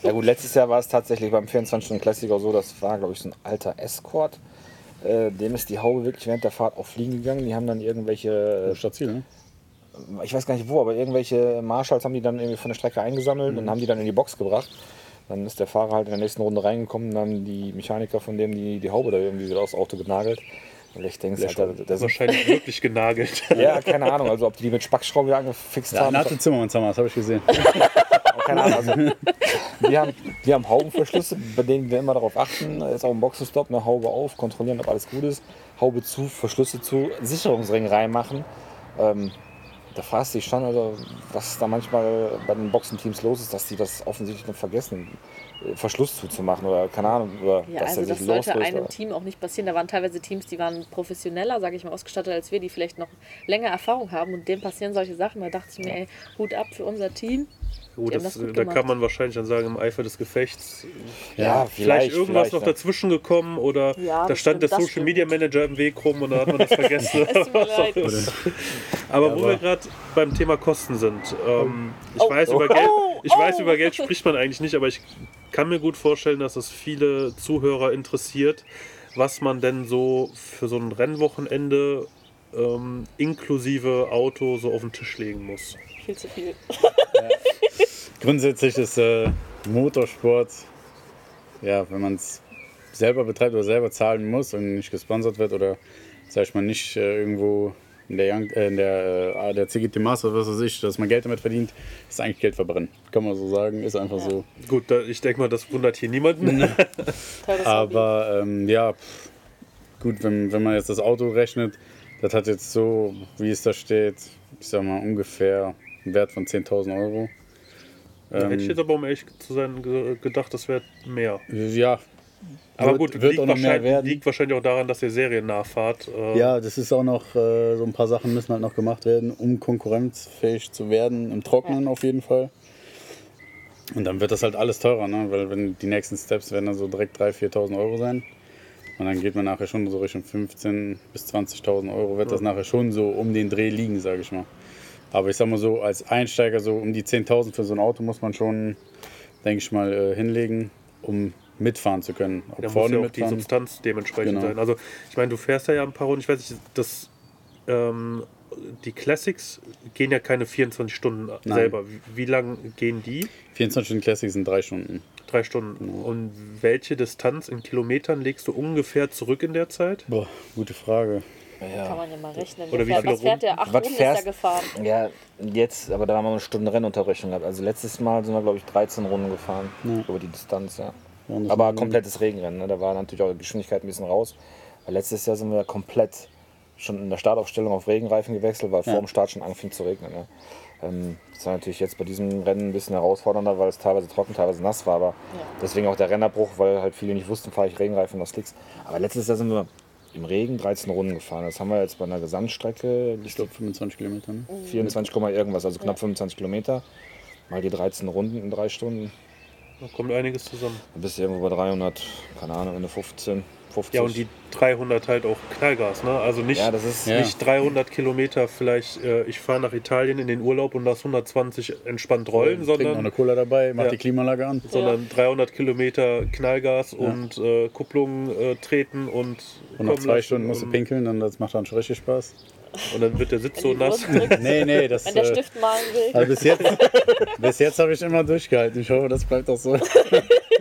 Ja 0.02 0.12
gut, 0.12 0.24
letztes 0.24 0.54
Jahr 0.54 0.68
war 0.68 0.78
es 0.78 0.88
tatsächlich 0.88 1.30
beim 1.30 1.46
24-Stunden-Klassiker 1.46 2.38
so, 2.38 2.52
das 2.52 2.80
war, 2.80 2.96
glaube 2.98 3.12
ich, 3.12 3.18
so 3.18 3.28
ein 3.28 3.34
alter 3.42 3.74
Escort. 3.76 4.38
Äh, 5.04 5.30
dem 5.30 5.54
ist 5.54 5.68
die 5.70 5.78
Haube 5.78 6.04
wirklich 6.04 6.26
während 6.26 6.44
der 6.44 6.50
Fahrt 6.50 6.76
auf 6.76 6.88
Fliegen 6.88 7.12
gegangen. 7.12 7.44
Die 7.44 7.54
haben 7.54 7.66
dann 7.66 7.80
irgendwelche, 7.80 8.72
Stadtziel, 8.74 9.12
ne? 9.12 9.22
ich 10.22 10.34
weiß 10.34 10.46
gar 10.46 10.54
nicht 10.54 10.68
wo, 10.68 10.80
aber 10.80 10.94
irgendwelche 10.94 11.60
Marshalls 11.62 12.04
haben 12.04 12.14
die 12.14 12.20
dann 12.20 12.38
irgendwie 12.38 12.56
von 12.56 12.70
der 12.70 12.76
Strecke 12.76 13.02
eingesammelt 13.02 13.56
und 13.56 13.68
haben 13.68 13.80
die 13.80 13.86
dann 13.86 13.98
in 13.98 14.04
die 14.04 14.12
Box 14.12 14.36
gebracht. 14.36 14.70
Dann 15.28 15.44
ist 15.44 15.60
der 15.60 15.66
Fahrer 15.66 15.92
halt 15.92 16.06
in 16.06 16.12
der 16.12 16.20
nächsten 16.20 16.40
Runde 16.40 16.64
reingekommen, 16.64 17.12
dann 17.12 17.20
haben 17.20 17.44
die 17.44 17.72
Mechaniker 17.72 18.18
von 18.20 18.38
dem 18.38 18.52
die, 18.52 18.80
die 18.80 18.90
Haube 18.90 19.10
da 19.10 19.18
irgendwie 19.18 19.48
wieder 19.48 19.60
aufs 19.60 19.74
Auto 19.74 19.96
genagelt. 19.96 20.40
Und 20.94 21.04
ich 21.04 21.18
denke, 21.18 21.40
der, 21.40 21.48
der 21.48 21.98
sind, 21.98 22.00
Wahrscheinlich 22.00 22.48
wirklich 22.48 22.80
genagelt. 22.80 23.42
ja, 23.56 23.80
keine 23.82 24.10
Ahnung, 24.10 24.30
also 24.30 24.46
ob 24.46 24.56
die 24.56 24.64
die 24.64 24.70
mit 24.70 24.82
Spackschrauben 24.82 25.28
wieder 25.28 25.38
angefixt 25.38 25.92
Ja, 25.92 26.06
haben. 26.06 26.16
Haben 26.16 26.40
wir, 26.40 26.66
das 26.66 26.98
habe 26.98 27.08
ich 27.08 27.14
gesehen. 27.14 27.42
keine 28.44 28.62
Ahnung. 28.62 28.76
Also, 28.78 28.94
wir, 29.80 30.00
haben, 30.00 30.14
wir 30.44 30.54
haben 30.54 30.68
Haubenverschlüsse, 30.68 31.36
bei 31.56 31.62
denen 31.62 31.90
wir 31.90 31.98
immer 31.98 32.14
darauf 32.14 32.36
achten. 32.36 32.80
Ist 32.82 33.04
auch 33.04 33.10
ein 33.10 33.20
Boxenstopp, 33.20 33.68
eine 33.70 33.84
Haube 33.84 34.08
auf, 34.08 34.36
kontrollieren, 34.36 34.80
ob 34.80 34.88
alles 34.88 35.08
gut 35.08 35.24
ist. 35.24 35.42
Haube 35.80 36.02
zu, 36.02 36.24
Verschlüsse 36.24 36.80
zu, 36.80 37.10
Sicherungsring 37.22 37.86
reinmachen. 37.86 38.44
Ähm, 38.98 39.30
da 39.94 40.02
fragst 40.02 40.34
du 40.34 40.38
dich 40.38 40.46
schon, 40.46 40.64
also, 40.64 40.96
was 41.32 41.58
da 41.58 41.66
manchmal 41.66 42.30
bei 42.46 42.54
den 42.54 42.70
Boxenteams 42.70 43.22
los 43.22 43.40
ist, 43.40 43.52
dass 43.52 43.66
die 43.66 43.74
das 43.74 44.06
offensichtlich 44.06 44.46
dann 44.46 44.54
vergessen, 44.54 45.08
äh, 45.64 45.74
Verschluss 45.74 46.16
zuzumachen 46.20 46.66
oder 46.68 46.86
keine 46.86 47.08
Ahnung, 47.08 47.30
oder 47.42 47.64
Ja, 47.68 47.80
dass 47.80 47.98
also 47.98 48.08
das 48.10 48.20
sollte 48.20 48.54
einem 48.54 48.80
oder- 48.82 48.88
Team 48.88 49.10
auch 49.10 49.22
nicht 49.22 49.40
passieren. 49.40 49.66
Da 49.66 49.74
waren 49.74 49.88
teilweise 49.88 50.20
Teams, 50.20 50.46
die 50.46 50.58
waren 50.58 50.86
professioneller, 50.92 51.58
sage 51.60 51.74
ich 51.74 51.82
mal, 51.82 51.92
ausgestattet 51.92 52.32
als 52.32 52.52
wir, 52.52 52.60
die 52.60 52.68
vielleicht 52.68 52.98
noch 52.98 53.08
länger 53.46 53.70
Erfahrung 53.70 54.12
haben 54.12 54.34
und 54.34 54.46
denen 54.46 54.62
passieren 54.62 54.94
solche 54.94 55.16
Sachen. 55.16 55.40
Da 55.40 55.48
dachte 55.50 55.68
ich 55.72 55.84
mir, 55.84 55.92
ey, 55.92 56.06
Hut 56.38 56.54
ab 56.54 56.66
für 56.72 56.84
unser 56.84 57.12
Team. 57.12 57.48
Haben 58.06 58.10
das, 58.24 58.34
das 58.34 58.52
da 58.52 58.64
kann 58.64 58.86
man 58.86 59.00
wahrscheinlich 59.00 59.34
dann 59.34 59.46
sagen, 59.46 59.66
im 59.66 59.76
Eifer 59.78 60.02
des 60.02 60.18
Gefechts 60.18 60.86
Ja, 61.36 61.66
vielleicht, 61.66 62.12
irgendwas 62.12 62.48
vielleicht, 62.48 62.52
noch 62.54 62.60
ja. 62.62 62.66
dazwischen 62.72 63.10
gekommen 63.10 63.58
oder 63.58 63.98
Ja, 63.98 64.26
da 64.26 64.34
stand 64.36 64.62
der 64.62 64.68
Social 64.70 65.02
Media 65.04 65.26
Manager 65.26 65.64
im 65.64 65.76
Weg 65.76 66.04
rum 66.04 66.22
und 66.22 66.30
dann 66.30 66.40
hat 66.40 66.46
man 66.48 66.58
das 66.58 66.68
vergessen. 66.74 67.22
Es 67.26 67.32
tut 67.32 67.52
mir 67.54 67.66
leid. 67.66 67.94
aber 69.10 69.30
wo 69.34 69.38
aber- 69.40 69.48
wir 69.50 69.56
gerade 69.58 69.82
beim 70.14 70.34
Thema 70.34 70.56
Kosten 70.56 70.96
sind, 70.96 71.34
ähm, 71.46 71.92
ich, 72.14 72.20
Oh, 72.22 72.30
weiß, 72.30 72.48
oh, 72.50 72.54
über 72.62 72.68
Geld, 72.74 72.88
oh, 72.88 73.20
ich 73.22 73.32
weiß, 73.32 73.56
oh. 73.58 73.62
über 73.62 73.76
Geld 73.76 73.94
spricht 73.94 74.24
man 74.24 74.36
eigentlich 74.36 74.60
nicht, 74.60 74.74
aber 74.74 74.88
ich 74.88 75.00
kann 75.52 75.68
mir 75.68 75.78
gut 75.80 75.96
vorstellen, 75.96 76.40
dass 76.40 76.56
es 76.56 76.68
viele 76.70 77.34
Zuhörer 77.36 77.92
interessiert, 77.92 78.64
was 79.14 79.40
man 79.40 79.60
denn 79.60 79.84
so 79.86 80.30
für 80.34 80.68
so 80.68 80.76
ein 80.76 80.92
Rennwochenende 80.92 82.06
ähm, 82.56 83.04
inklusive 83.16 84.08
Auto 84.10 84.56
so 84.58 84.72
auf 84.72 84.80
den 84.80 84.92
Tisch 84.92 85.18
legen 85.18 85.44
muss. 85.44 85.76
Viel 86.08 86.16
zu 86.16 86.28
viel. 86.28 86.54
Grundsätzlich 88.22 88.78
ist 88.78 88.96
äh, 88.96 89.30
Motorsport, 89.68 90.48
ja, 91.60 91.84
wenn 91.90 92.00
man 92.00 92.14
es 92.14 92.40
selber 92.92 93.24
betreibt 93.24 93.52
oder 93.52 93.62
selber 93.62 93.90
zahlen 93.90 94.30
muss 94.30 94.54
und 94.54 94.76
nicht 94.76 94.90
gesponsert 94.90 95.36
wird 95.38 95.52
oder, 95.52 95.76
sag 96.30 96.44
ich 96.44 96.54
mal, 96.54 96.62
nicht 96.62 96.96
äh, 96.96 97.18
irgendwo 97.18 97.74
in 98.08 98.16
der, 98.16 98.34
Young, 98.34 98.48
äh, 98.52 98.68
in 98.68 98.76
der, 98.78 99.36
äh, 99.36 99.52
der 99.52 99.68
CGT 99.68 99.98
Master, 99.98 100.32
was 100.32 100.48
weiß 100.48 100.62
ich, 100.62 100.80
dass 100.80 100.96
man 100.96 101.10
Geld 101.10 101.26
damit 101.26 101.40
verdient, 101.40 101.74
ist 102.08 102.22
eigentlich 102.22 102.40
Geld 102.40 102.54
verbrennen. 102.54 102.88
Kann 103.10 103.24
man 103.24 103.34
so 103.34 103.46
sagen, 103.54 103.82
ist 103.82 103.94
einfach 103.94 104.18
so. 104.18 104.46
Gut, 104.66 104.84
da, 104.86 105.00
ich 105.00 105.20
denke 105.20 105.40
mal, 105.40 105.50
das 105.50 105.70
wundert 105.70 105.98
hier 105.98 106.08
niemanden. 106.08 106.70
Aber 107.66 108.40
ähm, 108.40 108.66
ja, 108.66 108.94
pff, 108.94 109.28
gut, 110.00 110.22
wenn, 110.22 110.52
wenn 110.52 110.62
man 110.62 110.72
jetzt 110.72 110.88
das 110.88 111.00
Auto 111.00 111.28
rechnet, 111.28 111.78
das 112.22 112.32
hat 112.32 112.46
jetzt 112.46 112.72
so, 112.72 113.14
wie 113.36 113.50
es 113.50 113.60
da 113.60 113.74
steht, 113.74 114.16
ich 114.58 114.68
sag 114.68 114.82
mal 114.82 115.02
ungefähr 115.02 115.74
einen 116.04 116.14
Wert 116.14 116.32
von 116.32 116.46
10.000 116.46 116.94
Euro. 116.94 117.28
Da 118.30 118.40
hätte 118.40 118.54
ich 118.56 118.62
Ähm, 118.62 118.68
jetzt 118.68 118.78
aber, 118.78 118.94
um 118.94 119.04
ehrlich 119.04 119.24
zu 119.38 119.54
sein, 119.54 119.82
ge- 119.82 120.16
gedacht, 120.20 120.52
das 120.52 120.68
wäre 120.68 120.82
mehr. 121.06 121.40
ja, 121.48 121.98
Aber 122.76 122.92
wird, 122.92 122.98
gut, 123.00 123.14
wird 123.14 123.22
liegt, 123.24 123.40
auch 123.40 123.46
noch 123.46 123.56
mehr 123.56 123.70
wahrscheinlich, 123.70 123.90
werden. 123.92 124.06
liegt 124.06 124.26
wahrscheinlich 124.26 124.58
auch 124.58 124.62
daran, 124.62 124.86
dass 124.86 125.02
ihr 125.02 125.10
seriennah 125.10 125.64
fahrt. 125.64 126.08
Äh, 126.08 126.38
Ja, 126.38 126.60
das 126.60 126.78
ist 126.78 126.92
auch 126.92 127.02
noch, 127.02 127.34
äh, 127.34 127.76
so 127.76 127.84
ein 127.84 127.92
paar 127.92 128.06
Sachen 128.06 128.34
müssen 128.34 128.50
halt 128.52 128.60
noch 128.62 128.74
gemacht 128.74 129.06
werden, 129.06 129.30
um 129.32 129.58
konkurrenzfähig 129.58 130.70
zu 130.72 130.90
werden, 130.90 131.32
im 131.32 131.42
Trockenen 131.42 131.88
auf 131.88 132.02
jeden 132.02 132.22
Fall. 132.22 132.50
Und 133.94 134.04
dann 134.04 134.20
wird 134.20 134.30
das 134.30 134.42
halt 134.42 134.54
alles 134.54 134.78
teurer, 134.78 135.08
ne? 135.08 135.26
weil 135.30 135.48
wenn 135.50 135.76
die 135.78 135.86
nächsten 135.86 136.16
Steps 136.16 136.52
werden 136.52 136.66
dann 136.66 136.74
so 136.74 136.86
direkt 136.88 137.18
3.000, 137.18 137.32
4.000 137.32 137.76
Euro 137.78 137.96
sein. 137.96 138.22
Und 138.98 139.06
dann 139.06 139.20
geht 139.20 139.34
man 139.34 139.44
nachher 139.46 139.66
schon 139.66 139.88
so 139.90 139.98
Richtung 139.98 140.22
15.000 140.22 140.96
bis 141.12 141.24
20.000 141.32 141.90
Euro, 141.94 142.18
wird 142.18 142.30
das 142.30 142.40
nachher 142.40 142.64
schon 142.64 142.92
so 142.92 143.08
um 143.08 143.32
den 143.32 143.48
Dreh 143.48 143.70
liegen, 143.70 143.98
sage 144.00 144.20
ich 144.20 144.30
mal. 144.32 144.44
Aber 145.12 145.28
ich 145.28 145.36
sag 145.36 145.48
mal 145.48 145.58
so, 145.58 145.80
als 145.80 146.06
Einsteiger 146.08 146.60
so 146.60 146.74
um 146.76 146.92
die 146.92 147.02
10.000 147.02 147.54
für 147.54 147.64
so 147.64 147.74
ein 147.74 147.78
Auto 147.78 148.02
muss 148.02 148.20
man 148.22 148.34
schon, 148.34 148.76
denke 149.44 149.58
ich 149.58 149.72
mal, 149.72 149.92
äh, 149.92 150.14
hinlegen, 150.14 150.70
um 151.02 151.32
mitfahren 151.58 152.02
zu 152.02 152.12
können. 152.12 152.42
Ob 152.50 152.62
muss 152.62 152.72
vorne 152.72 153.00
ja 153.00 153.06
auch 153.06 153.10
die. 153.10 153.26
Substanz 153.26 153.80
dementsprechend 153.82 154.34
Genau. 154.34 154.46
sein. 154.46 154.58
Also 154.58 154.76
ich 155.10 155.16
meine, 155.16 155.30
du 155.30 155.36
fährst 155.36 155.68
ja, 155.68 155.74
ja 155.74 155.82
ein 155.82 155.92
paar 155.92 156.06
Runden, 156.06 156.20
ich 156.20 156.28
weiß 156.28 156.50
nicht, 156.50 156.60
das, 156.74 157.10
ähm, 157.66 158.24
die 158.84 158.92
Classics 158.92 159.60
gehen 159.94 160.10
ja 160.10 160.18
keine 160.18 160.46
24 160.46 160.94
Stunden 160.94 161.26
Nein. 161.26 161.40
selber. 161.54 161.88
Wie, 161.88 162.00
wie 162.14 162.24
lang 162.24 162.58
gehen 162.76 163.02
die? 163.04 163.28
24 163.54 163.86
Stunden 163.86 164.02
Classic 164.02 164.30
sind 164.30 164.46
drei 164.46 164.62
Stunden. 164.62 165.02
Drei 165.26 165.42
Stunden. 165.42 165.78
Genau. 165.78 166.06
Und 166.08 166.32
welche 166.60 166.96
Distanz 166.96 167.48
in 167.48 167.62
Kilometern 167.62 168.22
legst 168.22 168.48
du 168.48 168.52
ungefähr 168.52 169.10
zurück 169.10 169.42
in 169.42 169.52
der 169.52 169.68
Zeit? 169.68 170.04
Boah, 170.08 170.26
gute 170.54 170.74
Frage. 170.74 171.22
Kann 171.58 171.70
Ja. 171.74 171.94
man 171.94 172.10
ja 172.10 172.16
mal 172.16 172.32
rechnen. 172.32 172.68
Oder 172.70 172.86
wie 172.86 172.90
fährt, 172.92 173.00
viele 173.02 173.14
was 173.14 173.20
fährt 173.20 173.42
der? 173.42 173.52
Acht 173.58 173.68
Was 173.72 173.74
Runden 173.74 173.88
ist 173.88 173.98
ja 174.00 174.12
fährst- 174.12 174.24
gefahren. 174.24 174.62
ja, 174.84 175.08
jetzt, 175.40 175.90
aber 175.90 176.06
da 176.06 176.16
haben 176.16 176.24
wir 176.24 176.30
eine 176.30 176.40
Stunde 176.40 176.72
Rennunterbrechung 176.72 177.30
gehabt. 177.30 177.44
Also 177.44 177.62
letztes 177.62 177.98
Mal 178.00 178.24
sind 178.24 178.34
wir, 178.34 178.42
glaube 178.42 178.58
ich, 178.58 178.64
13 178.64 179.06
Runden 179.06 179.30
gefahren 179.30 179.68
Ja. 179.84 180.04
über 180.08 180.18
die 180.18 180.28
Distanz, 180.28 180.78
ja. 180.78 180.92
Aber 181.48 181.74
komplettes 181.74 182.20
Regenrennen, 182.20 182.58
ne? 182.58 182.66
da 182.68 182.80
war 182.80 182.94
natürlich 182.94 183.22
auch 183.22 183.30
die 183.32 183.38
Geschwindigkeit 183.38 183.82
ein 183.84 183.86
bisschen 183.86 184.06
raus. 184.06 184.34
Weil 184.86 184.94
letztes 184.94 185.26
Jahr 185.26 185.36
sind 185.36 185.50
wir 185.50 185.64
komplett 185.64 186.28
schon 186.76 186.96
in 186.98 187.10
der 187.10 187.16
Startaufstellung 187.18 187.72
auf 187.72 187.86
Regenreifen 187.88 188.34
gewechselt, 188.34 188.72
weil 188.72 188.82
vor 188.84 188.94
dem 188.94 189.08
Start 189.08 189.30
schon 189.30 189.42
anfing 189.42 189.70
zu 189.72 189.82
regnen. 189.82 190.10
Ne? 190.12 190.26
Ähm, 190.80 191.16
das 191.34 191.44
war 191.44 191.52
natürlich 191.54 191.80
jetzt 191.80 191.98
bei 191.98 192.04
diesem 192.04 192.44
Rennen 192.44 192.68
ein 192.68 192.72
bisschen 192.72 192.94
herausfordernder, 192.94 193.58
weil 193.58 193.68
es 193.68 193.78
teilweise 193.78 194.06
trocken, 194.08 194.32
teilweise 194.32 194.62
nass 194.62 194.86
war. 194.86 194.94
Aber 194.94 195.14
deswegen 195.60 195.88
auch 195.88 195.96
der 195.96 196.08
Rennerbruch, 196.08 196.50
weil 196.56 196.80
halt 196.80 196.94
viele 196.94 197.14
nicht 197.14 197.28
wussten, 197.28 197.50
fahre 197.50 197.66
ich 197.66 197.78
Regenreifen 197.78 198.18
oder 198.20 198.26
Slicks. 198.26 198.54
Aber 198.84 198.98
letztes 199.00 199.26
Jahr 199.26 199.36
sind 199.36 199.50
wir 199.50 199.66
im 200.14 200.24
Regen 200.24 200.58
13 200.58 200.90
Runden 200.90 201.14
gefahren. 201.14 201.44
Das 201.44 201.60
haben 201.60 201.68
wir 201.68 201.80
jetzt 201.80 201.98
bei 201.98 202.04
einer 202.04 202.20
Gesamtstrecke, 202.20 203.18
Ich 203.24 203.34
glaube 203.34 203.50
25 203.52 203.98
Kilometer. 203.98 204.32
Ne? 204.32 204.44
24, 204.66 205.12
Komma 205.12 205.30
irgendwas, 205.30 205.64
also 205.64 205.78
knapp 205.78 205.98
25 205.98 206.36
Kilometer. 206.36 206.82
Mal 207.50 207.62
die 207.62 207.70
13 207.70 208.08
Runden 208.08 208.38
in 208.38 208.50
drei 208.50 208.68
Stunden. 208.68 209.10
Da 209.80 209.86
kommt 209.94 210.10
einiges 210.12 210.44
zusammen. 210.44 210.78
Dann 210.94 211.02
bist 211.02 211.18
du 211.18 211.22
irgendwo 211.22 211.48
bei 211.48 211.54
300, 211.54 212.02
keine 212.40 212.54
Ahnung, 212.54 212.76
Ende 212.76 212.88
15, 212.88 213.44
50. 213.70 213.94
Ja, 213.94 214.02
und 214.02 214.16
die 214.16 214.26
300 214.52 215.08
halt 215.08 215.26
auch 215.26 215.36
Knallgas, 215.58 216.02
ne? 216.04 216.10
Also 216.18 216.40
nicht, 216.42 216.58
Ja, 216.58 216.70
das 216.70 216.84
ist- 216.84 217.06
Ja. 217.06 217.18
nicht 217.20 217.38
300 217.44 217.90
Kilometer 217.90 218.48
vielleicht, 218.48 219.02
äh, 219.04 219.24
ich 219.24 219.38
fahre 219.40 219.60
nach 219.60 219.72
Italien 219.72 220.18
in 220.18 220.26
den 220.26 220.40
Urlaub 220.40 220.74
und 220.74 220.84
lass 220.84 221.04
120 221.04 221.74
entspannt 221.84 222.32
rollen, 222.32 222.60
noch 222.60 222.66
sondern, 222.66 222.96
eine 222.96 223.10
Cola 223.10 223.34
dabei, 223.34 223.72
mach 223.74 223.84
Ja. 223.84 223.90
die 223.90 223.98
Klimaanlage 223.98 224.46
an. 224.46 224.62
sondern 224.70 225.08
300 225.08 225.52
Kilometer 225.52 226.24
Knallgas 226.26 226.94
und 226.94 227.36
äh, 227.38 227.68
Kupplung 227.68 228.30
äh, 228.38 228.56
treten 228.56 229.08
und 229.08 229.36
Und 229.78 229.86
nach 229.86 229.96
zwei 229.96 230.22
Stunden 230.22 230.46
musst 230.48 230.62
du 230.62 230.66
pinkeln, 230.70 231.04
dann 231.04 231.20
das 231.20 231.38
macht 231.38 231.54
dann 231.54 231.66
schon 231.66 231.76
richtig 231.78 231.98
Spaß. 231.98 232.34
und 232.94 233.00
dann 233.02 233.18
wird 233.18 233.32
der 233.32 233.38
Sitz 233.38 233.60
so 233.62 233.72
nass. 233.74 234.06
Nee, 234.40 234.64
nee, 234.64 234.88
das. 234.88 235.06
wenn 235.06 235.14
der 235.14 235.24
äh, 235.24 235.32
Stift 235.32 235.58
malen 235.60 235.80
will. 235.94 236.10
also 236.14 236.28
bis 236.28 236.42
jetzt, 236.44 236.62
bis 237.38 237.58
jetzt 237.58 237.78
habe 237.78 237.92
ich 237.92 238.02
immer 238.02 238.22
durchgehalten. 238.24 238.80
Ich 238.80 238.90
hoffe, 238.90 239.08
das 239.08 239.24
bleibt 239.24 239.48
auch 239.50 239.56
so. 239.56 239.76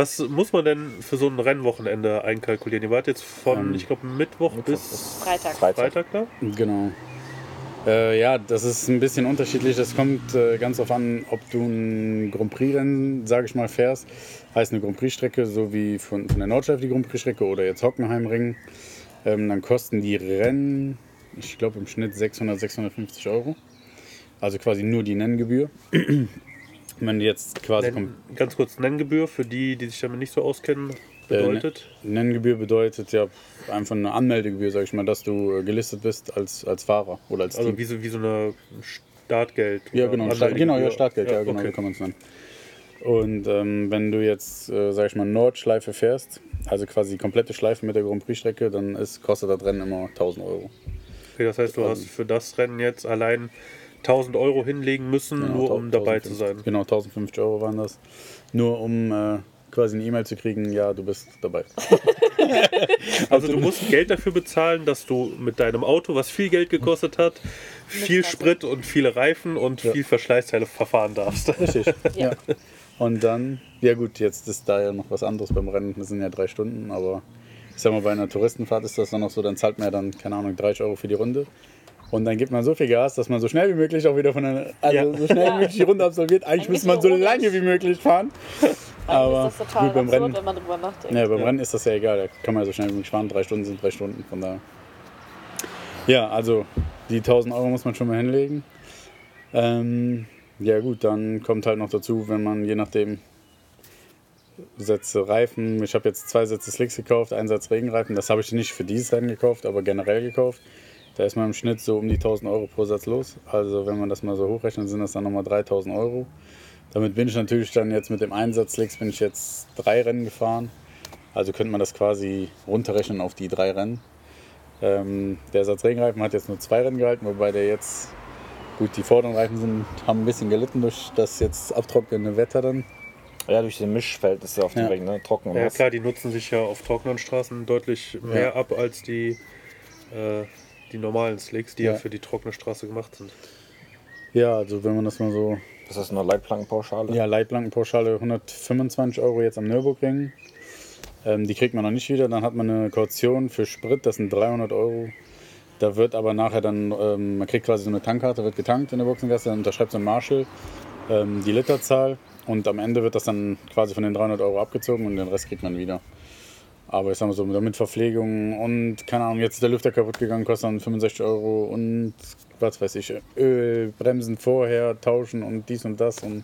Was 0.00 0.18
muss 0.18 0.54
man 0.54 0.64
denn 0.64 0.92
für 1.02 1.18
so 1.18 1.26
ein 1.26 1.38
Rennwochenende 1.38 2.24
einkalkulieren? 2.24 2.82
Ihr 2.82 2.88
wart 2.88 3.06
jetzt 3.06 3.22
von, 3.22 3.58
Ähm, 3.58 3.74
ich 3.74 3.86
glaube, 3.86 4.06
Mittwoch, 4.06 4.54
bis 4.62 5.18
Freitag. 5.22 5.56
Freitag. 5.56 5.92
Freitag 5.92 6.06
da? 6.10 6.26
Genau. 6.56 6.90
Äh, 7.86 8.18
ja, 8.18 8.38
das 8.38 8.64
ist 8.64 8.88
ein 8.88 8.98
bisschen 8.98 9.26
unterschiedlich. 9.26 9.76
Das 9.76 9.94
kommt 9.94 10.34
äh, 10.34 10.56
ganz 10.56 10.78
darauf 10.78 10.92
an, 10.92 11.26
ob 11.28 11.40
du 11.50 11.60
ein 11.60 12.30
Grand 12.30 12.50
Prix-Rennen, 12.50 13.26
sage 13.26 13.44
ich 13.44 13.54
mal, 13.54 13.68
fährst. 13.68 14.08
Heißt 14.54 14.72
eine 14.72 14.80
Grand 14.80 14.96
Prix-Strecke, 14.96 15.44
so 15.44 15.70
wie 15.70 15.98
von, 15.98 16.30
von 16.30 16.38
der 16.38 16.46
Nordschleife 16.46 16.80
die 16.80 16.88
Grand 16.88 17.06
Prix-Strecke 17.06 17.44
oder 17.44 17.66
jetzt 17.66 17.82
Hockenheimring. 17.82 18.56
Ähm, 19.26 19.50
dann 19.50 19.60
kosten 19.60 20.00
die 20.00 20.16
Rennen, 20.16 20.96
ich 21.36 21.58
glaube 21.58 21.78
im 21.78 21.86
Schnitt 21.86 22.14
600, 22.14 22.58
650 22.58 23.28
Euro. 23.28 23.54
Also 24.40 24.56
quasi 24.56 24.82
nur 24.82 25.02
die 25.02 25.14
Nenngebühr. 25.14 25.68
Du 27.00 27.10
jetzt 27.24 27.62
quasi 27.62 27.90
Nenn, 27.90 28.14
ganz 28.36 28.56
kurz, 28.56 28.78
Nenngebühr 28.78 29.26
für 29.26 29.44
die, 29.44 29.76
die 29.76 29.86
sich 29.86 30.00
damit 30.00 30.18
nicht 30.18 30.32
so 30.32 30.42
auskennen, 30.42 30.94
bedeutet. 31.28 31.88
Nenngebühr 32.02 32.56
bedeutet 32.56 33.12
ja 33.12 33.28
einfach 33.70 33.96
eine 33.96 34.12
Anmeldegebühr, 34.12 34.70
sag 34.70 34.84
ich 34.84 34.92
mal, 34.92 35.04
dass 35.04 35.22
du 35.22 35.58
äh, 35.58 35.62
gelistet 35.62 36.02
bist 36.02 36.36
als, 36.36 36.64
als 36.64 36.84
Fahrer 36.84 37.18
oder 37.28 37.44
als 37.44 37.56
Also 37.56 37.70
Team. 37.70 37.78
wie 37.78 37.84
so, 37.84 38.02
wie 38.02 38.08
so 38.08 38.18
eine 38.18 38.54
Startgeld. 39.26 39.82
Ja, 39.92 40.08
genau, 40.08 40.34
Start, 40.34 40.56
genau, 40.56 40.78
ja. 40.78 40.90
Startgeld, 40.90 41.30
ja, 41.30 41.42
genau, 41.42 41.58
okay. 41.58 41.68
so 41.68 41.72
kann 41.72 41.84
man 41.84 41.92
es 41.92 42.00
nennen. 42.00 42.14
Und 43.00 43.46
ähm, 43.46 43.90
wenn 43.90 44.12
du 44.12 44.22
jetzt, 44.22 44.68
äh, 44.68 44.92
sag 44.92 45.06
ich 45.06 45.16
mal, 45.16 45.24
Nordschleife 45.24 45.94
fährst, 45.94 46.42
also 46.66 46.84
quasi 46.84 47.12
die 47.12 47.18
komplette 47.18 47.54
Schleife 47.54 47.86
mit 47.86 47.96
der 47.96 48.02
Grand 48.02 48.26
Prix-Strecke, 48.26 48.70
dann 48.70 48.94
ist, 48.94 49.22
kostet 49.22 49.48
das 49.48 49.64
Rennen 49.64 49.80
immer 49.80 50.08
1000 50.08 50.44
Euro. 50.44 50.70
okay, 51.34 51.44
das 51.44 51.58
heißt, 51.58 51.76
du 51.78 51.84
hast 51.88 52.04
für 52.04 52.26
das 52.26 52.58
Rennen 52.58 52.78
jetzt 52.78 53.06
allein 53.06 53.48
1000 54.00 54.36
Euro 54.36 54.64
hinlegen 54.64 55.10
müssen, 55.10 55.40
Genau, 55.40 55.54
nur 55.54 55.70
um 55.72 55.90
dabei 55.90 56.20
zu 56.20 56.34
sein. 56.34 56.60
Genau, 56.64 56.80
1050 56.80 57.38
Euro 57.40 57.60
waren 57.60 57.76
das. 57.76 57.98
Nur 58.52 58.80
um 58.80 59.12
äh, 59.12 59.38
quasi 59.70 59.96
eine 59.96 60.04
E-Mail 60.04 60.26
zu 60.26 60.36
kriegen, 60.36 60.72
ja, 60.72 60.92
du 60.92 61.02
bist 61.02 61.28
dabei. 61.40 61.64
Also 63.28 63.48
du 63.48 63.58
musst 63.58 63.88
Geld 63.90 64.10
dafür 64.10 64.32
bezahlen, 64.32 64.84
dass 64.84 65.06
du 65.06 65.32
mit 65.38 65.60
deinem 65.60 65.84
Auto, 65.84 66.14
was 66.14 66.30
viel 66.30 66.48
Geld 66.48 66.70
gekostet 66.70 67.18
hat, 67.18 67.40
viel. 67.86 68.24
Sprit 68.24 68.64
und 68.64 68.84
viele 68.84 69.14
Reifen 69.14 69.56
und 69.56 69.82
viel 69.82 70.02
Verschleißteile 70.02 70.66
verfahren 70.66 71.14
darfst. 71.14 71.48
Richtig. 71.60 71.86
ja. 72.16 72.32
Und 72.98 73.22
dann, 73.22 73.60
ja 73.80 73.94
gut, 73.94 74.18
jetzt 74.18 74.48
ist 74.48 74.68
da 74.68 74.82
ja 74.82 74.92
noch 74.92 75.06
was 75.10 75.22
anderes 75.22 75.52
beim 75.52 75.68
Rennen. 75.68 75.94
Das 75.96 76.08
sind 76.08 76.20
ja 76.20 76.28
drei 76.28 76.48
Stunden, 76.48 76.90
aber 76.90 77.22
ich 77.76 77.82
sag 77.82 77.92
mal, 77.92 78.02
bei 78.02 78.12
einer 78.12 78.28
Touristenfahrt 78.28 78.84
ist 78.84 78.98
das 78.98 79.10
dann 79.10 79.20
noch 79.20 79.30
so, 79.30 79.42
dann 79.42 79.56
zahlt 79.56 79.78
man 79.78 79.86
ja 79.86 79.90
dann, 79.90 80.10
keine 80.10 80.36
Ahnung, 80.36 80.56
30 80.56 80.82
Euro 80.82 80.96
für 80.96 81.08
die 81.08 81.14
Runde. 81.14 81.46
Und 82.10 82.24
dann 82.24 82.36
gibt 82.36 82.50
man 82.50 82.62
so 82.64 82.74
viel 82.74 82.88
Gas, 82.88 83.14
dass 83.14 83.28
man 83.28 83.40
so 83.40 83.48
schnell 83.48 83.68
wie 83.68 83.74
möglich 83.74 84.06
auch 84.08 84.16
wieder 84.16 84.32
von 84.32 84.42
der, 84.42 84.72
also 84.80 84.96
Ja. 84.96 85.04
so 85.16 85.26
schnell 85.26 85.46
wie 85.52 85.58
möglich 85.58 85.76
die 85.76 85.82
Runde 85.82 86.04
absolviert. 86.04 86.44
Eigentlich, 86.44 86.52
Eigentlich 86.52 86.68
müsste 86.70 86.88
man 86.88 87.00
so 87.00 87.08
lange 87.08 87.52
wie 87.52 87.60
möglich 87.60 88.00
fahren. 88.00 88.30
Aber 89.06 89.48
ist 89.48 89.60
das 89.60 89.68
total 89.68 89.86
gut, 89.86 89.94
beim 89.94 90.04
absurd, 90.06 90.22
Rennen, 90.22 90.36
wenn 90.36 90.44
man 90.44 90.56
drüber 90.56 90.76
nachdenkt. 90.76 91.16
ja, 91.16 91.26
beim 91.28 91.42
Rennen 91.42 91.58
ist 91.60 91.74
das 91.74 91.84
ja 91.84 91.92
egal, 91.92 92.18
da 92.18 92.26
kann 92.42 92.54
man 92.54 92.62
ja 92.62 92.66
so 92.66 92.72
schnell 92.72 92.88
wie 92.88 92.92
möglich 92.94 93.10
fahren. 93.10 93.28
Drei 93.28 93.42
Stunden 93.42 93.64
sind 93.64 93.82
drei 93.82 93.90
Stunden, 93.90 94.24
von 94.28 94.40
daher. 94.40 94.58
Ja, 96.06 96.28
also 96.28 96.64
die 97.08 97.18
1000 97.18 97.54
Euro 97.54 97.66
muss 97.68 97.84
man 97.84 97.94
schon 97.94 98.08
mal 98.08 98.16
hinlegen. 98.16 98.64
Ähm, 99.52 100.26
ja 100.58 100.80
gut, 100.80 101.04
dann 101.04 101.42
kommt 101.42 101.66
halt 101.66 101.78
noch 101.78 101.90
dazu, 101.90 102.28
wenn 102.28 102.42
man 102.42 102.64
je 102.64 102.74
nachdem 102.74 103.18
Sätze 104.76 105.26
Reifen, 105.26 105.82
ich 105.82 105.94
habe 105.94 106.08
jetzt 106.08 106.28
zwei 106.28 106.44
Sätze 106.46 106.70
Slicks 106.70 106.96
gekauft, 106.96 107.32
einen 107.32 107.48
Satz 107.48 107.70
Regenreifen, 107.70 108.14
das 108.14 108.30
habe 108.30 108.40
ich 108.40 108.52
nicht 108.52 108.72
für 108.72 108.84
dieses 108.84 109.12
Rennen 109.12 109.28
gekauft, 109.28 109.64
aber 109.66 109.82
generell 109.82 110.22
gekauft. 110.22 110.60
Da 111.16 111.24
ist 111.24 111.36
man 111.36 111.46
im 111.46 111.52
Schnitt 111.52 111.80
so 111.80 111.98
um 111.98 112.08
die 112.08 112.14
1000 112.14 112.50
Euro 112.50 112.66
pro 112.66 112.84
Satz 112.84 113.06
los. 113.06 113.36
Also 113.46 113.86
wenn 113.86 113.98
man 113.98 114.08
das 114.08 114.22
mal 114.22 114.36
so 114.36 114.48
hochrechnet, 114.48 114.88
sind 114.88 115.00
das 115.00 115.12
dann 115.12 115.24
nochmal 115.24 115.44
3000 115.44 115.94
Euro. 115.94 116.26
Damit 116.92 117.14
bin 117.14 117.28
ich 117.28 117.36
natürlich 117.36 117.72
dann 117.72 117.90
jetzt 117.90 118.10
mit 118.10 118.20
dem 118.20 118.32
Einsatz 118.32 118.72
Slicks 118.72 118.96
bin 118.96 119.08
ich 119.10 119.20
jetzt 119.20 119.68
drei 119.76 120.02
Rennen 120.02 120.24
gefahren. 120.24 120.70
Also 121.34 121.52
könnte 121.52 121.70
man 121.70 121.78
das 121.78 121.94
quasi 121.94 122.48
runterrechnen 122.66 123.20
auf 123.20 123.34
die 123.34 123.48
drei 123.48 123.70
Rennen. 123.72 124.00
Ähm, 124.82 125.38
der 125.52 125.64
Satz 125.64 125.84
Regenreifen 125.84 126.22
hat 126.22 126.32
jetzt 126.32 126.48
nur 126.48 126.58
zwei 126.58 126.82
Rennen 126.82 126.98
gehalten, 126.98 127.26
wobei 127.26 127.52
der 127.52 127.66
jetzt, 127.66 128.08
gut, 128.78 128.96
die 128.96 129.02
vorderen 129.02 129.36
Reifen 129.36 129.58
sind, 129.58 129.84
haben 130.06 130.22
ein 130.22 130.24
bisschen 130.26 130.48
gelitten 130.48 130.80
durch 130.80 131.12
das 131.14 131.38
jetzt 131.38 131.72
abtrocknende 131.76 132.36
Wetter 132.36 132.62
dann. 132.62 132.84
Ja, 133.46 133.60
durch 133.62 133.78
den 133.78 133.92
Mischfeld 133.92 134.42
ist 134.42 134.56
ja 134.56 134.64
auf 134.64 134.74
dem 134.74 134.84
Ja. 134.84 134.90
Weg, 134.90 135.02
ne? 135.04 135.20
Trocken 135.22 135.50
und 135.50 135.56
Ja 135.56 135.64
nass. 135.64 135.74
klar, 135.74 135.90
die 135.90 136.00
nutzen 136.00 136.32
sich 136.32 136.50
ja 136.50 136.60
auf 136.60 136.82
trockenen 136.82 137.18
Straßen 137.18 137.66
deutlich 137.66 138.18
mehr 138.22 138.56
ab 138.56 138.72
als 138.76 139.02
die, 139.02 139.36
äh, 140.14 140.44
die 140.92 140.98
normalen 140.98 141.38
Slicks, 141.38 141.74
die 141.74 141.84
ja. 141.84 141.92
Ja. 141.92 141.98
für 141.98 142.10
die 142.10 142.18
trockene 142.18 142.52
Straße 142.52 142.86
gemacht 142.86 143.16
sind. 143.16 143.32
Ja, 144.32 144.56
also 144.56 144.84
wenn 144.84 144.94
man 144.94 145.04
das 145.04 145.18
mal 145.18 145.32
so 145.32 145.58
Das 145.88 145.96
ist 145.96 146.10
eine 146.10 146.22
Leitplankenpauschale. 146.22 147.14
Ja, 147.14 147.24
Leitplankenpauschale 147.24 148.14
125 148.14 149.20
Euro 149.22 149.42
jetzt 149.42 149.58
am 149.58 149.66
Nürburgring. 149.66 150.32
Ähm, 151.24 151.46
die 151.46 151.54
kriegt 151.54 151.74
man 151.74 151.84
noch 151.84 151.90
nicht 151.90 152.08
wieder. 152.08 152.28
Dann 152.28 152.42
hat 152.44 152.54
man 152.54 152.70
eine 152.70 152.90
Kaution 152.90 153.48
für 153.48 153.66
Sprit, 153.66 154.06
das 154.06 154.16
sind 154.16 154.32
300 154.32 154.72
Euro. 154.72 155.08
Da 155.80 155.96
wird 155.96 156.14
aber 156.14 156.34
nachher 156.34 156.60
dann, 156.60 156.92
ähm, 156.92 157.38
man 157.38 157.48
kriegt 157.48 157.66
quasi 157.66 157.84
so 157.84 157.90
eine 157.90 158.02
Tankkarte, 158.02 158.44
wird 158.44 158.54
getankt 158.54 158.92
in 158.92 158.98
der 158.98 159.06
Boxengasse, 159.06 159.48
dann 159.48 159.58
unterschreibt 159.58 159.92
so 159.92 159.98
ein 159.98 160.04
Marshall 160.04 160.46
ähm, 161.10 161.42
die 161.44 161.52
Literzahl 161.52 162.18
und 162.46 162.68
am 162.68 162.78
Ende 162.78 163.02
wird 163.02 163.14
das 163.14 163.24
dann 163.24 163.58
quasi 163.72 163.94
von 163.94 164.02
den 164.02 164.14
300 164.14 164.40
Euro 164.40 164.60
abgezogen 164.60 165.06
und 165.06 165.16
den 165.16 165.28
Rest 165.28 165.48
kriegt 165.48 165.62
man 165.62 165.76
wieder. 165.76 166.00
Aber 166.92 167.12
ich 167.12 167.18
sag 167.18 167.28
mal 167.28 167.34
so, 167.34 167.44
mit 167.44 167.76
Verpflegung 167.76 168.58
und 168.58 169.06
keine 169.06 169.24
Ahnung, 169.24 169.38
jetzt 169.38 169.54
ist 169.54 169.62
der 169.62 169.68
Lüfter 169.68 169.92
kaputt 169.92 170.18
gegangen, 170.18 170.44
kostet 170.44 170.66
dann 170.66 170.80
65 170.80 171.22
Euro 171.22 171.64
und 171.66 172.14
was 172.58 172.80
weiß 172.80 172.96
ich, 172.96 173.14
Öl, 173.36 173.94
Bremsen 173.96 174.36
vorher, 174.36 175.00
tauschen 175.00 175.44
und 175.44 175.68
dies 175.68 175.84
und 175.84 176.00
das. 176.00 176.24
Und 176.24 176.42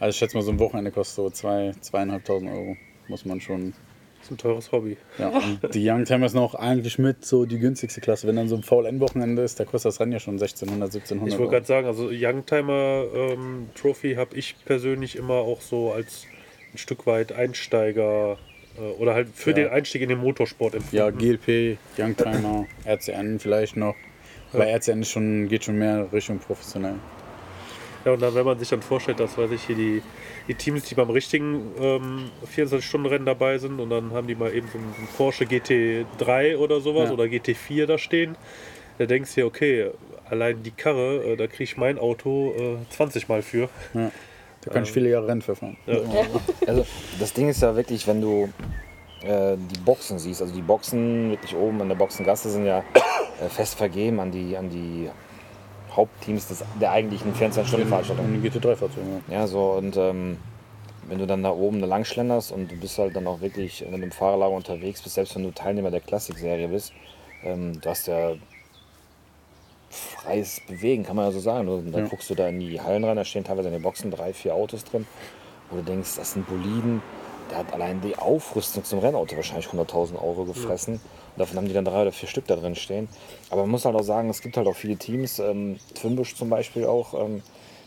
also 0.00 0.10
ich 0.10 0.16
schätze 0.16 0.36
mal, 0.36 0.42
so 0.42 0.50
ein 0.50 0.58
Wochenende 0.58 0.90
kostet 0.90 1.16
so 1.16 1.30
zwei, 1.30 1.72
zweieinhalbtausend 1.80 2.50
Euro. 2.50 2.76
Muss 3.08 3.24
man 3.24 3.40
schon. 3.40 3.72
Das 4.18 4.26
ist 4.26 4.32
ein 4.32 4.36
teures 4.36 4.70
Hobby. 4.70 4.98
Ja. 5.18 5.28
Und 5.28 5.74
die 5.74 5.88
Youngtimer 5.88 6.26
ist 6.26 6.34
noch 6.34 6.54
eigentlich 6.54 6.98
mit 6.98 7.24
so 7.24 7.46
die 7.46 7.58
günstigste 7.58 8.02
Klasse. 8.02 8.26
Wenn 8.26 8.36
dann 8.36 8.48
so 8.48 8.56
ein 8.56 8.62
VLN-Wochenende 8.62 9.42
ist, 9.42 9.60
da 9.60 9.64
kostet 9.64 9.90
das 9.90 10.00
Rennen 10.00 10.12
ja 10.12 10.20
schon 10.20 10.34
1600, 10.34 10.94
1700 10.94 11.32
Ich 11.32 11.38
wollte 11.38 11.52
gerade 11.52 11.66
sagen, 11.66 11.86
also 11.86 12.10
Youngtimer 12.10 13.04
ähm, 13.14 13.68
Trophy 13.74 14.14
habe 14.14 14.36
ich 14.36 14.56
persönlich 14.66 15.16
immer 15.16 15.34
auch 15.34 15.62
so 15.62 15.92
als 15.92 16.26
ein 16.74 16.78
Stück 16.78 17.06
weit 17.06 17.32
Einsteiger 17.32 18.38
oder 18.98 19.14
halt 19.14 19.28
für 19.34 19.50
Ja. 19.50 19.56
den 19.56 19.68
Einstieg 19.68 20.02
in 20.02 20.08
den 20.08 20.18
Motorsport 20.18 20.74
empfunden. 20.74 20.96
Ja, 20.96 21.10
GLP, 21.10 21.78
Youngtimer, 21.98 22.66
RCN 22.86 23.38
vielleicht 23.38 23.76
noch. 23.76 23.94
Aber 24.52 24.66
RCN 24.66 25.02
ist 25.02 25.10
schon, 25.10 25.48
geht 25.48 25.64
schon 25.64 25.76
mehr 25.78 26.06
Richtung 26.12 26.38
professionell. 26.38 26.94
Ja, 28.04 28.12
und 28.12 28.20
dann, 28.20 28.34
wenn 28.34 28.44
man 28.44 28.58
sich 28.58 28.68
dann 28.68 28.82
vorstellt, 28.82 29.18
dass 29.18 29.38
weiß 29.38 29.50
ich 29.50 29.62
hier 29.62 29.76
die, 29.76 30.02
die 30.46 30.54
Teams, 30.54 30.84
die 30.84 30.94
beim 30.94 31.08
richtigen 31.10 31.72
ähm, 31.80 32.30
24-Stunden-Rennen 32.54 33.24
dabei 33.24 33.56
sind 33.58 33.80
und 33.80 33.88
dann 33.90 34.12
haben 34.12 34.26
die 34.26 34.34
mal 34.34 34.54
eben 34.54 34.68
so 34.70 34.76
einen 34.78 35.08
Porsche 35.16 35.44
GT3 35.44 36.56
oder 36.58 36.80
sowas 36.80 37.08
Ja. 37.08 37.14
oder 37.14 37.24
GT4 37.24 37.86
da 37.86 37.96
stehen, 37.96 38.36
da 38.98 39.06
denkst 39.06 39.34
du 39.34 39.40
dir, 39.40 39.46
okay, 39.46 39.90
allein 40.28 40.62
die 40.62 40.70
Karre, 40.70 41.24
äh, 41.32 41.36
da 41.36 41.46
kriege 41.46 41.64
ich 41.64 41.76
mein 41.78 41.98
Auto 41.98 42.54
äh, 42.82 42.94
20 42.94 43.28
Mal 43.28 43.40
für. 43.42 43.70
Ja. 43.94 44.10
Da 44.64 44.70
kann 44.72 44.82
ich 44.84 44.92
viele 44.92 45.10
Jahre 45.10 45.28
Rennen 45.28 45.42
fahren. 45.42 45.76
Ja. 45.86 45.98
Also 46.66 46.86
das 47.18 47.32
Ding 47.32 47.48
ist 47.48 47.62
ja 47.62 47.76
wirklich, 47.76 48.06
wenn 48.06 48.20
du 48.20 48.48
äh, 49.22 49.56
die 49.56 49.80
Boxen 49.80 50.18
siehst, 50.18 50.42
also 50.42 50.54
die 50.54 50.62
Boxen 50.62 51.30
wirklich 51.30 51.54
oben 51.54 51.80
an 51.80 51.88
der 51.88 51.96
Boxengasse 51.96 52.50
sind 52.50 52.66
ja 52.66 52.78
äh, 52.78 53.48
fest 53.48 53.74
vergeben 53.74 54.20
an 54.20 54.30
die, 54.30 54.56
an 54.56 54.70
die 54.70 55.08
Hauptteams 55.92 56.48
des, 56.48 56.64
der 56.80 56.90
eigentlichen 56.90 57.34
24-Stunden-Veranstaltung. 57.34 58.24
Und 58.24 58.42
die 58.42 58.50
GT3-Fahrzeuge. 58.50 59.22
Ja. 59.28 59.40
Ja, 59.40 59.46
so 59.46 59.72
und 59.72 59.96
ähm, 59.96 60.38
wenn 61.08 61.18
du 61.18 61.26
dann 61.26 61.42
da 61.42 61.50
oben 61.50 61.80
da 61.80 61.86
lang 61.86 62.04
schlenderst 62.04 62.52
und 62.52 62.70
du 62.70 62.76
bist 62.76 62.98
halt 62.98 63.14
dann 63.14 63.26
auch 63.26 63.40
wirklich, 63.40 63.84
du 63.88 63.94
im 63.94 64.12
Fahrerlager 64.12 64.54
unterwegs 64.54 65.02
bist, 65.02 65.14
selbst 65.14 65.34
wenn 65.36 65.42
du 65.42 65.50
Teilnehmer 65.50 65.90
der 65.90 66.00
Klassikserie 66.00 66.68
bist, 66.68 66.92
ähm, 67.42 67.80
du 67.80 67.88
hast 67.88 68.06
ja 68.06 68.34
freies 69.94 70.60
Bewegen, 70.66 71.04
kann 71.04 71.16
man 71.16 71.26
ja 71.26 71.32
so 71.32 71.40
sagen. 71.40 71.68
Und 71.68 71.92
dann 71.92 72.04
Ja. 72.04 72.08
guckst 72.08 72.28
du 72.30 72.34
da 72.34 72.48
in 72.48 72.60
die 72.60 72.80
Hallen 72.80 73.04
rein, 73.04 73.16
da 73.16 73.24
stehen 73.24 73.44
teilweise 73.44 73.68
in 73.68 73.74
den 73.74 73.82
Boxen 73.82 74.10
drei, 74.10 74.32
vier 74.32 74.54
Autos 74.54 74.84
drin, 74.84 75.06
wo 75.70 75.76
du 75.76 75.82
denkst, 75.82 76.16
das 76.16 76.32
sind 76.32 76.46
Boliden, 76.46 77.02
der 77.50 77.58
hat 77.58 77.72
allein 77.72 78.00
die 78.00 78.16
Aufrüstung 78.16 78.84
zum 78.84 78.98
Rennauto 79.00 79.36
wahrscheinlich 79.36 79.66
100.000 79.66 80.16
Euro 80.22 80.44
gefressen. 80.44 80.94
Und 80.94 81.38
davon 81.40 81.56
haben 81.58 81.66
die 81.68 81.74
dann 81.74 81.84
drei 81.84 82.02
oder 82.02 82.12
vier 82.12 82.28
Stück 82.28 82.46
da 82.46 82.56
drin 82.56 82.74
stehen. 82.74 83.08
Aber 83.50 83.62
man 83.62 83.70
muss 83.70 83.84
halt 83.84 83.96
auch 83.96 84.02
sagen, 84.02 84.30
es 84.30 84.40
gibt 84.40 84.56
halt 84.56 84.66
auch 84.66 84.76
viele 84.76 84.96
Teams, 84.96 85.38
ähm, 85.40 85.78
Twinbush 85.94 86.34
zum 86.36 86.48
Beispiel 86.48 86.86
auch, 86.86 87.14
ähm, 87.14 87.42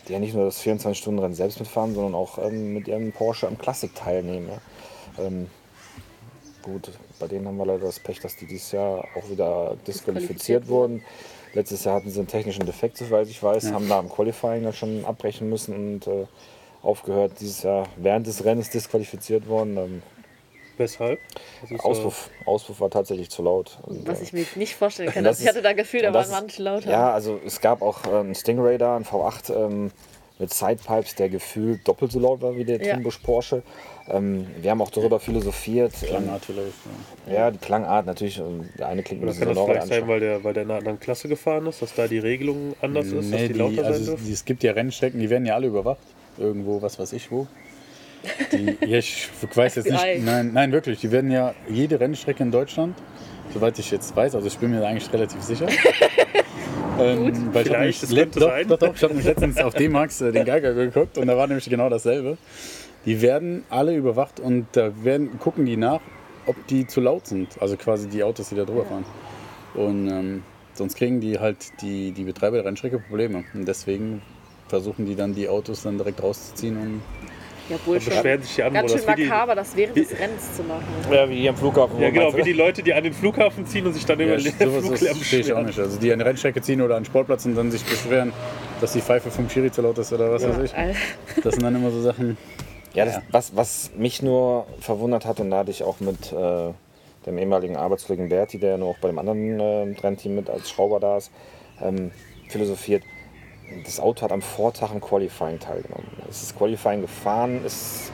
die 0.06 0.12
ja 0.12 0.18
nicht 0.18 0.34
nur 0.34 0.44
das 0.44 0.60
24-Stunden-Rennen 0.62 1.34
selbst 1.34 1.58
mitfahren, 1.58 1.94
sondern 1.94 2.14
auch 2.14 2.38
ähm, 2.38 2.72
mit 2.74 2.88
ihrem 2.88 3.12
Porsche 3.12 3.46
am 3.48 3.58
Klassik 3.58 3.94
teilnehmen. 3.94 4.48
Ja. 4.48 5.24
Ähm, 5.24 5.48
gut, 6.62 6.90
bei 7.18 7.26
denen 7.26 7.46
haben 7.46 7.56
wir 7.56 7.66
leider 7.66 7.86
das 7.86 7.98
Pech, 7.98 8.20
dass 8.20 8.36
die 8.36 8.46
dieses 8.46 8.72
Jahr 8.72 9.04
auch 9.16 9.28
wieder 9.28 9.76
disqualifiziert 9.86 9.88
Disqualifiziert 9.88 10.68
wurden. 10.68 11.02
Letztes 11.54 11.84
Jahr 11.84 11.96
hatten 11.96 12.10
sie 12.10 12.18
einen 12.18 12.28
technischen 12.28 12.66
Defekt, 12.66 12.98
soweit 12.98 13.28
ich 13.28 13.42
weiß, 13.42 13.72
haben 13.72 13.88
da 13.88 14.00
im 14.00 14.08
Qualifying 14.08 14.64
dann 14.64 14.72
schon 14.72 15.04
abbrechen 15.04 15.48
müssen 15.48 15.74
und 15.74 16.06
äh, 16.06 16.26
aufgehört. 16.82 17.32
Dieses 17.40 17.62
Jahr 17.62 17.86
während 17.96 18.26
des 18.26 18.44
Rennens 18.44 18.70
disqualifiziert 18.70 19.48
worden. 19.48 19.76
Ähm, 19.76 20.02
Weshalb? 20.78 21.18
Ist, 21.64 21.72
äh, 21.72 21.78
Auspuff, 21.80 22.30
Auspuff 22.44 22.80
war 22.80 22.90
tatsächlich 22.90 23.30
zu 23.30 23.42
laut. 23.42 23.78
Und, 23.82 24.06
Was 24.06 24.20
äh, 24.20 24.24
ich 24.24 24.32
mir 24.32 24.46
nicht 24.54 24.76
vorstellen 24.76 25.10
kann. 25.10 25.24
das 25.24 25.36
Also 25.38 25.42
ich 25.42 25.48
hatte 25.48 25.62
da 25.62 25.72
Gefühl, 25.72 26.02
da 26.02 26.14
waren 26.14 26.30
manche 26.30 26.62
lauter. 26.62 26.90
Ja, 26.90 27.12
also 27.12 27.40
es 27.44 27.60
gab 27.60 27.82
auch 27.82 28.06
äh, 28.06 28.10
einen 28.10 28.34
Stingray 28.34 28.78
da, 28.78 28.94
einen 28.94 29.04
V8 29.04 29.52
ähm, 29.54 29.90
mit 30.38 30.54
Sidepipes, 30.54 31.16
der 31.16 31.28
gefühlt 31.30 31.86
doppelt 31.86 32.12
so 32.12 32.20
laut 32.20 32.40
war 32.42 32.54
wie 32.54 32.64
der 32.64 32.80
Ja. 32.80 32.94
Twinbush 32.94 33.18
Porsche. 33.18 33.62
Ähm, 34.10 34.46
wir 34.62 34.70
haben 34.70 34.80
auch 34.80 34.90
darüber 34.90 35.20
philosophiert. 35.20 35.92
Ähm, 36.02 36.08
Klangart 36.08 36.44
vielleicht. 36.46 36.72
Ja. 37.26 37.34
ja, 37.34 37.50
die 37.50 37.58
Klangart 37.58 38.06
natürlich. 38.06 38.38
ähm, 38.38 38.68
Der 38.78 38.88
eine 38.88 39.02
klingt 39.02 39.20
ein 39.22 39.24
Oder 39.28 39.32
bisschen 39.38 39.54
kann 39.54 39.74
das 39.74 39.88
sein, 39.88 40.08
weil 40.08 40.20
der, 40.20 40.42
weil 40.44 40.54
der 40.54 40.62
in 40.62 40.70
einer 40.70 40.78
anderen 40.78 40.98
Klasse 41.00 41.28
gefahren 41.28 41.66
ist, 41.66 41.82
dass 41.82 41.94
da 41.94 42.06
die 42.08 42.18
Regelung 42.18 42.74
anders 42.80 43.06
ist, 43.08 43.16
dass 43.16 43.40
Nee, 43.40 43.48
die 43.48 43.52
die, 43.52 43.58
lauter 43.58 43.76
sein 43.76 43.84
also 43.86 44.04
dürfen? 44.12 44.24
die, 44.26 44.32
es 44.32 44.44
gibt 44.44 44.62
ja 44.62 44.72
Rennstrecken, 44.72 45.20
die 45.20 45.28
werden 45.28 45.44
ja 45.46 45.54
alle 45.54 45.66
überwacht. 45.66 46.00
Irgendwo, 46.38 46.80
was 46.80 46.98
weiß 46.98 47.12
ich 47.12 47.30
wo. 47.30 47.46
Die, 48.52 48.78
ja, 48.86 48.98
ich 48.98 49.28
weiß 49.54 49.74
jetzt 49.76 49.90
nicht. 49.90 50.24
Nein, 50.24 50.52
nein, 50.54 50.72
wirklich. 50.72 51.00
Die 51.00 51.12
werden 51.12 51.30
ja 51.30 51.54
jede 51.68 52.00
Rennstrecke 52.00 52.42
in 52.42 52.50
Deutschland, 52.50 52.96
soweit 53.52 53.78
ich 53.78 53.90
jetzt 53.90 54.16
weiß, 54.16 54.34
also 54.34 54.46
ich 54.46 54.56
bin 54.58 54.70
mir 54.70 54.80
da 54.80 54.88
eigentlich 54.88 55.12
relativ 55.12 55.42
sicher. 55.42 55.66
ähm, 56.98 57.50
weil 57.52 57.66
ich 57.66 57.72
hab 57.72 57.76
Vielleicht, 57.76 57.78
nämlich 57.78 58.00
das 58.00 58.10
le- 58.10 58.20
könnte 58.22 58.40
doch, 58.40 58.48
sein. 58.48 58.68
doch, 58.68 58.78
doch, 58.78 58.94
ich 58.94 59.02
habe 59.02 59.12
nämlich 59.14 59.26
letztens 59.26 59.58
auf 59.58 59.74
D-Max 59.74 60.20
äh, 60.20 60.32
den 60.32 60.44
Geiger 60.44 60.72
geguckt 60.74 61.18
und 61.18 61.26
da 61.26 61.36
war 61.36 61.46
nämlich 61.46 61.68
genau 61.68 61.88
dasselbe. 61.88 62.38
Die 63.04 63.22
werden 63.22 63.64
alle 63.70 63.94
überwacht 63.96 64.40
und 64.40 64.66
da 64.72 64.90
werden, 65.02 65.38
gucken 65.38 65.64
die 65.66 65.76
nach, 65.76 66.00
ob 66.46 66.56
die 66.66 66.86
zu 66.86 67.00
laut 67.00 67.26
sind. 67.26 67.60
Also 67.60 67.76
quasi 67.76 68.08
die 68.08 68.22
Autos, 68.22 68.48
die 68.50 68.54
da 68.56 68.64
drüber 68.64 68.84
fahren. 68.84 69.04
Und 69.74 70.08
ähm, 70.08 70.42
sonst 70.74 70.96
kriegen 70.96 71.20
die 71.20 71.38
halt 71.38 71.56
die, 71.80 72.12
die 72.12 72.24
Betreiber 72.24 72.56
der 72.56 72.64
Rennstrecke 72.66 72.98
Probleme. 72.98 73.44
Und 73.54 73.66
deswegen 73.66 74.22
versuchen 74.68 75.06
die 75.06 75.14
dann 75.14 75.34
die 75.34 75.48
Autos 75.48 75.82
dann 75.82 75.96
direkt 75.96 76.22
rauszuziehen 76.22 76.76
und 76.76 77.02
Ja, 77.70 77.76
wohl 77.86 78.00
schon. 78.00 78.12
beschweren 78.12 78.42
sich 78.42 78.54
die 78.56 78.60
Ganz 78.62 78.92
Anwohner. 78.92 79.16
schön 79.16 79.24
makaber, 79.28 79.54
das 79.54 79.76
während 79.76 79.96
des 79.96 80.10
Rennens 80.18 80.56
zu 80.56 80.62
machen. 80.64 80.84
Ja, 81.10 81.28
wie 81.30 81.36
hier 81.40 81.50
am 81.50 81.56
Flughafen. 81.56 82.00
ja, 82.00 82.10
genau, 82.10 82.34
wie 82.36 82.42
die 82.42 82.52
Leute, 82.52 82.82
die 82.82 82.92
an 82.92 83.04
den 83.04 83.12
Flughafen 83.14 83.64
ziehen 83.66 83.86
und 83.86 83.94
sich 83.94 84.04
dann 84.04 84.18
über 84.20 84.36
Ja, 84.36 84.50
den 84.50 84.52
sowas 84.58 84.86
Fluglärm 84.86 85.16
verstehe 85.16 85.40
ich 85.40 85.52
auch 85.52 85.56
beschweren. 85.56 85.66
nicht. 85.66 85.78
Also 85.78 85.98
die 85.98 86.12
an 86.12 86.18
die 86.18 86.24
Rennstrecke 86.24 86.60
ziehen 86.60 86.82
oder 86.82 86.96
an 86.96 87.02
den 87.02 87.06
Sportplatz 87.06 87.46
und 87.46 87.54
dann 87.54 87.70
sich 87.70 87.84
beschweren, 87.84 88.32
dass 88.80 88.92
die 88.92 89.00
Pfeife 89.00 89.30
vom 89.30 89.48
Schiri 89.48 89.70
zu 89.70 89.80
laut 89.82 89.96
ist 89.98 90.12
oder 90.12 90.30
was 90.32 90.42
weiß 90.46 90.58
ich. 90.64 90.72
Das 91.42 91.54
sind 91.54 91.62
dann 91.62 91.74
immer 91.76 91.90
so 91.90 92.00
Sachen. 92.02 92.36
Ja, 92.98 93.04
das, 93.04 93.22
Was, 93.30 93.56
was 93.56 93.90
mich 93.96 94.22
nur 94.22 94.66
verwundert 94.80 95.24
hat, 95.24 95.40
und 95.40 95.50
da 95.50 95.58
hatte 95.58 95.70
ich 95.70 95.82
auch 95.84 96.00
mit 96.00 96.32
äh, 96.32 96.72
dem 97.26 97.38
ehemaligen 97.38 97.76
Arbeitskollegen 97.76 98.28
Berti, 98.28 98.58
der 98.58 98.70
ja 98.72 98.78
nur 98.78 98.88
auch 98.88 98.98
bei 98.98 99.08
dem 99.08 99.18
anderen 99.18 99.60
äh, 99.60 100.00
Rennteam 100.00 100.34
mit 100.34 100.50
als 100.50 100.70
Schrauber 100.70 101.00
da 101.00 101.16
ist, 101.16 101.30
ähm, 101.80 102.10
philosophiert. 102.48 103.02
Das 103.84 104.00
Auto 104.00 104.22
hat 104.22 104.32
am 104.32 104.42
Vortag 104.42 104.92
im 104.92 105.00
Qualifying 105.00 105.58
teilgenommen. 105.58 106.06
Es 106.28 106.42
ist 106.42 106.56
Qualifying 106.56 107.02
gefahren, 107.02 107.64
ist 107.64 108.10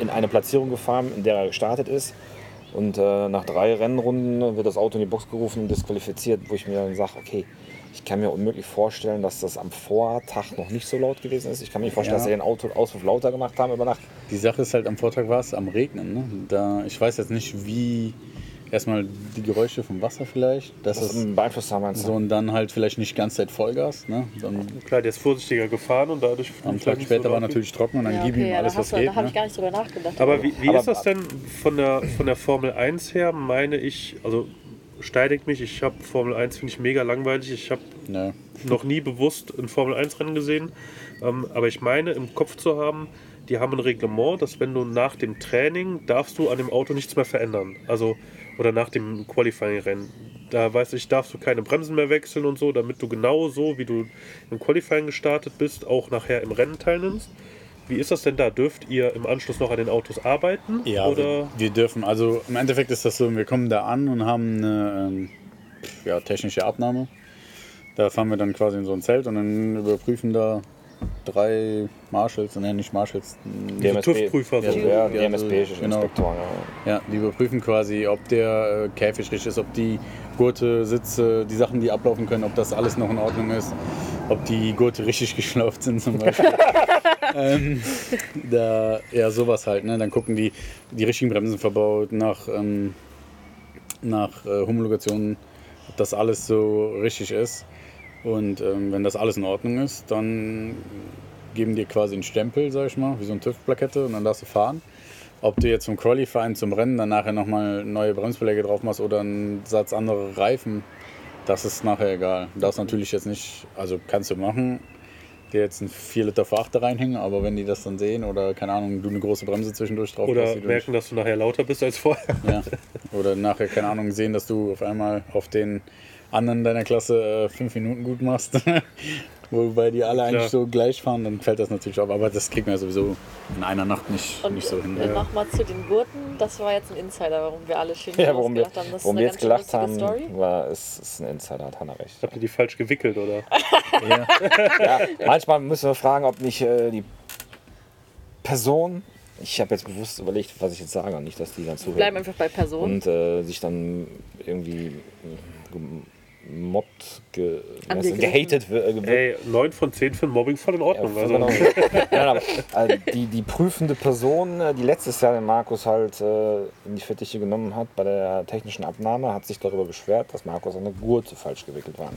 in 0.00 0.08
eine 0.08 0.28
Platzierung 0.28 0.70
gefahren, 0.70 1.12
in 1.16 1.22
der 1.22 1.36
er 1.36 1.46
gestartet 1.48 1.88
ist. 1.88 2.14
Und 2.72 2.98
äh, 2.98 3.28
nach 3.28 3.44
drei 3.44 3.74
Rennrunden 3.74 4.56
wird 4.56 4.66
das 4.66 4.76
Auto 4.76 4.98
in 4.98 5.04
die 5.04 5.10
Box 5.10 5.28
gerufen 5.30 5.62
und 5.62 5.68
disqualifiziert, 5.68 6.40
wo 6.48 6.54
ich 6.54 6.66
mir 6.66 6.74
dann 6.74 6.94
sage, 6.94 7.12
okay, 7.18 7.44
ich 7.94 8.04
kann 8.04 8.20
mir 8.20 8.30
unmöglich 8.30 8.66
vorstellen, 8.66 9.22
dass 9.22 9.40
das 9.40 9.56
am 9.56 9.70
Vortag 9.70 10.56
noch 10.58 10.68
nicht 10.70 10.86
so 10.86 10.98
laut 10.98 11.22
gewesen 11.22 11.50
ist. 11.52 11.62
Ich 11.62 11.70
kann 11.72 11.80
mir 11.80 11.86
nicht 11.86 11.94
vorstellen, 11.94 12.14
Ja. 12.14 12.18
dass 12.18 12.24
sie 12.24 12.30
den 12.30 12.40
Autoauspuff 12.40 13.02
lauter 13.04 13.30
gemacht 13.30 13.58
haben 13.58 13.72
über 13.72 13.84
Nacht. 13.84 14.00
Die 14.30 14.36
Sache 14.36 14.62
ist 14.62 14.74
halt, 14.74 14.86
am 14.86 14.96
Vortag 14.96 15.28
war 15.28 15.40
es 15.40 15.54
am 15.54 15.68
Regnen. 15.68 16.14
Ne? 16.14 16.24
Da, 16.48 16.84
ich 16.86 17.00
weiß 17.00 17.16
jetzt 17.18 17.30
nicht, 17.30 17.66
wie 17.66 18.12
erstmal 18.70 19.06
die 19.36 19.42
Geräusche 19.42 19.84
vom 19.84 20.02
Wasser 20.02 20.26
vielleicht. 20.26 20.72
Das 20.82 20.98
Das 20.98 21.14
ist 21.14 21.36
beeinflusst 21.36 21.70
haben, 21.70 21.82
meinst 21.82 22.02
du? 22.02 22.08
so 22.08 22.12
und 22.14 22.28
dann 22.28 22.50
halt 22.50 22.72
vielleicht 22.72 22.98
nicht 22.98 23.14
ganz 23.14 23.36
Zeit 23.36 23.52
Vollgas. 23.52 24.08
Ne? 24.08 24.26
Dann 24.40 24.66
Klar, 24.84 25.00
der 25.00 25.10
ist 25.10 25.18
vorsichtiger 25.18 25.68
gefahren 25.68 26.10
und 26.10 26.20
dadurch. 26.22 26.50
am 26.64 26.80
vielleicht 26.80 26.98
Tag 26.98 27.06
später 27.06 27.22
so 27.24 27.30
war 27.30 27.38
natürlich 27.40 27.70
trocken 27.70 27.98
und 27.98 28.04
dann 28.06 28.14
Ja, 28.14 28.24
gib 28.24 28.34
okay, 28.34 28.46
ihm 28.46 28.50
ja, 28.52 28.58
alles, 28.58 28.72
da, 28.72 28.78
was 28.80 28.90
du, 28.90 28.96
geht. 28.96 29.06
da 29.08 29.14
habe 29.14 29.22
Ne? 29.22 29.28
ich 29.28 29.34
gar 29.34 29.44
nicht 29.44 29.56
drüber 29.56 29.70
nachgedacht. 29.70 30.20
Aber 30.20 30.42
wie, 30.42 30.52
wie 30.60 30.68
Aber- 30.70 30.78
ist 30.80 30.88
das 30.88 31.02
denn 31.02 31.18
von 31.62 31.76
der, 31.76 32.02
von 32.16 32.26
der 32.26 32.34
Formel 32.36 32.72
1 32.72 33.14
her? 33.14 33.30
Meine 33.32 33.76
ich, 33.76 34.16
also 34.24 34.48
steidigt 35.00 35.46
mich, 35.46 35.60
ich 35.60 35.82
habe 35.82 36.02
Formel 36.02 36.34
1 36.34 36.58
finde 36.58 36.72
ich 36.72 36.78
mega 36.78 37.02
langweilig. 37.02 37.50
Ich 37.52 37.70
habe 37.70 37.82
Ne. 38.08 38.34
noch 38.64 38.84
nie 38.84 39.00
bewusst 39.00 39.52
ein 39.58 39.68
Formel 39.68 39.94
1 39.94 40.20
Rennen 40.20 40.34
gesehen. 40.34 40.72
Ähm, 41.22 41.46
aber 41.54 41.68
ich 41.68 41.80
meine 41.80 42.12
im 42.12 42.34
Kopf 42.34 42.56
zu 42.56 42.78
haben, 42.78 43.08
die 43.48 43.58
haben 43.58 43.72
ein 43.72 43.80
Reglement, 43.80 44.40
dass 44.40 44.60
wenn 44.60 44.72
du 44.74 44.84
nach 44.84 45.16
dem 45.16 45.38
Training 45.38 46.06
darfst 46.06 46.38
du 46.38 46.48
an 46.48 46.58
dem 46.58 46.70
Auto 46.70 46.94
nichts 46.94 47.14
mehr 47.16 47.24
verändern. 47.24 47.76
Also 47.86 48.16
oder 48.58 48.72
nach 48.72 48.88
dem 48.88 49.26
Qualifying-Rennen. 49.26 50.08
Da 50.50 50.72
weiß 50.72 50.92
ich, 50.92 51.08
darfst 51.08 51.34
du 51.34 51.38
keine 51.38 51.62
Bremsen 51.62 51.96
mehr 51.96 52.08
wechseln 52.08 52.44
und 52.46 52.58
so, 52.58 52.70
damit 52.70 53.02
du 53.02 53.08
genau 53.08 53.48
so, 53.48 53.76
wie 53.78 53.84
du 53.84 54.06
im 54.50 54.58
Qualifying 54.60 55.06
gestartet 55.06 55.54
bist, 55.58 55.86
auch 55.86 56.10
nachher 56.10 56.42
im 56.42 56.52
Rennen 56.52 56.78
teilnimmst. 56.78 57.30
Wie 57.88 57.96
ist 57.96 58.10
das 58.10 58.22
denn 58.22 58.36
da? 58.36 58.50
Dürft 58.50 58.88
ihr 58.88 59.14
im 59.14 59.26
Anschluss 59.26 59.60
noch 59.60 59.70
an 59.70 59.76
den 59.76 59.88
Autos 59.88 60.24
arbeiten? 60.24 60.80
Ja, 60.84 61.06
oder? 61.06 61.16
wir, 61.18 61.48
wir 61.58 61.70
dürfen, 61.70 62.04
also 62.04 62.42
im 62.48 62.56
Endeffekt 62.56 62.90
ist 62.90 63.04
das 63.04 63.16
so, 63.16 63.34
wir 63.34 63.44
kommen 63.44 63.68
da 63.68 63.84
an 63.84 64.08
und 64.08 64.24
haben 64.24 64.58
eine 64.58 65.08
ähm, 65.10 65.30
ja, 66.04 66.20
technische 66.20 66.64
Abnahme. 66.64 67.08
Da 67.96 68.10
fahren 68.10 68.28
wir 68.28 68.36
dann 68.36 68.52
quasi 68.52 68.78
in 68.78 68.84
so 68.84 68.92
ein 68.92 69.02
Zelt 69.02 69.26
und 69.26 69.34
dann 69.36 69.76
überprüfen 69.76 70.32
da 70.32 70.62
drei 71.24 71.88
Marshals, 72.10 72.56
nein, 72.56 72.76
nicht 72.76 72.92
Marshals, 72.92 73.36
DMSB. 73.44 74.12
TÜV-Prüfer 74.12 74.62
so. 74.62 74.78
Ja, 74.78 75.08
Ja, 75.08 75.08
DMSB 75.08 75.64
so, 75.64 75.80
genau. 75.80 76.02
Ja. 76.16 76.34
Ja, 76.86 77.00
die 77.10 77.16
überprüfen 77.16 77.60
quasi, 77.60 78.06
ob 78.06 78.26
der 78.28 78.84
äh, 78.84 78.88
Käfig 78.98 79.30
richtig 79.30 79.46
ist, 79.46 79.58
ob 79.58 79.72
die 79.74 79.98
Gurte, 80.36 80.84
Sitze, 80.84 81.46
die 81.46 81.54
Sachen, 81.54 81.80
die 81.80 81.90
ablaufen 81.90 82.26
können, 82.26 82.44
ob 82.44 82.54
das 82.54 82.72
alles 82.72 82.96
noch 82.96 83.10
in 83.10 83.18
Ordnung 83.18 83.50
ist, 83.50 83.72
ob 84.28 84.44
die 84.44 84.72
Gurte 84.72 85.06
richtig 85.06 85.36
geschlauft 85.36 85.82
sind 85.82 86.00
zum 86.00 86.18
Beispiel. 86.18 86.46
ähm, 87.34 87.82
da, 88.50 89.00
ja, 89.12 89.30
sowas 89.30 89.66
halt. 89.66 89.84
Ne? 89.84 89.98
Dann 89.98 90.10
gucken 90.10 90.36
die, 90.36 90.52
die 90.90 91.04
richtigen 91.04 91.30
Bremsen 91.30 91.58
verbaut, 91.58 92.12
nach, 92.12 92.48
ähm, 92.48 92.94
nach 94.02 94.44
äh, 94.46 94.66
Homologation, 94.66 95.36
ob 95.88 95.96
das 95.96 96.14
alles 96.14 96.46
so 96.46 96.92
richtig 97.00 97.30
ist. 97.30 97.66
Und 98.22 98.60
ähm, 98.60 98.90
wenn 98.92 99.04
das 99.04 99.16
alles 99.16 99.36
in 99.36 99.44
Ordnung 99.44 99.78
ist, 99.78 100.10
dann 100.10 100.76
geben 101.54 101.76
dir 101.76 101.84
quasi 101.84 102.14
einen 102.14 102.22
Stempel, 102.22 102.72
sag 102.72 102.86
ich 102.86 102.96
mal, 102.96 103.20
wie 103.20 103.24
so 103.24 103.32
eine 103.32 103.40
TÜV-Plakette 103.40 104.06
und 104.06 104.12
dann 104.12 104.24
darfst 104.24 104.42
du 104.42 104.46
fahren. 104.46 104.82
Ob 105.40 105.60
du 105.60 105.68
jetzt 105.68 105.84
zum 105.84 105.96
Qualifying, 105.96 106.54
zum 106.54 106.72
Rennen 106.72 106.96
dann 106.96 107.10
nachher 107.10 107.32
nochmal 107.32 107.84
neue 107.84 108.14
Bremsbeläge 108.14 108.62
drauf 108.62 108.82
machst 108.82 109.00
oder 109.00 109.20
einen 109.20 109.60
Satz 109.64 109.92
andere 109.92 110.36
Reifen, 110.38 110.82
das 111.44 111.66
ist 111.66 111.84
nachher 111.84 112.14
egal. 112.14 112.48
Darfst 112.54 112.78
natürlich 112.78 113.12
jetzt 113.12 113.26
nicht, 113.26 113.66
also 113.76 114.00
kannst 114.08 114.30
du 114.30 114.36
machen, 114.36 114.80
dir 115.54 115.60
jetzt 115.60 115.80
einen 115.80 115.88
4 115.88 116.26
Liter 116.26 116.42
V8 116.42 116.82
reinhängen, 116.82 117.16
aber 117.16 117.42
wenn 117.42 117.56
die 117.56 117.64
das 117.64 117.84
dann 117.84 117.98
sehen 117.98 118.24
oder 118.24 118.52
keine 118.54 118.72
Ahnung, 118.72 119.02
du 119.02 119.08
eine 119.08 119.20
große 119.20 119.46
Bremse 119.46 119.72
zwischendurch 119.72 120.12
drauf 120.14 120.28
Oder 120.28 120.56
merken, 120.56 120.92
dass 120.92 121.08
du 121.08 121.14
nachher 121.14 121.36
lauter 121.36 121.64
bist 121.64 121.82
als 121.82 121.96
vorher. 121.96 122.36
ja. 122.46 122.62
Oder 123.12 123.36
nachher, 123.36 123.68
keine 123.68 123.88
Ahnung, 123.88 124.10
sehen, 124.10 124.32
dass 124.32 124.46
du 124.46 124.72
auf 124.72 124.82
einmal 124.82 125.22
auf 125.32 125.48
den 125.48 125.80
anderen 126.30 126.64
deiner 126.64 126.84
Klasse 126.84 127.46
äh, 127.46 127.48
fünf 127.48 127.74
Minuten 127.74 128.02
gut 128.02 128.20
machst. 128.20 128.60
Wobei 129.50 129.90
die 129.90 130.02
alle 130.04 130.22
eigentlich 130.24 130.50
so 130.50 130.66
gleich 130.66 131.02
fahren, 131.02 131.24
dann 131.24 131.40
fällt 131.40 131.58
das 131.58 131.70
natürlich 131.70 132.00
auf. 132.00 132.10
Aber 132.10 132.30
das 132.30 132.50
kriegt 132.50 132.66
man 132.66 132.74
ja 132.74 132.78
sowieso 132.78 133.16
in 133.56 133.62
einer 133.62 133.84
Nacht 133.84 134.08
nicht, 134.10 134.42
Und 134.44 134.54
nicht 134.54 134.66
so 134.66 134.80
hin. 134.82 135.00
äh, 135.00 135.06
nochmal 135.08 135.46
zu 135.48 135.64
den 135.64 135.86
Gurten, 135.88 136.36
das 136.38 136.58
war 136.60 136.72
jetzt 136.72 136.90
ein 136.90 136.96
Insider, 136.96 137.42
warum 137.42 137.60
wir 137.66 137.78
alle 137.78 137.94
Chemie 137.94 138.22
Ja, 138.22 138.34
warum 138.34 138.54
wir, 138.54 138.64
haben. 138.64 138.72
Das 138.74 138.86
ist 138.86 139.04
warum 139.04 139.16
wir 139.16 139.24
jetzt 139.24 139.38
gelacht 139.40 139.70
schön 139.70 139.80
haben, 139.80 139.94
Story. 139.94 140.24
war, 140.34 140.68
ist, 140.68 140.98
ist 141.00 141.20
ein 141.20 141.28
Insider, 141.28 141.64
hat 141.66 141.78
Hanna 141.80 141.92
recht. 141.94 142.16
Habt 142.22 142.34
ihr 142.34 142.40
die 142.40 142.48
falsch 142.48 142.76
gewickelt 142.76 143.16
oder? 143.16 143.42
Ja. 144.08 144.26
Ja, 144.84 145.26
manchmal 145.26 145.60
müssen 145.60 145.88
wir 145.88 145.94
fragen, 145.94 146.24
ob 146.24 146.40
nicht 146.40 146.60
äh, 146.60 146.90
die 146.90 147.04
Person, 148.42 149.02
ich 149.42 149.60
habe 149.60 149.74
jetzt 149.74 149.84
bewusst 149.86 150.18
überlegt, 150.18 150.50
was 150.60 150.72
ich 150.72 150.80
jetzt 150.80 150.92
sage, 150.92 151.20
nicht, 151.20 151.38
dass 151.40 151.54
die 151.54 151.64
dann 151.64 151.76
Bleiben 151.76 151.94
zuhören 151.94 152.16
einfach 152.16 152.34
bei 152.34 152.48
Personen. 152.48 152.94
und 152.94 153.06
äh, 153.06 153.42
sich 153.42 153.60
dann 153.60 154.06
irgendwie 154.44 154.86
äh, 154.86 155.72
gemobbt, 156.48 157.22
ge, 157.32 157.60
gehatet 157.88 158.70
wird. 158.70 159.06
Äh. 159.06 159.30
Ey, 159.30 159.36
9 159.46 159.72
von 159.72 159.92
10 159.92 160.14
für 160.14 160.26
Mobbing 160.26 160.56
voll 160.56 160.74
in 160.74 160.80
Ja, 160.80 160.86
Ordnung. 160.86 161.16
also, 161.16 161.32
genau. 161.34 161.48
Nein, 161.48 162.18
aber, 162.72 162.90
äh, 162.90 162.98
die, 163.12 163.26
die 163.26 163.42
prüfende 163.42 163.94
Person, 163.94 164.60
äh, 164.60 164.74
die 164.74 164.82
letztes 164.82 165.20
Jahr 165.20 165.34
den 165.34 165.44
Markus 165.44 165.86
halt 165.86 166.20
äh, 166.20 166.56
in 166.86 166.94
die 166.96 167.00
Fittiche 167.00 167.38
genommen 167.38 167.74
hat 167.74 167.88
bei 167.96 168.04
der 168.04 168.44
technischen 168.46 168.84
Abnahme, 168.84 169.32
hat 169.32 169.46
sich 169.46 169.58
darüber 169.58 169.84
beschwert, 169.84 170.32
dass 170.32 170.44
Markus 170.44 170.74
seine 170.74 170.92
Gurte 170.92 171.36
falsch 171.36 171.66
gewickelt 171.66 171.98
waren. 171.98 172.16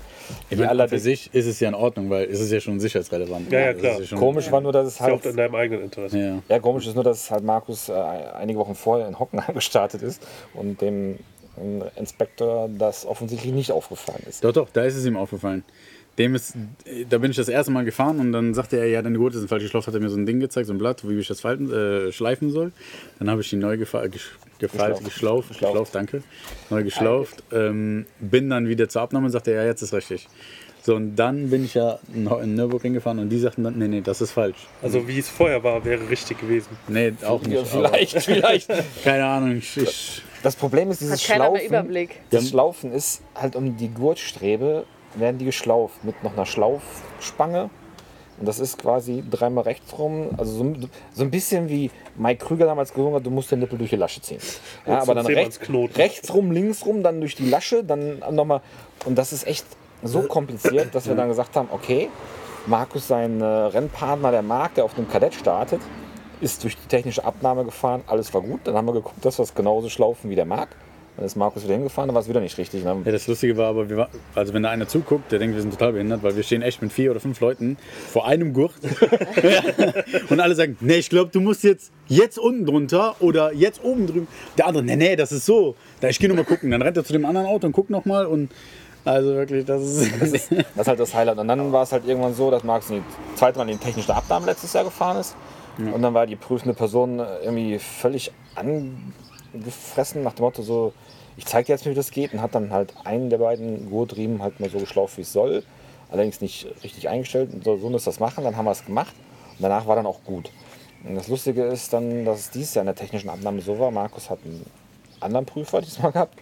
Ich 0.49 0.57
meine, 0.57 0.87
für 0.87 0.99
sich 0.99 1.33
ist 1.33 1.45
es 1.47 1.59
ja 1.59 1.69
in 1.69 1.75
Ordnung, 1.75 2.09
weil 2.09 2.25
es 2.25 2.39
ist 2.39 2.51
ja 2.51 2.59
schon 2.59 2.79
sicherheitsrelevant. 2.79 3.51
Ja, 3.51 3.59
ja, 3.59 3.73
klar. 3.73 3.99
ist 3.99 4.09
schon- 4.09 4.19
komisch 4.19 4.51
war 4.51 4.61
nur, 4.61 4.71
dass 4.71 4.87
es 4.87 4.93
ist 4.93 4.99
ja 4.99 5.05
halt 5.07 5.21
auch 5.21 5.25
in 5.29 5.37
deinem 5.37 5.55
eigenen 5.55 5.83
Interesse. 5.83 6.17
Ja. 6.17 6.39
Ja, 6.49 6.59
komisch 6.59 6.87
ist 6.87 6.95
nur, 6.95 7.03
dass 7.03 7.29
halt 7.31 7.43
Markus 7.43 7.89
äh, 7.89 7.93
einige 7.93 8.59
Wochen 8.59 8.75
vorher 8.75 9.07
in 9.07 9.17
Hockenheim 9.19 9.53
gestartet 9.55 10.01
ist 10.01 10.21
und 10.53 10.81
dem 10.81 11.17
Inspektor 11.95 12.69
das 12.77 13.05
offensichtlich 13.05 13.53
nicht 13.53 13.71
aufgefallen 13.71 14.23
ist. 14.27 14.43
Doch, 14.43 14.53
doch, 14.53 14.69
da 14.71 14.83
ist 14.83 14.95
es 14.95 15.05
ihm 15.05 15.17
aufgefallen. 15.17 15.63
Dem 16.17 16.33
ist, 16.33 16.55
da 17.09 17.19
bin 17.19 17.29
ich 17.29 17.37
das 17.37 17.47
erste 17.47 17.71
Mal 17.71 17.85
gefahren 17.85 18.19
und 18.19 18.31
dann 18.31 18.55
sagte 18.55 18.77
er, 18.77 18.87
ja, 18.87 19.03
deine 19.03 19.19
Gurte 19.19 19.37
sind 19.37 19.49
falsch 19.49 19.61
geschlauft, 19.63 19.87
hat 19.87 19.93
er 19.93 19.99
mir 19.99 20.09
so 20.09 20.17
ein 20.17 20.25
Ding 20.25 20.39
gezeigt, 20.39 20.65
so 20.65 20.73
ein 20.73 20.79
Blatt, 20.79 21.07
wie 21.07 21.19
ich 21.19 21.27
das 21.27 21.41
falten, 21.41 21.71
äh, 21.71 22.11
schleifen 22.11 22.49
soll. 22.49 22.71
Dann 23.19 23.29
habe 23.29 23.41
ich 23.41 23.49
die 23.51 23.55
neu 23.55 23.77
gefa 23.77 24.07
gesch 24.07 24.31
gefaltet, 24.57 25.05
geschlauft, 25.05 25.49
Geschlauft. 25.49 25.69
geschlauft, 25.69 25.93
danke, 25.95 26.23
neu 26.71 26.83
geschlauft. 26.83 27.43
Ähm, 27.51 28.07
bin 28.19 28.49
dann 28.49 28.67
wieder 28.67 28.89
zur 28.89 29.03
Abnahme 29.03 29.27
und 29.27 29.31
sagte, 29.31 29.51
ja, 29.53 29.63
jetzt 29.63 29.83
ist 29.83 29.93
richtig. 29.93 30.27
So, 30.81 30.95
und 30.95 31.17
dann 31.17 31.49
bin 31.49 31.65
ich 31.65 31.73
ja 31.73 31.99
noch 32.15 32.41
in 32.41 32.55
Nürburgring 32.55 32.93
gefahren 32.93 33.19
und 33.19 33.29
die 33.29 33.37
sagten 33.39 33.63
dann, 33.63 33.77
nee, 33.77 33.87
nee, 33.89 34.01
das 34.01 34.21
ist 34.21 34.31
falsch. 34.31 34.55
Also 34.81 35.07
wie 35.07 35.19
es 35.19 35.27
vorher 35.29 35.61
war, 35.63 35.83
wäre 35.85 36.09
richtig 36.09 36.39
gewesen. 36.39 36.69
Nee, 36.87 37.13
auch 37.25 37.41
nicht. 37.43 37.57
Ja, 37.57 37.65
vielleicht, 37.65 38.21
vielleicht. 38.23 38.69
Keine 39.03 39.25
Ahnung, 39.25 39.57
ich, 39.57 39.75
ich 39.77 40.23
Das 40.43 40.55
Problem 40.55 40.91
ist, 40.91 41.01
dieses 41.01 41.23
Schlaufen. 41.23 41.65
Überblick. 41.65 42.21
Das 42.29 42.49
Schlaufen 42.49 42.91
ist 42.91 43.21
halt 43.35 43.55
um 43.55 43.77
die 43.77 43.89
Gurtstrebe, 43.89 44.85
werden 45.15 45.37
die 45.37 45.45
geschlauft 45.45 46.03
mit 46.03 46.23
noch 46.23 46.33
einer 46.33 46.45
Schlaufspange. 46.45 47.69
Und 48.39 48.47
das 48.47 48.59
ist 48.59 48.77
quasi 48.77 49.23
dreimal 49.29 49.63
rechts 49.63 49.97
rum. 49.97 50.29
Also 50.37 50.51
so, 50.53 50.75
so 51.13 51.23
ein 51.23 51.31
bisschen 51.31 51.69
wie 51.69 51.89
Mike 52.15 52.45
Krüger 52.45 52.65
damals 52.65 52.93
gesungen 52.93 53.15
hat, 53.15 53.25
du 53.25 53.31
musst 53.31 53.51
den 53.51 53.59
Nippel 53.59 53.79
durch 53.79 53.89
die 53.89 53.95
Lasche 53.95 54.21
ziehen. 54.21 54.39
Ja, 54.85 55.01
aber 55.01 55.15
dann 55.15 55.25
rechts, 55.25 55.59
rechts 55.95 56.33
rum, 56.33 56.51
links 56.51 56.85
rum, 56.85 57.01
dann 57.01 57.19
durch 57.19 57.35
die 57.35 57.49
Lasche, 57.49 57.83
dann 57.83 58.19
nochmal. 58.31 58.61
Und 59.05 59.17
das 59.17 59.33
ist 59.33 59.47
echt 59.47 59.65
so 60.03 60.21
kompliziert, 60.21 60.93
dass 60.93 61.07
wir 61.07 61.15
dann 61.15 61.29
gesagt 61.29 61.55
haben, 61.55 61.69
okay, 61.71 62.09
Markus, 62.67 63.07
sein 63.07 63.41
äh, 63.41 63.45
Rennpartner, 63.45 64.29
der 64.29 64.43
Marc, 64.43 64.75
der 64.75 64.85
auf 64.85 64.93
dem 64.93 65.09
Kadett 65.09 65.33
startet, 65.33 65.81
ist 66.41 66.63
durch 66.63 66.75
die 66.77 66.87
technische 66.87 67.23
Abnahme 67.23 67.65
gefahren, 67.65 68.01
alles 68.07 68.33
war 68.33 68.41
gut. 68.41 68.61
Dann 68.65 68.75
haben 68.75 68.87
wir 68.87 68.93
geguckt, 68.93 69.23
dass 69.23 69.39
wir 69.39 69.43
es 69.43 69.55
genauso 69.55 69.89
schlaufen 69.89 70.29
wie 70.29 70.35
der 70.35 70.45
Marc. 70.45 70.69
Dann 71.15 71.25
ist 71.25 71.35
Markus 71.35 71.63
wieder 71.63 71.73
hingefahren, 71.73 72.09
dann 72.09 72.13
war 72.13 72.21
es 72.21 72.29
wieder 72.29 72.41
nicht 72.41 72.59
richtig. 72.59 72.83
ne? 72.83 72.95
Ja, 73.03 73.11
das 73.11 73.25
Lustige 73.25 73.57
war 73.57 73.69
aber, 73.69 73.89
war, 73.97 74.09
also 74.35 74.53
wenn 74.53 74.61
da 74.61 74.69
einer 74.69 74.87
zuguckt, 74.87 75.31
der 75.31 75.39
denkt, 75.39 75.55
wir 75.55 75.63
sind 75.63 75.71
total 75.71 75.93
behindert, 75.93 76.21
weil 76.21 76.35
wir 76.35 76.43
stehen 76.43 76.61
echt 76.61 76.79
mit 76.83 76.93
vier 76.93 77.09
oder 77.09 77.19
fünf 77.19 77.39
Leuten 77.39 77.77
vor 78.11 78.27
einem 78.27 78.53
Gurt 78.53 78.75
und 80.29 80.39
alle 80.39 80.53
sagen, 80.53 80.77
nee, 80.79 80.97
ich 80.97 81.09
glaube, 81.09 81.31
du 81.31 81.41
musst 81.41 81.63
jetzt 81.63 81.91
jetzt 82.05 82.37
unten 82.37 82.67
drunter 82.67 83.15
oder 83.19 83.51
jetzt 83.51 83.83
oben 83.83 84.05
drüben. 84.05 84.27
Der 84.59 84.67
andere, 84.67 84.83
nee, 84.83 84.95
nee, 84.95 85.15
das 85.15 85.31
ist 85.31 85.47
so. 85.47 85.73
Da 86.01 86.07
ich 86.09 86.19
gehe 86.19 86.29
noch 86.29 86.35
mal 86.35 86.45
gucken. 86.45 86.69
Dann 86.69 86.83
rennt 86.83 86.97
er 86.97 87.03
zu 87.03 87.13
dem 87.13 87.25
anderen 87.25 87.47
Auto 87.47 87.65
und 87.65 87.73
guckt 87.73 87.89
noch 87.89 88.05
mal 88.05 88.27
und 88.27 88.51
also 89.03 89.33
wirklich, 89.33 89.65
das 89.65 89.81
ist, 89.81 90.11
Das 90.21 90.51
ist 90.51 90.87
halt 90.87 90.99
das 90.99 91.15
Highlight. 91.15 91.37
Und 91.39 91.47
dann 91.47 91.71
war 91.71 91.81
es 91.81 91.91
halt 91.93 92.05
irgendwann 92.05 92.35
so, 92.35 92.51
dass 92.51 92.63
Markus 92.63 92.89
die 92.89 93.01
zweite 93.35 93.57
Mal 93.57 93.67
in 93.69 93.77
die 93.77 93.83
technische 93.83 94.13
Abnahme 94.13 94.45
letztes 94.45 94.73
Jahr 94.73 94.83
gefahren 94.83 95.17
ist. 95.17 95.33
Und 95.77 96.01
dann 96.01 96.13
war 96.13 96.25
die 96.25 96.35
prüfende 96.35 96.73
Person 96.73 97.19
irgendwie 97.19 97.79
völlig 97.79 98.31
angefressen 98.55 100.23
nach 100.23 100.33
dem 100.33 100.43
Motto 100.43 100.61
so, 100.61 100.93
ich 101.37 101.45
zeige 101.45 101.67
dir 101.67 101.73
jetzt, 101.73 101.85
wie 101.85 101.93
das 101.93 102.11
geht. 102.11 102.33
Und 102.33 102.41
hat 102.41 102.55
dann 102.55 102.71
halt 102.71 102.93
einen 103.03 103.29
der 103.29 103.37
beiden 103.37 103.89
Gurtriemen 103.89 104.41
halt 104.41 104.59
mal 104.59 104.69
so 104.69 104.79
geschlauft, 104.79 105.17
wie 105.17 105.21
es 105.21 105.31
soll. 105.31 105.63
Allerdings 106.09 106.41
nicht 106.41 106.67
richtig 106.83 107.09
eingestellt. 107.09 107.53
Und 107.53 107.63
so, 107.63 107.77
so 107.77 107.89
muss 107.89 108.05
das 108.05 108.19
machen. 108.19 108.43
Dann 108.43 108.57
haben 108.57 108.65
wir 108.65 108.71
es 108.71 108.85
gemacht. 108.85 109.13
Und 109.57 109.63
danach 109.63 109.85
war 109.85 109.95
dann 109.95 110.05
auch 110.05 110.23
gut. 110.23 110.51
Und 111.07 111.15
das 111.15 111.27
Lustige 111.27 111.63
ist 111.63 111.93
dann, 111.93 112.25
dass 112.25 112.39
es 112.39 112.49
dieses 112.51 112.73
Jahr 112.73 112.81
in 112.81 112.87
der 112.87 112.95
technischen 112.95 113.29
Abnahme 113.29 113.61
so 113.61 113.77
war. 113.77 113.91
Markus 113.91 114.29
hat 114.29 114.39
einen 114.43 114.65
anderen 115.19 115.45
Prüfer 115.45 115.81
diesmal 115.81 116.11
gehabt. 116.11 116.35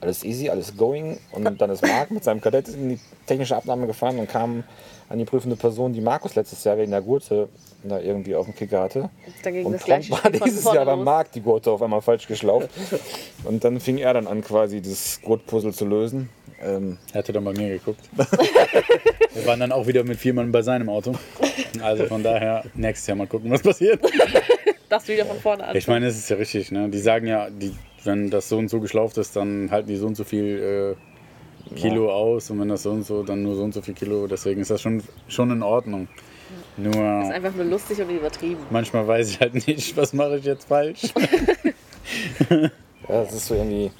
Alles 0.00 0.22
easy, 0.22 0.48
alles 0.48 0.76
going. 0.76 1.18
Und 1.32 1.60
dann 1.60 1.70
ist 1.70 1.82
Marc 1.82 2.12
mit 2.12 2.22
seinem 2.22 2.40
Kadett 2.40 2.68
in 2.68 2.90
die 2.90 3.00
technische 3.26 3.56
Abnahme 3.56 3.88
gefahren 3.88 4.18
und 4.18 4.28
kam 4.28 4.62
an 5.08 5.18
die 5.18 5.24
prüfende 5.24 5.56
Person, 5.56 5.92
die 5.92 6.00
Markus 6.00 6.34
letztes 6.34 6.62
Jahr 6.64 6.76
wegen 6.76 6.90
der 6.90 7.00
Gurte 7.00 7.48
da 7.84 8.00
irgendwie 8.00 8.34
auf 8.34 8.46
dem 8.46 8.54
Kicker 8.54 8.80
hatte. 8.80 9.08
Da 9.42 9.50
ging 9.50 9.64
Und 9.64 9.72
das 9.72 9.84
prompt 9.84 10.06
gleiche 10.06 10.24
war 10.24 10.30
dieses 10.30 10.64
Jahr 10.64 10.84
beim. 10.84 11.04
Markt 11.04 11.34
die 11.34 11.40
Gurte 11.40 11.70
auf 11.70 11.80
einmal 11.80 12.02
falsch 12.02 12.26
geschlauft. 12.26 12.68
Und 13.44 13.64
dann 13.64 13.80
fing 13.80 13.98
er 13.98 14.14
dann 14.14 14.26
an, 14.26 14.42
quasi 14.42 14.82
das 14.82 15.20
Gurtpuzzle 15.22 15.72
zu 15.72 15.86
lösen. 15.86 16.28
Ähm, 16.60 16.98
Er 17.12 17.18
hatte 17.20 17.32
dann 17.32 17.44
bei 17.44 17.52
mir 17.52 17.68
geguckt. 17.68 18.00
Wir 19.34 19.46
waren 19.46 19.60
dann 19.60 19.72
auch 19.72 19.86
wieder 19.86 20.02
mit 20.04 20.18
vier 20.18 20.34
Mann 20.34 20.50
bei 20.50 20.62
seinem 20.62 20.88
Auto. 20.88 21.14
Also 21.80 22.06
von 22.06 22.22
daher, 22.22 22.64
nächstes 22.74 23.06
Jahr 23.06 23.16
mal 23.16 23.26
gucken, 23.28 23.50
was 23.50 23.62
passiert. 23.62 24.00
Das 24.88 25.06
wieder 25.06 25.26
von 25.26 25.38
vorne 25.38 25.64
an. 25.64 25.76
Ich 25.76 25.86
meine, 25.86 26.06
es 26.06 26.16
ist 26.16 26.30
ja 26.30 26.36
richtig, 26.36 26.72
ne? 26.72 26.88
Die 26.88 26.98
sagen 26.98 27.26
ja, 27.26 27.50
die, 27.50 27.74
wenn 28.04 28.30
das 28.30 28.48
so 28.48 28.56
und 28.56 28.70
so 28.70 28.80
geschlauft 28.80 29.18
ist, 29.18 29.36
dann 29.36 29.70
halten 29.70 29.86
die 29.86 29.96
so 29.96 30.06
und 30.06 30.14
so 30.16 30.24
viel 30.24 30.96
Kilo 31.76 32.12
aus 32.12 32.50
und 32.50 32.60
wenn 32.60 32.68
das 32.68 32.82
so 32.82 32.90
und 32.90 33.04
so, 33.06 33.22
dann 33.22 33.42
nur 33.42 33.54
so 33.56 33.62
und 33.62 33.74
so 33.74 33.82
viel 33.82 33.94
Kilo. 33.94 34.26
Deswegen 34.26 34.60
ist 34.60 34.70
das 34.70 34.80
schon, 34.82 35.02
schon 35.28 35.50
in 35.50 35.62
Ordnung. 35.62 36.08
Das 36.76 36.86
ist 36.86 36.94
Nur 36.96 37.04
einfach 37.06 37.54
nur 37.54 37.64
lustig 37.64 38.00
und 38.00 38.10
übertrieben. 38.10 38.60
manchmal 38.70 39.06
weiß 39.06 39.30
ich 39.30 39.40
halt 39.40 39.66
nicht, 39.66 39.96
was 39.96 40.12
mache 40.12 40.38
ich 40.38 40.44
jetzt 40.44 40.68
falsch. 40.68 41.02
ja, 42.50 42.70
das 43.08 43.34
ist 43.34 43.46
so 43.46 43.54
irgendwie 43.54 43.90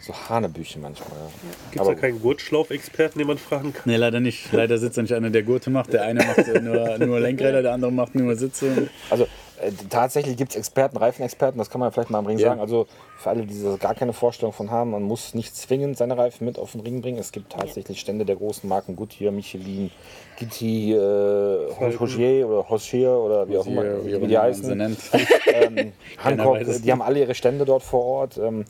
so 0.00 0.14
Hanebüchen 0.28 0.82
manchmal. 0.82 1.10
Ja. 1.18 1.26
Gibt 1.72 1.82
es 1.82 1.88
da 1.88 1.94
keinen 1.94 2.20
Gurtschlauf-Experten, 2.20 3.18
den 3.18 3.28
man 3.28 3.38
fragen 3.38 3.72
kann? 3.72 3.82
Nee, 3.84 3.96
leider 3.96 4.20
nicht. 4.20 4.52
Leider 4.52 4.78
sitzt 4.78 4.96
da 4.98 5.02
nicht 5.02 5.14
einer, 5.14 5.30
der 5.30 5.42
Gurte 5.42 5.70
macht. 5.70 5.92
Der 5.92 6.02
eine 6.02 6.24
macht 6.24 6.62
nur, 6.62 6.98
nur 6.98 7.20
Lenkräder, 7.20 7.62
der 7.62 7.72
andere 7.72 7.92
macht 7.92 8.14
nur 8.14 8.34
Sitze. 8.36 8.88
Also 9.10 9.26
äh, 9.62 9.70
tatsächlich 9.88 10.36
gibt 10.36 10.52
es 10.52 10.56
Experten, 10.56 10.96
Reifenexperten, 10.96 11.58
das 11.58 11.70
kann 11.70 11.80
man 11.80 11.92
vielleicht 11.92 12.10
mal 12.10 12.18
am 12.18 12.26
Ring 12.26 12.38
Ja. 12.38 12.48
sagen. 12.48 12.60
Also 12.60 12.86
für 13.18 13.30
alle, 13.30 13.44
die 13.44 13.62
da 13.62 13.76
gar 13.76 13.94
keine 13.94 14.12
Vorstellung 14.12 14.52
von 14.52 14.70
haben, 14.70 14.90
man 14.90 15.02
muss 15.02 15.34
nicht 15.34 15.54
zwingend 15.56 15.96
seine 15.96 16.16
Reifen 16.16 16.44
mit 16.44 16.58
auf 16.58 16.72
den 16.72 16.80
Ring 16.80 17.02
bringen. 17.02 17.18
Es 17.18 17.32
gibt 17.32 17.52
tatsächlich 17.52 18.00
Stände 18.00 18.24
der 18.24 18.36
großen 18.36 18.68
Marken, 18.68 18.96
Goodyear, 18.96 19.32
Michelin, 19.32 19.90
Gitti, 20.36 20.92
äh, 20.92 21.68
Hochier 21.78 22.48
oder 22.48 22.68
Hochier 22.68 23.10
oder 23.12 23.48
wie 23.48 23.58
auch 23.58 23.66
immer, 23.66 24.04
Wie, 24.04 24.20
wie, 24.22 24.26
die 24.26 24.38
heißen. 24.38 24.64
sie 24.64 24.74
nennt. 24.74 24.98
ähm, 25.52 25.92
Hancock, 26.24 26.60
es 26.60 26.80
die 26.82 26.90
haben 26.92 27.02
alle 27.02 27.20
ihre 27.20 27.34
Stände 27.34 27.64
dort 27.64 27.82
vor 27.82 28.04
Ort. 28.04 28.38
Ähm, 28.38 28.64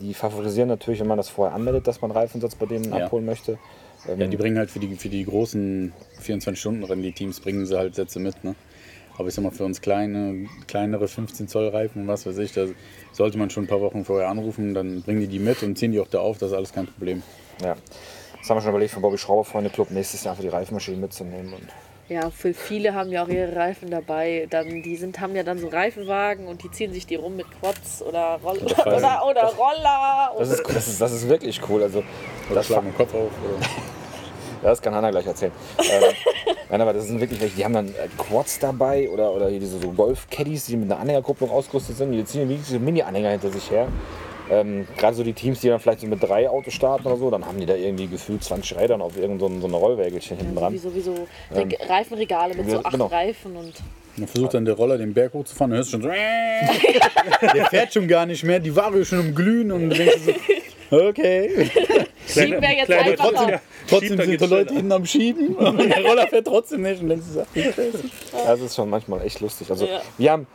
die 0.00 0.14
favorisieren 0.14 0.68
natürlich, 0.68 1.00
wenn 1.00 1.06
man 1.08 1.16
das 1.16 1.28
vorher 1.28 1.54
anmeldet, 1.54 1.86
dass 1.86 2.00
man 2.02 2.10
Reifensatz 2.10 2.54
bei 2.54 2.66
denen 2.66 2.92
Ja. 2.92 3.06
abholen 3.06 3.24
möchte. 3.24 3.58
Ähm, 4.08 4.20
Ja, 4.20 4.26
die 4.26 4.36
bringen 4.36 4.58
halt 4.58 4.70
für 4.70 4.78
die, 4.78 4.94
für 4.96 5.08
die 5.08 5.24
großen 5.24 5.92
24-Stunden-Rennen, 6.22 7.02
die 7.02 7.12
Teams, 7.12 7.40
bringen 7.40 7.66
sie 7.66 7.76
halt 7.76 7.94
Sätze 7.94 8.20
mit. 8.20 8.42
Ne? 8.44 8.54
Aber 9.18 9.28
ich 9.28 9.34
sag 9.34 9.42
mal, 9.42 9.50
für 9.50 9.64
uns 9.64 9.80
kleine, 9.80 10.48
kleinere 10.68 11.08
15 11.08 11.48
Zoll 11.48 11.68
Reifen 11.68 12.02
und 12.02 12.08
was 12.08 12.24
weiß 12.24 12.38
ich, 12.38 12.52
da 12.52 12.66
sollte 13.12 13.36
man 13.36 13.50
schon 13.50 13.64
ein 13.64 13.66
paar 13.66 13.80
Wochen 13.80 14.04
vorher 14.04 14.28
anrufen, 14.28 14.74
dann 14.74 15.02
bringen 15.02 15.20
die 15.20 15.26
die 15.26 15.40
mit 15.40 15.62
und 15.62 15.76
ziehen 15.76 15.92
die 15.92 16.00
auch 16.00 16.08
da 16.08 16.20
auf, 16.20 16.38
das 16.38 16.50
ist 16.50 16.56
alles 16.56 16.72
kein 16.72 16.86
Problem. 16.86 17.22
ja. 17.62 17.76
Das 18.40 18.48
haben 18.50 18.58
wir 18.58 18.62
schon 18.62 18.70
überlegt, 18.70 18.92
von 18.92 19.02
Bobby 19.02 19.18
Schrauber 19.18 19.44
Freunde 19.44 19.68
Club 19.68 19.90
nächstes 19.90 20.22
Jahr 20.24 20.36
für 20.36 20.42
die 20.42 20.48
Reifenmaschine 20.48 20.96
mitzunehmen. 20.96 21.52
Und 21.52 21.68
Ja, 22.08 22.30
für 22.30 22.54
viele 22.54 22.94
haben 22.94 23.10
ja 23.10 23.24
auch 23.24 23.28
ihre 23.28 23.54
Reifen 23.54 23.90
dabei. 23.90 24.46
Dann, 24.48 24.82
die 24.82 24.96
sind, 24.96 25.20
haben 25.20 25.34
ja 25.34 25.42
dann 25.42 25.58
so 25.58 25.66
Reifenwagen 25.66 26.46
und 26.46 26.62
die 26.62 26.70
ziehen 26.70 26.92
sich 26.92 27.04
die 27.04 27.16
rum 27.16 27.36
mit 27.36 27.46
Quads 27.60 28.00
oder, 28.02 28.38
Roll 28.42 28.58
oder, 28.58 28.86
oder, 28.86 29.26
oder 29.26 29.44
Roller. 29.54 30.34
das, 30.38 30.50
ist, 30.50 30.62
das, 30.66 30.88
ist, 30.88 31.00
das 31.00 31.12
ist 31.12 31.28
wirklich 31.28 31.60
cool. 31.68 31.82
Also, 31.82 31.98
Oder 31.98 32.54
das, 32.54 32.66
schlagen 32.66 32.86
den 32.86 32.96
Kopf 32.96 33.12
auf. 33.12 33.30
Ja, 34.62 34.70
das 34.70 34.82
kann 34.82 34.94
Hanna 34.94 35.10
gleich 35.10 35.26
erzählen. 35.26 35.52
ähm, 35.78 36.14
nein, 36.70 36.80
aber 36.80 36.92
das 36.92 37.06
sind 37.06 37.20
wirklich 37.20 37.40
welche, 37.40 37.56
die 37.56 37.64
haben 37.64 37.74
dann 37.74 37.88
äh, 37.88 38.08
Quads 38.16 38.58
dabei 38.58 39.08
oder, 39.08 39.32
oder 39.32 39.48
hier 39.48 39.60
diese 39.60 39.78
so 39.78 39.90
Golf-Caddies, 39.90 40.66
die 40.66 40.76
mit 40.76 40.90
einer 40.90 41.00
Anhängerkupplung 41.00 41.50
ausgerüstet 41.50 41.96
sind. 41.96 42.12
Die 42.12 42.24
ziehen 42.24 42.48
wirklich 42.48 42.66
so 42.66 42.78
Mini-Anhänger 42.78 43.30
hinter 43.30 43.50
sich 43.50 43.70
her. 43.70 43.88
Ähm, 44.50 44.86
Gerade 44.96 45.14
so 45.14 45.22
die 45.22 45.34
Teams, 45.34 45.60
die 45.60 45.68
dann 45.68 45.78
vielleicht 45.78 46.00
so 46.00 46.06
mit 46.06 46.22
drei 46.22 46.48
Autos 46.48 46.72
starten 46.72 47.06
oder 47.06 47.16
so, 47.16 47.30
dann 47.30 47.44
haben 47.44 47.60
die 47.60 47.66
da 47.66 47.74
irgendwie 47.74 48.06
gefühlt 48.06 48.42
20 48.42 48.78
Rädern 48.78 49.02
auf 49.02 49.16
irgendein 49.16 49.60
so, 49.60 49.68
so 49.68 49.76
Rollwägelchen 49.76 50.38
hinten 50.38 50.56
dran. 50.56 50.72
Wie 50.72 50.78
sowieso 50.78 51.14
Reg 51.50 51.78
Reifenregale 51.88 52.54
mit 52.54 52.66
so 52.66 52.76
Ja, 52.76 52.80
acht 52.84 52.92
genau. 52.92 53.06
Reifen 53.06 53.56
und 53.56 53.74
dann 54.16 54.26
versucht 54.26 54.54
dann 54.54 54.64
der 54.64 54.74
Roller 54.74 54.98
den 54.98 55.14
Berg 55.14 55.32
hochzufahren, 55.32 55.70
dann 55.70 55.78
hörst 55.78 55.92
du 55.92 56.00
schon 56.00 56.02
so. 56.02 56.08
der 57.54 57.66
fährt 57.66 57.92
schon 57.92 58.08
gar 58.08 58.26
nicht 58.26 58.42
mehr, 58.42 58.58
die 58.58 58.74
Vario 58.74 59.00
ist 59.00 59.08
schon 59.08 59.20
im 59.20 59.34
Glühen 59.34 59.70
und 59.70 59.90
du 59.90 59.96
denkst 59.96 60.18
so, 60.90 60.96
okay. 61.08 61.70
Schieben 62.28 62.60
wir 62.62 62.70
jetzt 62.72 62.86
kleine 62.86 63.10
einfach 63.12 63.30
trotzdem- 63.30 63.54
auf. 63.54 63.60
Trotzdem 63.88 64.20
sind 64.20 64.40
die 64.40 64.46
Leute 64.46 64.74
hinten 64.74 64.92
am 64.92 65.06
Schieben 65.06 65.48
und 65.56 65.78
der 65.78 66.04
Roller 66.04 66.26
fährt 66.26 66.46
trotzdem 66.46 66.82
nicht 66.82 67.00
und 67.02 67.08
denkst 67.08 67.26
du. 67.34 67.62
Das 68.46 68.60
ist 68.60 68.74
schon 68.76 68.90
manchmal 68.90 69.22
echt 69.24 69.40
lustig. 69.40 69.70
Also 69.70 69.86
Ja. 69.86 70.00
wir 70.18 70.32
haben 70.32 70.46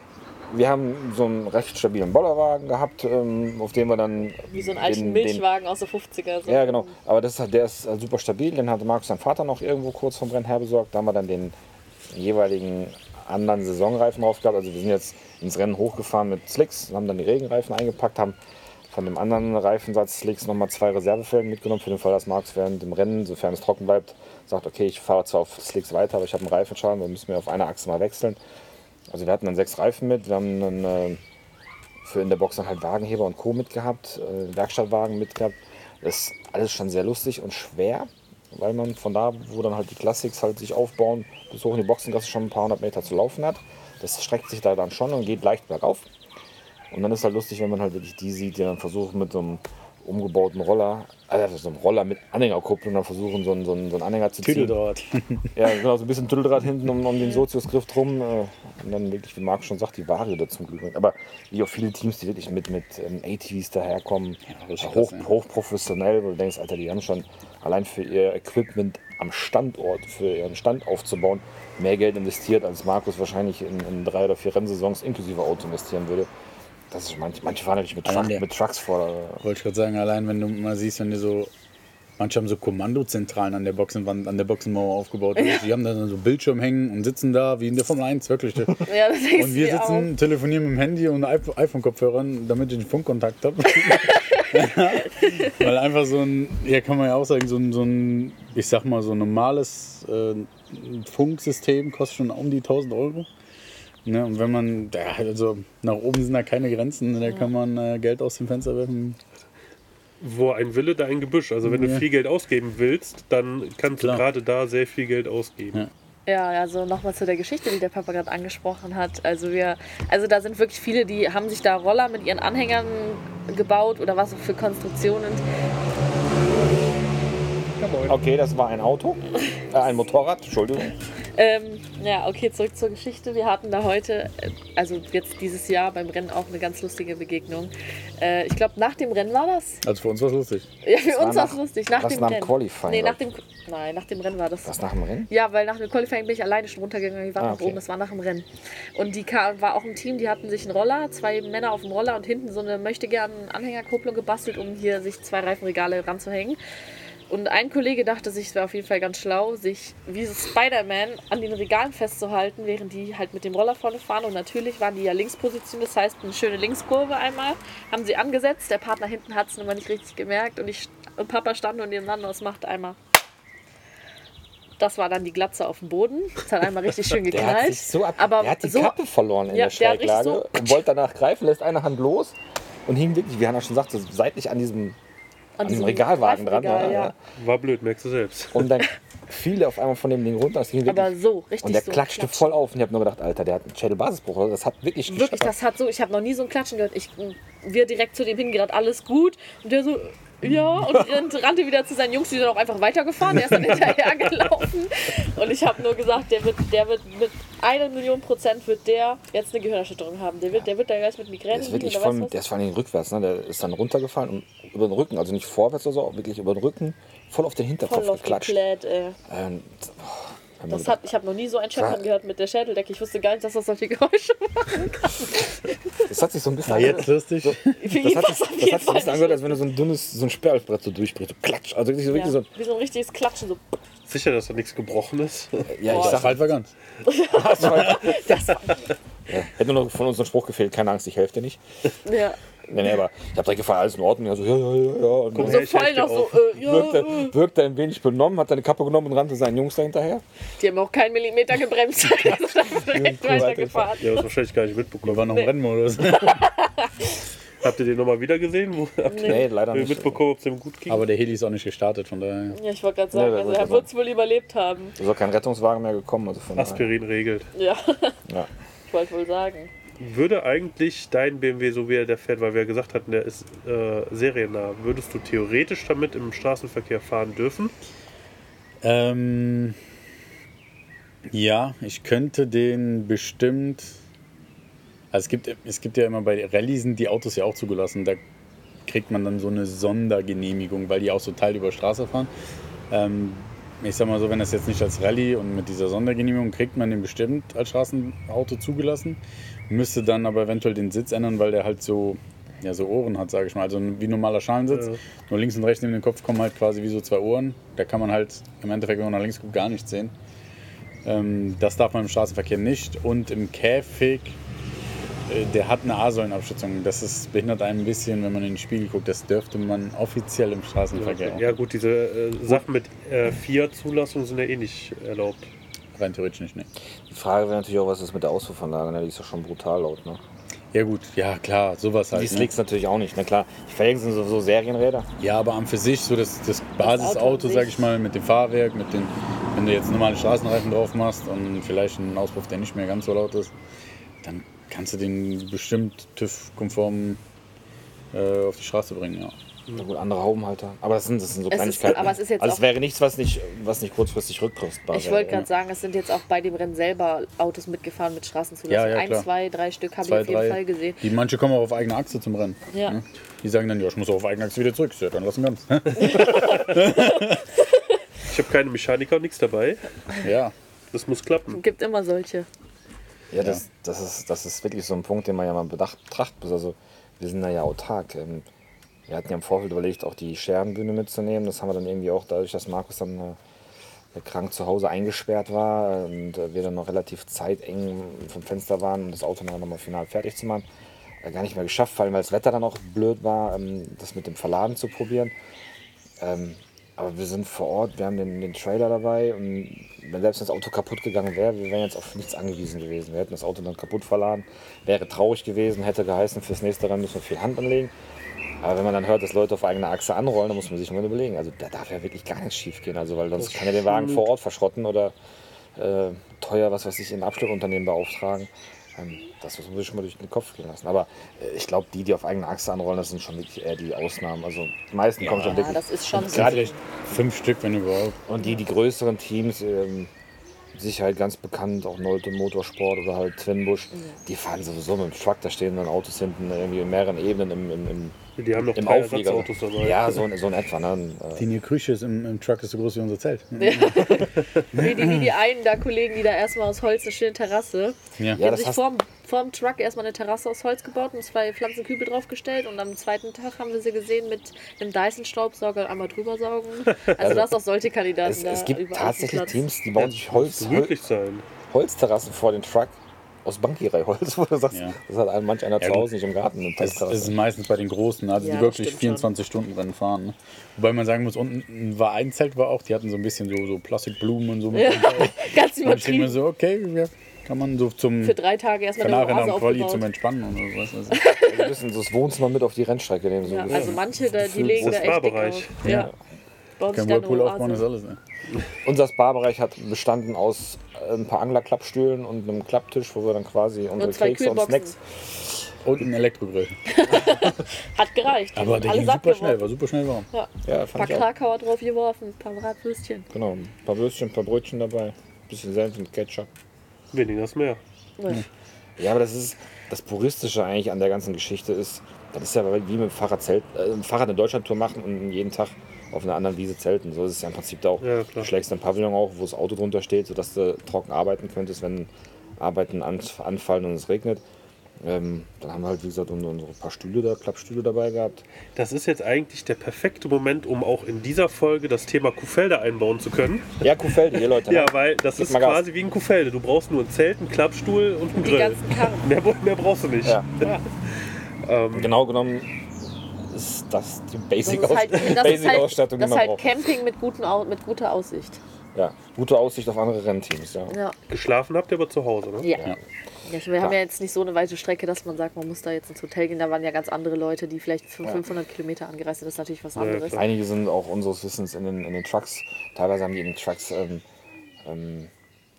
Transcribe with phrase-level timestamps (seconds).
[0.55, 4.69] wir haben so einen recht stabilen Bollerwagen gehabt, ähm, auf dem wir dann Wie so
[4.69, 6.43] einen alten den- den- Milchwagen aus den 50er.
[6.45, 6.51] So.
[6.51, 6.85] Ja, genau.
[7.07, 8.51] Aber das ist, halt- der ist äh, super stabil.
[8.51, 10.93] Den hatte Markus sein Vater noch irgendwo kurz vom Rennen herbesorgt.
[10.93, 11.51] Da haben wir dann den
[12.15, 12.85] jeweiligen
[13.27, 14.55] anderen Saisonreifen drauf gehabt.
[14.57, 18.35] Also wir sind jetzt ins Rennen hochgefahren mit Slicks, haben dann die Regenreifen eingepackt, haben
[18.93, 22.83] von dem anderen Reifensatz Slicks nochmal zwei Reservefelgen mitgenommen, für den Fall, dass Markus während
[22.83, 24.13] dem Rennen, sofern es trocken bleibt,
[24.45, 27.31] sagt, okay, ich fahre zwar auf Slicks weiter, aber ich habe einen Reifenschaden, wir müssen
[27.31, 28.37] mir auf einer Achse mal wechseln.
[29.11, 31.17] Also wir hatten dann sechs Reifen mit, wir haben dann äh,
[32.05, 33.51] für in der Box dann halt Wagenheber und Co.
[33.53, 35.55] mitgehabt, äh, Werkstattwagen mitgehabt.
[36.03, 38.07] Das ist alles schon sehr lustig und schwer,
[38.51, 41.81] weil man von da, wo dann halt die Classics halt sich aufbauen, bis hoch in
[41.81, 43.55] die Boxengasse schon ein paar hundert Meter zu laufen hat.
[44.01, 45.99] Das streckt sich da dann schon und geht leicht bergauf.
[46.95, 49.31] Und dann ist halt lustig, wenn man halt wirklich die sieht, die dann versuchen mit
[49.31, 49.59] so einem
[50.05, 53.95] umgebauten Roller, also so einem Roller mit Anhängerkupplung, dann versuchen so einen, so einen, so
[53.95, 54.55] einen Anhänger zu ziehen.
[54.55, 55.03] Tüdeldraht.
[55.55, 58.21] Ja, genau, so ein bisschen Tüdeldraht hinten um, um den Soziusgriff drum.
[58.21, 58.45] Äh,
[58.83, 60.95] und dann wirklich, wie Marc schon sagt, die Vario da zum Glück.
[60.95, 61.13] Aber
[61.51, 64.35] wie auch viele Teams, die wirklich mit, mit ähm, ATVs daherkommen,
[64.67, 65.27] richtig hoch, krass, ja.
[65.27, 67.23] hochprofessionell, wo du denkst, Alter, die haben schon
[67.61, 71.39] allein für ihr Equipment am Standort, für ihren Stand aufzubauen,
[71.79, 76.07] mehr Geld investiert, als Markus wahrscheinlich in, in drei oder vier Rennsaisons inklusive Auto investieren
[76.09, 76.27] würde.
[76.93, 79.29] Das ist manch, manche fahren natürlich mit, Truck, der- mit Trucks vor.
[79.41, 81.47] Wollte ich gerade sagen, allein wenn du mal siehst, wenn die so.
[82.19, 85.35] Manche haben so Kommandozentralen an der Boxenwand, an der Boxenmauer aufgebaut.
[85.65, 88.55] Die haben dann so Bildschirm hängen und sitzen da wie in der Formel 1, wirklich.
[88.67, 92.87] Und Ja, du wir sitzen, telefonieren mit dem Handy und iPhone- iPhone-Kopfhörern, damit ich einen
[92.87, 93.55] Funkkontakt habe.
[95.59, 98.67] Weil einfach so ein, ja kann man ja auch sagen, so ein, so ein ich
[98.67, 100.35] sag mal, so ein normales äh,
[101.09, 103.25] Funksystem kostet schon um die 1000 Euro.
[104.05, 107.77] Ne, und wenn man, ja, also nach oben sind da keine Grenzen, da kann man
[107.77, 109.15] äh, Geld aus dem Fenster werfen.
[110.19, 111.51] Wo ein Wille, da ein Gebüsch.
[111.51, 111.87] Also wenn Ja.
[111.89, 114.17] du viel Geld ausgeben willst, dann kannst Klar.
[114.17, 115.77] du gerade da sehr viel Geld ausgeben.
[115.77, 115.87] Ja.
[116.25, 119.25] Ja, also nochmal zu der Geschichte, die der Papa gerade angesprochen hat.
[119.25, 119.75] Also wir,
[120.07, 122.85] also da sind wirklich viele, die haben sich da Roller mit ihren Anhängern
[123.57, 125.33] gebaut oder was auch für Konstruktionen.
[128.07, 129.17] Okay, das war ein Auto,
[129.73, 130.93] äh, ein Motorrad, Entschuldigung.
[131.35, 133.33] Ähm, ja, okay, zurück zur Geschichte.
[133.33, 137.15] Wir hatten da heute, äh, also jetzt dieses Jahr beim Rennen auch eine ganz lustige
[137.15, 137.69] Begegnung.
[138.21, 139.77] Äh, ich glaube, nach dem Rennen war das.
[139.87, 140.67] Also für uns war es lustig.
[140.85, 141.89] Ja, für war uns war es nach- lustig.
[141.89, 142.41] Nach dem nach Rennen.
[142.41, 143.31] Qualifying, Nee, nach dem,
[143.67, 144.67] nein, nach dem Rennen war das.
[144.67, 145.27] Was nach dem Rennen?
[145.31, 147.63] Ja, weil nach dem Qualifying bin ich alleine schon runtergegangen, die waren Ah, nach okay.
[147.65, 148.43] oben, das war nach dem Rennen.
[148.97, 149.25] Und die
[149.59, 152.27] war auch ein Team, die hatten sich einen Roller, zwei Männer auf dem Roller und
[152.27, 156.57] hinten so eine möchte gerne Anhängerkupplung gebastelt, um hier sich zwei Reifenregale ranzuhängen.
[157.29, 160.33] Und ein Kollege dachte sich, es wäre auf jeden Fall ganz schlau, sich wie so
[160.33, 164.25] Spider-Man an den Regalen festzuhalten, während die halt mit dem Roller vorne fahren.
[164.25, 167.53] Und natürlich waren die ja links positioniert, das heißt eine schöne Linkskurve einmal.
[167.91, 171.27] Haben sie angesetzt, der Partner hinten hat es noch nicht richtig gemerkt und ich und
[171.27, 172.95] Papa stand und nebeneinander und es machte einmal.
[174.79, 176.23] Das war dann die Glatze auf dem Boden.
[176.35, 177.57] Es hat einmal richtig schön Der geknallt.
[177.59, 179.97] hat sich so ab, aber der hat die so, Kappe verloren in Ja, der der
[179.97, 182.33] Schräglage so- und wollte danach greifen, lässt eine Hand los
[182.87, 184.95] und hing wirklich, wie Hanna schon sagte, seitlich an diesem,
[185.57, 186.63] an diesem Regalwagen dran.
[186.63, 187.13] Ja, ja.
[187.45, 188.49] War blöd, merkst du selbst.
[188.53, 188.81] Und dann
[189.29, 190.59] fiel er auf einmal von dem Ding runter.
[190.59, 191.91] Das ging wirklich, Aber so, richtig und der so.
[191.91, 192.37] klatschte klatschen.
[192.37, 192.71] voll auf.
[192.71, 194.35] Und ich habe nur gedacht, Alter, der hat einen Schädelbasisbruch.
[194.35, 194.49] oder?
[194.49, 195.47] Das hat wirklich Wirklich, gescheppert.
[195.47, 196.95] das hat so, ich habe noch nie so ein Klatschen gehört.
[196.95, 197.09] Ich,
[197.65, 199.37] wir direkt zu dem hingerannt, alles gut.
[199.63, 199.97] Und der so,
[200.49, 203.35] ja, und rannte, rannte wieder zu seinen Jungs, die sind auch einfach weitergefahren.
[203.35, 204.87] Der ist dann hinterher gelaufen.
[205.35, 207.31] Und ich habe nur gesagt, der wird, der wird mit
[207.61, 210.39] einer Million Prozent wird der jetzt eine Gehirnerschütterung haben.
[210.39, 212.47] Der wird, der wird da gleich mit Migräne Der ist wirklich liegen weiß der ist
[212.47, 213.21] vor allem rückwärts, ne?
[213.21, 216.53] Der ist dann runtergefallen und über den Rücken, also nicht vorwärts oder so, wirklich über
[216.53, 216.93] den Rücken,
[217.29, 218.49] voll auf den Hinterkopf Voll geklatscht.
[218.49, 219.11] aufgeklärt, ey.
[219.31, 220.32] Ähm, mir
[220.69, 222.93] Das hat, ich habe noch nie so ein Scheppern gehört mit der Schädeldecke.
[222.93, 224.79] Ich wusste gar nicht, dass das solche Geräusche macht.
[226.09, 227.43] das hat sich so ein bisschen Na, jetzt lustig.
[227.43, 229.63] So, das hat sich, das hat sich Fall ein bisschen angehört, als wenn du so
[229.63, 231.35] ein dünnes, so ein Sperrholzbrett so durchbrichst.
[231.35, 231.73] So klatsch.
[231.75, 233.47] Also wirklich so, wirklich Ja, so wie so ein richtiges Klatschen.
[233.49, 233.57] So.
[234.05, 235.49] Sicher, dass da nichts gebrochen ist.
[235.51, 236.03] ja, ich Boah.
[236.05, 236.75] sag, Asphalt war ganz.
[238.27, 241.33] das Das ja, hätte nur noch von uns ein Spruch gefehlt, keine Angst, ich helfe
[241.35, 241.59] dir nicht.
[242.11, 242.33] ja.
[242.69, 244.27] Nee, nee, aber ich habe direkt gefragt, alles in Ordnung.
[244.27, 245.07] Ja, so, ja, ja, ja.
[245.07, 248.83] Und Guck, So voll noch so, äh, wirkte, wirkte ein wenig benommen, hat seine Kappe
[248.83, 250.21] genommen und rannte seinen Jungs dahinterher.
[250.61, 252.07] Die haben auch keinen Millimeter gebremst.
[252.23, 253.97] Also da ist direkt weitergefahren.
[254.01, 255.13] Ja, das wahrscheinlich gar nicht mitbekommen.
[255.13, 255.97] Wir waren noch im Rennmodus.
[257.63, 258.75] Habt ihr den nochmal wieder gesehen?
[258.75, 259.87] Wo, habt ihr Nee, leider nicht.
[259.87, 260.91] mitbekommen, ob es dem gut ging?
[260.91, 262.53] Aber der Heli ist auch nicht gestartet, von daher.
[262.61, 264.91] Ja, ich wollte gerade sagen, Ja, also er wird es wohl überlebt haben.
[264.93, 266.27] Es ist auch kein Rettungswagen mehr gekommen.
[266.27, 266.69] Also von daher.
[266.69, 267.43] Aspirin regelt.
[267.57, 267.77] Ja,
[268.33, 268.47] Ja.
[268.87, 269.69] ich wollte wohl sagen.
[270.15, 273.25] Würde eigentlich dein BMW, so wie er der fährt, weil wir ja gesagt hatten, der
[273.25, 277.69] ist äh, seriennah, würdest du theoretisch damit im Straßenverkehr fahren dürfen?
[278.81, 279.73] Ähm,
[281.31, 283.83] ja, ich könnte den bestimmt.
[285.11, 288.03] Also es gibt, es gibt ja immer bei Rallye sind die Autos ja auch zugelassen.
[288.03, 288.13] Da
[288.87, 292.27] kriegt man dann so eine Sondergenehmigung, weil die auch so Teil über Straße fahren.
[292.91, 293.31] Ähm,
[293.83, 296.77] ich sag mal so, wenn das jetzt nicht als Rallye und mit dieser Sondergenehmigung kriegt
[296.77, 299.17] man den bestimmt als Straßenauto zugelassen.
[299.69, 302.17] Müsste dann aber eventuell den Sitz ändern, weil der halt so,
[302.61, 303.61] ja, so Ohren hat, sage ich mal.
[303.61, 304.87] Also wie ein normaler Schalensitz.
[304.87, 304.93] Ja.
[305.29, 307.55] Nur links und rechts neben dem Kopf kommen halt quasi wie so zwei Ohren.
[307.75, 310.09] Da kann man halt im Endeffekt, wenn man nach links guckt, gar nichts sehen.
[311.05, 313.03] Ähm, das darf man im Straßenverkehr nicht.
[313.03, 314.21] Und im Käfig,
[315.31, 316.83] äh, der hat eine A-Säulenabstützung.
[316.83, 319.07] Das ist, behindert einen ein bisschen, wenn man in den Spiegel guckt.
[319.07, 321.37] Das dürfte man offiziell im Straßenverkehr.
[321.39, 325.45] Ja gut, diese äh, Sachen mit äh, Fiat-Zulassung sind ja eh nicht erlaubt.
[326.03, 326.65] Rein theoretisch nicht, ne?
[327.09, 328.91] Die Frage wäre natürlich auch, was ist mit der Auspuffanlage?
[328.91, 329.01] Ne?
[329.01, 330.05] Die ist ja schon brutal laut.
[330.05, 330.17] Ne?
[330.73, 332.23] Ja gut, ja klar, sowas halt.
[332.23, 332.37] Die Ne?
[332.37, 333.15] Slicks natürlich auch nicht.
[333.15, 335.03] Na klar, die Felgen sind sowieso Serienräder.
[335.21, 338.23] Ja, aber an für sich, so das, das Auto Basisauto, sag ich mal, mit dem
[338.23, 339.03] Fahrwerk, mit den,
[339.55, 343.05] wenn du jetzt normale Straßenreifen drauf machst und vielleicht einen Auspuff, der nicht mehr ganz
[343.05, 343.51] so laut ist,
[344.23, 347.17] dann kannst du den bestimmt TÜV-konform
[348.13, 349.29] äh, auf die Straße bringen, ja.
[349.67, 350.73] Na gut, andere Haubenhalter.
[350.81, 351.95] Aber das sind, das sind so Es ist- Kleinigkeiten.
[351.97, 355.05] aber es ist jetzt also es wäre nichts, was nicht, was nicht kurzfristig rückkostbar Ich
[355.05, 355.15] wäre.
[355.15, 358.71] wollte gerade sagen, es sind jetzt auch bei dem Rennen selber Autos mitgefahren mit Straßenzulassung.
[358.89, 359.23] Ja, ja, Ein, klar.
[359.23, 360.49] zwei, drei Stück habe ich auf jeden drei.
[360.49, 360.95] Fall gesehen.
[361.01, 362.55] Die manche kommen auch auf eigene Achse zum Rennen.
[362.73, 362.91] Ja.
[362.91, 363.03] ne?
[363.41, 364.91] Die sagen dann, ja, ich muss auf eigene Achse wieder zurück.
[364.99, 365.65] Ja, dann lassen ganz.
[368.31, 369.77] Ich habe keine Mechaniker und nichts dabei.
[370.27, 370.51] ja.
[370.91, 371.61] Das muss klappen.
[371.61, 372.45] Gibt immer solche.
[373.31, 376.03] Ja, das, das, ist, das ist wirklich so ein Punkt, den man ja mal bedacht,
[376.03, 376.51] betrachten muss.
[376.51, 376.75] Also,
[377.19, 378.15] wir sind da ja autark.
[379.07, 381.45] Wir hatten ja im Vorfeld überlegt, auch die Scherenbühne mitzunehmen.
[381.45, 383.35] Das haben wir dann irgendwie auch dadurch, dass Markus dann
[384.15, 388.79] äh, krank zu Hause eingesperrt war und äh, wir dann noch relativ zeiteng vom Fenster
[388.81, 390.63] waren, um das Auto noch mal final fertig zu machen,
[391.23, 393.85] äh, gar nicht mehr geschafft, vor allem weil das Wetter dann auch blöd war, ähm,
[393.99, 395.31] das mit dem Verladen zu probieren.
[396.21, 396.55] Ähm,
[396.95, 399.67] aber wir sind vor Ort, wir haben den, den Trailer dabei und
[400.11, 403.13] wenn selbst das Auto kaputt gegangen wäre, wir wären jetzt auf nichts angewiesen gewesen.
[403.13, 404.45] Wir hätten das Auto dann kaputt verladen,
[404.85, 407.89] wäre traurig gewesen, hätte geheißen, fürs nächste Rennen müssen wir viel Hand anlegen.
[408.63, 410.89] Aber wenn man dann hört, dass Leute auf eigene Achse anrollen, dann muss man sich
[410.91, 411.37] mal überlegen.
[411.37, 412.97] Also da darf ja wirklich gar nichts schief gehen.
[412.97, 415.07] Also weil sonst kann er den Wagen vor Ort verschrotten oder
[415.77, 416.09] äh,
[416.39, 418.47] teuer, was weiß ich, in Abschleppunternehmen beauftragen.
[418.97, 420.87] Ähm, das muss man sich schon mal durch den Kopf gehen lassen.
[420.87, 421.07] Aber
[421.41, 423.93] äh, ich glaube, die, die auf eigene Achse anrollen, das sind schon wirklich eher die
[423.93, 424.45] Ausnahmen.
[424.45, 425.75] Also die meisten kommen schon Ja, wirklich.
[425.75, 426.35] das ist schon so.
[426.37, 428.13] gerade- Vielleicht fünf Stück, wenn überhaupt.
[428.29, 430.07] Und die, die größeren Teams, ähm,
[430.83, 433.89] Sicherheit ganz bekannt, auch Nolte Motorsport oder halt Twinbush.
[434.27, 437.51] Die fahren sowieso mit dem Truck, da stehen dann Autos hinten irgendwie in mehreren Ebenen
[437.51, 439.31] im, im, im, Die haben noch im Auflieger.
[439.31, 439.87] Ersatzautos dabei.
[439.87, 440.79] Ja, so, in- so in etwa.
[440.79, 441.11] Ne?
[441.39, 443.41] Äh, Die Küche ist im, im Truck ist so groß wie unser Zelt.
[444.71, 447.93] Wie die, wie die einen da Kollegen, die da erstmal aus Holz eine schöne Terrasse.
[448.19, 448.35] Ja.
[448.35, 451.23] Die Ja, haben das sich vorm, vorm Truck erstmal eine Terrasse aus Holz gebaut und
[451.23, 454.41] zwei Pflanzenkübel draufgestellt und am zweiten Tag haben wir sie gesehen mit
[454.79, 456.69] einem Dyson-Staubsauger einmal drüber saugen.
[457.17, 458.51] Also, du hast auch solche Kandidaten es, da.
[458.51, 459.41] es gibt tatsächlich.
[459.43, 460.87] Teams, die bauen sich Holz, Hol.
[461.73, 462.87] Holzterrassen vor den Truck
[463.45, 464.93] aus Bankierei-Holz, wo du sagst, Ja.
[465.07, 465.93] das hat ein- manch einer Ja, zu.
[465.93, 466.73] Hause nicht im Garten.
[466.77, 469.73] Das, das ist meistens bei den Großen, also Ja, die das wirklich stimmt 24 Stunden
[469.73, 470.27] Rennen fahren.
[470.27, 470.33] Ne?
[470.77, 473.49] Wobei man sagen muss, unten war ein Zelt war auch, die hatten so ein bisschen
[473.49, 474.71] so, so Plastikblumen und so.
[474.71, 474.91] mit Ja,
[475.55, 476.27] ganz Und ich denke mir übertrieben.
[476.29, 477.05] so, okay, ja,
[477.45, 480.03] kann man so zum Für drei Tage erstmal eine Oase dem Quali zum.
[480.03, 480.63] Entspannen und so.
[480.63, 481.51] Was weiß ich.
[481.51, 483.45] Also ein bisschen so das Wohnzimmer mit auf die Rennstrecke nehmen.
[483.47, 485.55] So Ja, also manche, da, die legen da echt dick Barbereich?
[485.55, 485.87] auf.
[485.89, 486.09] Ja.
[486.79, 488.03] Bauen Kein eine Whirlpool aufbauen ist alles.
[488.03, 488.17] Ne?
[488.87, 490.77] Unser Spa-Bereich hat bestanden aus
[491.09, 494.59] äh, ein paar Anglerklappstühlen und einem Klapptisch, wo wir dann quasi unsere Und Kekse und.
[494.61, 494.97] Snacks.
[495.85, 496.67] Und ein Elektrogrill.
[497.97, 498.57] Hat gereicht.
[498.57, 500.25] Aber der ging super schnell, war super schnell warm.
[500.31, 500.47] Ja.
[500.65, 501.07] Ja, Ein paar.
[501.07, 503.25] Krakauer drauf geworfen, ein paar Bratwürstchen.
[503.33, 505.13] Genau, ein paar Würstchen, ein paar Brötchen dabei, ein
[505.49, 506.47] bisschen Senf und Ketchup.
[507.13, 507.77] Weniger ist mehr.
[508.97, 509.11] Ja.
[509.11, 509.57] Aber das ist
[509.89, 512.01] das Puristische eigentlich an der ganzen Geschichte ist,
[512.33, 515.51] das ist ja wie mit dem Fahrrad, Zelt, äh, Fahrrad eine Deutschlandtour machen und jeden
[515.51, 515.69] Tag
[516.11, 517.13] auf einer anderen Wiese zelten.
[517.13, 518.01] So ist es ja im Prinzip da auch.
[518.01, 518.23] Ja.
[518.23, 521.81] Du schlägst ein Pavillon auf, wo das Auto drunter steht, sodass du trocken arbeiten könntest,
[521.81, 522.07] wenn
[522.59, 524.39] Arbeiten an, anfallen und es regnet.
[525.05, 528.43] Ähm, dann haben wir halt, wie gesagt, unsere paar Stühle da, Klappstühle dabei gehabt.
[528.75, 532.79] Das ist jetzt eigentlich der perfekte Moment, um auch in dieser Folge das Thema Kuhfelde
[532.79, 533.61] einbauen zu können.
[533.81, 534.69] Ja, Kuhfelde, hier Leute.
[534.69, 534.77] ne?
[534.77, 535.61] Ja, weil das ist Gas.
[535.61, 536.51] quasi wie ein Kuhfelde.
[536.51, 538.59] Du brauchst nur ein Zelt, einen Klappstuhl und einen Die Grill.
[538.59, 539.19] ganzen Karren.
[539.27, 540.27] Mehr, mehr brauchst du nicht.
[540.27, 540.43] Ja.
[541.65, 541.87] Ja.
[541.87, 542.59] Genau genommen
[543.55, 546.49] ist das die Basic, ist halt, das ist halt, Basic-Ausstattung, das die ist man halt
[546.49, 546.61] braucht.
[546.61, 548.59] Camping mit, guten, mit guter Aussicht.
[548.95, 550.73] Ja, gute Aussicht auf andere Rennteams.
[550.73, 550.87] Ja.
[550.95, 551.11] Ja.
[551.29, 552.67] Geschlafen habt ihr aber zu Hause, ne?
[552.67, 552.77] Ja.
[552.79, 552.95] Ja.
[553.53, 555.81] Ja, wir haben ja jetzt nicht so eine weite Strecke, dass man sagt, man muss
[555.81, 556.59] da jetzt ins Hotel gehen.
[556.59, 559.47] Da waren ja ganz andere Leute, die vielleicht für 500 Kilometer angereist sind.
[559.47, 560.33] Das ist natürlich was Ja, anderes.
[560.33, 562.59] Einige sind auch unseres Wissens in den, in den Trucks.
[562.95, 564.21] Teilweise haben die in den Trucks ähm,
[564.87, 565.27] ähm,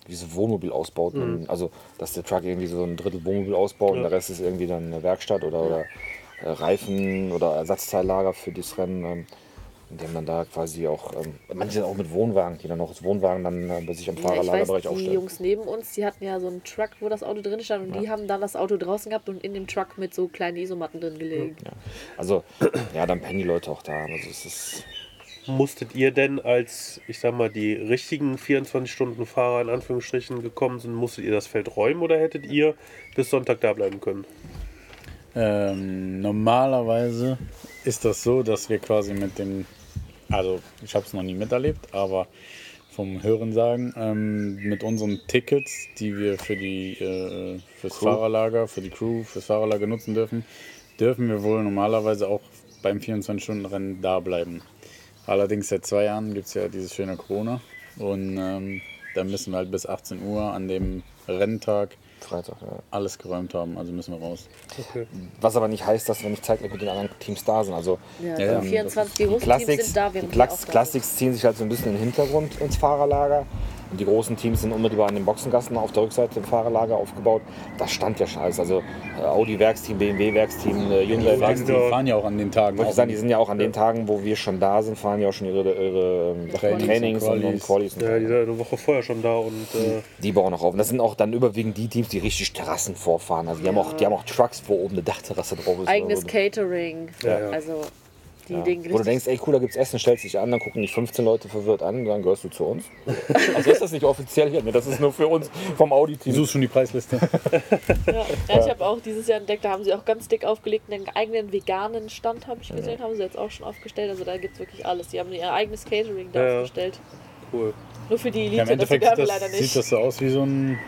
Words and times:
wie 0.06 0.14
so 0.14 0.34
Wohnmobil 0.34 0.70
ausbaut. 0.70 1.14
Also, 1.48 1.70
dass 1.98 2.12
der 2.12 2.22
Truck 2.24 2.44
irgendwie 2.44 2.66
so 2.66 2.84
ein 2.84 2.96
Drittel 2.96 3.24
Wohnmobil 3.24 3.54
ausbaut 3.54 3.92
und 3.92 4.02
Ja. 4.02 4.08
der 4.08 4.12
Rest 4.12 4.30
ist 4.30 4.40
irgendwie 4.40 4.66
dann 4.66 4.92
eine 4.92 5.02
Werkstatt 5.02 5.42
oder, 5.44 5.62
oder 5.62 5.86
äh, 6.42 6.50
Reifen 6.50 7.32
oder 7.32 7.56
Ersatzteillager 7.56 8.32
für 8.34 8.52
das 8.52 8.76
Rennen. 8.78 9.26
Und 9.90 10.00
die 10.00 10.04
haben 10.04 10.14
dann 10.14 10.26
da 10.26 10.44
quasi 10.44 10.86
auch, 10.86 11.12
ähm, 11.14 11.34
manche 11.52 11.74
sind 11.74 11.84
auch 11.84 11.94
mit 11.96 12.10
Wohnwagen, 12.10 12.58
die 12.58 12.68
dann 12.68 12.78
noch 12.78 12.88
das 12.88 13.02
Wohnwagen 13.02 13.44
dann 13.44 13.70
äh, 13.70 13.82
bei 13.86 13.92
sich 13.92 14.08
am 14.08 14.16
Ja, 14.16 14.22
Fahrerlagerbereich 14.22 14.82
die 14.82 14.88
aufstellen. 14.88 15.14
Jungs 15.14 15.40
neben 15.40 15.62
uns, 15.62 15.92
die 15.92 16.04
hatten 16.04 16.24
ja 16.24 16.40
so 16.40 16.48
einen 16.48 16.64
Truck, 16.64 16.90
wo 17.00 17.08
das 17.08 17.22
Auto 17.22 17.42
drin 17.42 17.60
stand 17.60 17.86
und 17.86 18.00
die 18.00 18.08
haben 18.08 18.26
dann 18.26 18.40
das 18.40 18.56
Auto 18.56 18.76
draußen 18.76 19.10
gehabt 19.10 19.28
und 19.28 19.44
in 19.44 19.54
dem 19.54 19.66
Truck 19.66 19.98
mit 19.98 20.14
so 20.14 20.28
kleinen 20.28 20.56
Isomatten 20.56 21.00
drin 21.00 21.18
gelegen. 21.18 21.56
Ja. 21.64 21.72
Also, 22.16 22.44
ja, 22.94 23.06
dann 23.06 23.20
pennen 23.20 23.38
die 23.38 23.44
Leute 23.44 23.70
auch 23.70 23.82
da. 23.82 23.92
Also, 23.92 24.30
es 24.30 24.44
ist, 24.46 24.84
Musstet 25.46 25.94
ihr 25.94 26.10
denn, 26.10 26.40
als, 26.40 27.02
ich 27.06 27.18
sag 27.18 27.34
mal, 27.34 27.50
die 27.50 27.74
richtigen 27.74 28.36
24-Stunden-Fahrer 28.36 29.60
in 29.60 29.68
Anführungsstrichen 29.68 30.42
gekommen 30.42 30.78
sind, 30.78 30.94
musstet 30.94 31.26
ihr 31.26 31.32
das 31.32 31.46
Feld 31.46 31.76
räumen 31.76 32.00
oder 32.00 32.18
hättet 32.18 32.46
ihr 32.46 32.74
bis 33.14 33.28
Sonntag 33.28 33.60
da 33.60 33.74
bleiben 33.74 34.00
können? 34.00 34.24
Ähm, 35.36 36.20
normalerweise 36.20 37.38
ist 37.84 38.04
das 38.04 38.22
so, 38.22 38.42
dass 38.42 38.68
wir 38.68 38.78
quasi 38.78 39.14
mit 39.14 39.38
dem, 39.38 39.66
also 40.30 40.60
ich 40.82 40.94
habe 40.94 41.04
es 41.04 41.12
noch 41.12 41.22
nie 41.22 41.34
miterlebt, 41.34 41.92
aber 41.92 42.28
vom 42.90 43.22
Hören 43.22 43.52
sagen, 43.52 43.92
ähm, 43.96 44.56
mit 44.56 44.84
unseren 44.84 45.20
Tickets, 45.26 45.88
die 45.98 46.16
wir 46.16 46.38
für 46.38 46.56
die 46.56 46.92
äh, 47.00 47.58
fürs 47.80 47.96
Fahrerlager, 47.96 48.68
für 48.68 48.80
die 48.80 48.90
Crew, 48.90 49.24
fürs 49.24 49.46
Fahrerlager 49.46 49.88
nutzen 49.88 50.14
dürfen, 50.14 50.44
dürfen 51.00 51.28
wir 51.28 51.42
wohl 51.42 51.64
normalerweise 51.64 52.28
auch 52.28 52.42
beim 52.82 52.98
24-Stunden-Rennen 52.98 54.00
da 54.00 54.20
bleiben. 54.20 54.62
Allerdings 55.26 55.68
seit 55.68 55.84
zwei 55.84 56.04
Jahren 56.04 56.34
gibt 56.34 56.46
es 56.46 56.54
ja 56.54 56.68
dieses 56.68 56.94
schöne 56.94 57.16
Corona 57.16 57.60
und 57.96 58.36
ähm, 58.38 58.80
da 59.16 59.24
müssen 59.24 59.52
wir 59.52 59.56
halt 59.56 59.72
bis 59.72 59.86
18 59.86 60.22
Uhr 60.22 60.42
an 60.52 60.68
dem 60.68 61.02
Renntag 61.26 61.96
Freitag, 62.24 62.56
ja. 62.60 62.78
alles 62.90 63.18
geräumt 63.18 63.54
haben, 63.54 63.78
also 63.78 63.92
müssen 63.92 64.12
wir 64.14 64.26
raus. 64.26 64.48
Okay. 64.90 65.06
Was 65.40 65.56
aber 65.56 65.68
nicht 65.68 65.86
heißt, 65.86 66.08
dass 66.08 66.22
wir 66.22 66.30
nicht 66.30 66.44
zeitgleich 66.44 66.72
mit 66.72 66.80
den 66.80 66.88
anderen 66.88 67.10
Teams 67.18 67.44
da 67.44 67.62
sind. 67.64 67.74
Also 67.74 67.98
Ja, 68.20 68.30
Ja, 68.30 68.36
die 68.36 68.42
ja. 68.44 68.60
24, 68.60 69.14
die 69.14 69.22
die 69.22 69.28
Teams 69.28 69.42
Classics, 69.42 69.84
sind 69.84 69.96
da, 69.96 70.08
die 70.08 70.14
während 70.14 70.34
wir 70.34 70.46
da 70.46 70.70
Classics 70.70 71.16
ziehen 71.16 71.32
sich 71.32 71.44
halt 71.44 71.56
so 71.56 71.64
ein 71.64 71.68
bisschen 71.68 71.88
in 71.88 71.94
den 71.94 72.02
Hintergrund 72.04 72.60
ins 72.60 72.76
Fahrerlager. 72.76 73.46
Und 73.90 74.00
die 74.00 74.04
großen 74.04 74.36
Teams 74.36 74.62
sind 74.62 74.72
unmittelbar 74.72 75.08
an 75.08 75.14
den 75.14 75.24
Boxengassen 75.24 75.76
auf 75.76 75.92
der 75.92 76.02
Rückseite 76.04 76.38
im 76.40 76.44
Fahrerlager 76.44 76.96
aufgebaut. 76.96 77.42
Das 77.78 77.90
stand 77.92 78.18
ja 78.20 78.26
schon 78.26 78.42
alles. 78.42 78.58
Also 78.58 78.82
äh, 79.20 79.24
Audi-Werksteam, 79.24 79.98
BMW-Werksteam, 79.98 80.90
äh, 80.92 81.06
Die 81.06 81.12
Hyundai 81.12 81.30
fahren, 81.36 81.40
Werksteam. 81.40 81.66
die 81.82 81.88
fahren 81.90 82.06
ja 82.06 82.16
auch 82.16 82.24
an 82.24 82.38
den 82.38 82.50
Tagen. 82.50 82.80
Auch 82.80 82.88
ich 82.88 82.94
sagen, 82.94 83.10
die 83.10 83.16
sind 83.16 83.28
ja 83.28 83.38
auch 83.38 83.48
an 83.48 83.58
den 83.58 83.72
Tagen, 83.72 84.08
wo 84.08 84.22
wir 84.24 84.36
schon 84.36 84.58
da 84.60 84.82
sind, 84.82 84.98
fahren 84.98 85.20
ja 85.20 85.28
auch 85.28 85.32
schon 85.32 85.46
ihre, 85.48 85.60
ihre 85.62 86.34
ähm, 86.36 86.50
Trainings 86.52 86.84
Trainings 86.86 87.24
und 87.24 87.44
und, 87.44 87.44
und 87.44 87.62
Qualis. 87.62 87.94
und 87.94 88.02
Ja, 88.02 88.18
die 88.18 88.26
sind 88.26 88.36
eine 88.36 88.58
Woche 88.58 88.76
vorher 88.76 89.02
schon 89.02 89.22
da 89.22 89.36
und 89.36 89.66
äh, 89.74 90.00
die 90.22 90.32
bauen 90.32 90.50
noch 90.50 90.62
auf. 90.62 90.72
Und 90.72 90.78
das 90.78 90.88
sind 90.88 91.00
auch 91.00 91.14
dann 91.14 91.32
überwiegend 91.32 91.76
die 91.76 91.88
Teams, 91.88 92.08
die 92.08 92.18
richtig 92.18 92.52
Terrassen 92.52 92.96
vorfahren. 92.96 93.48
Also 93.48 93.62
die, 93.62 93.68
haben, 93.68 93.78
auch, 93.78 93.92
die 93.92 94.06
haben 94.06 94.12
auch 94.12 94.24
Trucks, 94.24 94.62
wo 94.66 94.74
oben 94.74 94.94
eine 94.94 95.02
Dachterrasse 95.02 95.56
drauf 95.56 95.78
ist. 95.80 95.88
Eigenes. 95.88 96.26
Catering. 96.26 97.08
Ja, 97.22 97.38
ja. 97.38 97.50
Also 97.50 97.82
die 98.44 98.54
Ja. 98.54 98.60
Dinge 98.62 98.90
Wo 98.92 98.98
du 98.98 99.04
denkst, 99.04 99.26
ey 99.26 99.38
cool, 99.46 99.52
da 99.54 99.58
gibt's 99.58 99.76
Essen, 99.76 99.98
stellst 99.98 100.24
dich 100.24 100.38
an, 100.38 100.50
dann 100.50 100.60
gucken 100.60 100.82
dich 100.82 100.92
15 100.92 101.24
Leute 101.24 101.48
verwirrt 101.48 101.82
an 101.82 102.00
und 102.00 102.04
dann 102.06 102.22
gehörst 102.22 102.44
du 102.44 102.48
zu 102.48 102.64
uns. 102.64 102.84
Also 103.54 103.70
ist 103.70 103.82
das 103.82 103.92
nicht 103.92 104.04
offiziell 104.04 104.50
hier, 104.50 104.62
ne? 104.62 104.72
das 104.72 104.86
ist 104.86 105.00
nur 105.00 105.12
für 105.12 105.26
uns 105.28 105.50
vom 105.76 105.90
Du 105.90 105.94
Audi-Team. 105.96 106.32
suchst 106.34 106.52
schon 106.52 106.60
die 106.60 106.68
Preisliste. 106.68 107.18
Ja, 108.06 108.12
ja 108.48 108.64
ich 108.64 108.70
habe 108.70 108.84
auch 108.86 109.00
dieses 109.00 109.26
Jahr 109.26 109.38
entdeckt, 109.40 109.64
da 109.64 109.70
haben 109.70 109.84
sie 109.84 109.92
auch 109.94 110.04
ganz 110.04 110.28
dick 110.28 110.44
aufgelegt, 110.44 110.92
einen 110.92 111.06
eigenen 111.14 111.52
veganen 111.52 112.08
Stand, 112.10 112.46
habe 112.46 112.60
ich 112.62 112.68
gesehen, 112.74 113.00
haben 113.00 113.14
sie 113.16 113.22
jetzt 113.22 113.38
auch 113.38 113.50
schon 113.50 113.66
aufgestellt. 113.66 114.10
Also 114.10 114.24
da 114.24 114.36
gibt 114.36 114.54
es 114.54 114.60
wirklich 114.60 114.84
alles. 114.86 115.08
Die 115.08 115.20
haben 115.20 115.32
ihr 115.32 115.52
eigenes 115.52 115.84
Catering 115.84 116.28
da 116.32 116.40
Ja, 116.42 116.48
ja. 116.48 116.54
aufgestellt. 116.62 116.98
cool. 117.52 117.72
Nur 118.08 118.18
für 118.18 118.30
die 118.30 118.40
Ja, 118.40 118.46
Elite, 118.46 118.60
Im 118.62 118.66
das 118.66 118.70
Endeffekt 118.90 119.00
gehören 119.02 119.16
sieht 119.16 119.26
wir 119.26 119.26
das, 119.34 119.40
leider 119.50 119.54
sieht 119.64 119.76
das 119.76 119.88
so 119.88 119.96
aus 119.98 120.20
wie 120.20 120.28
so 120.28 120.42
ein, 120.42 120.78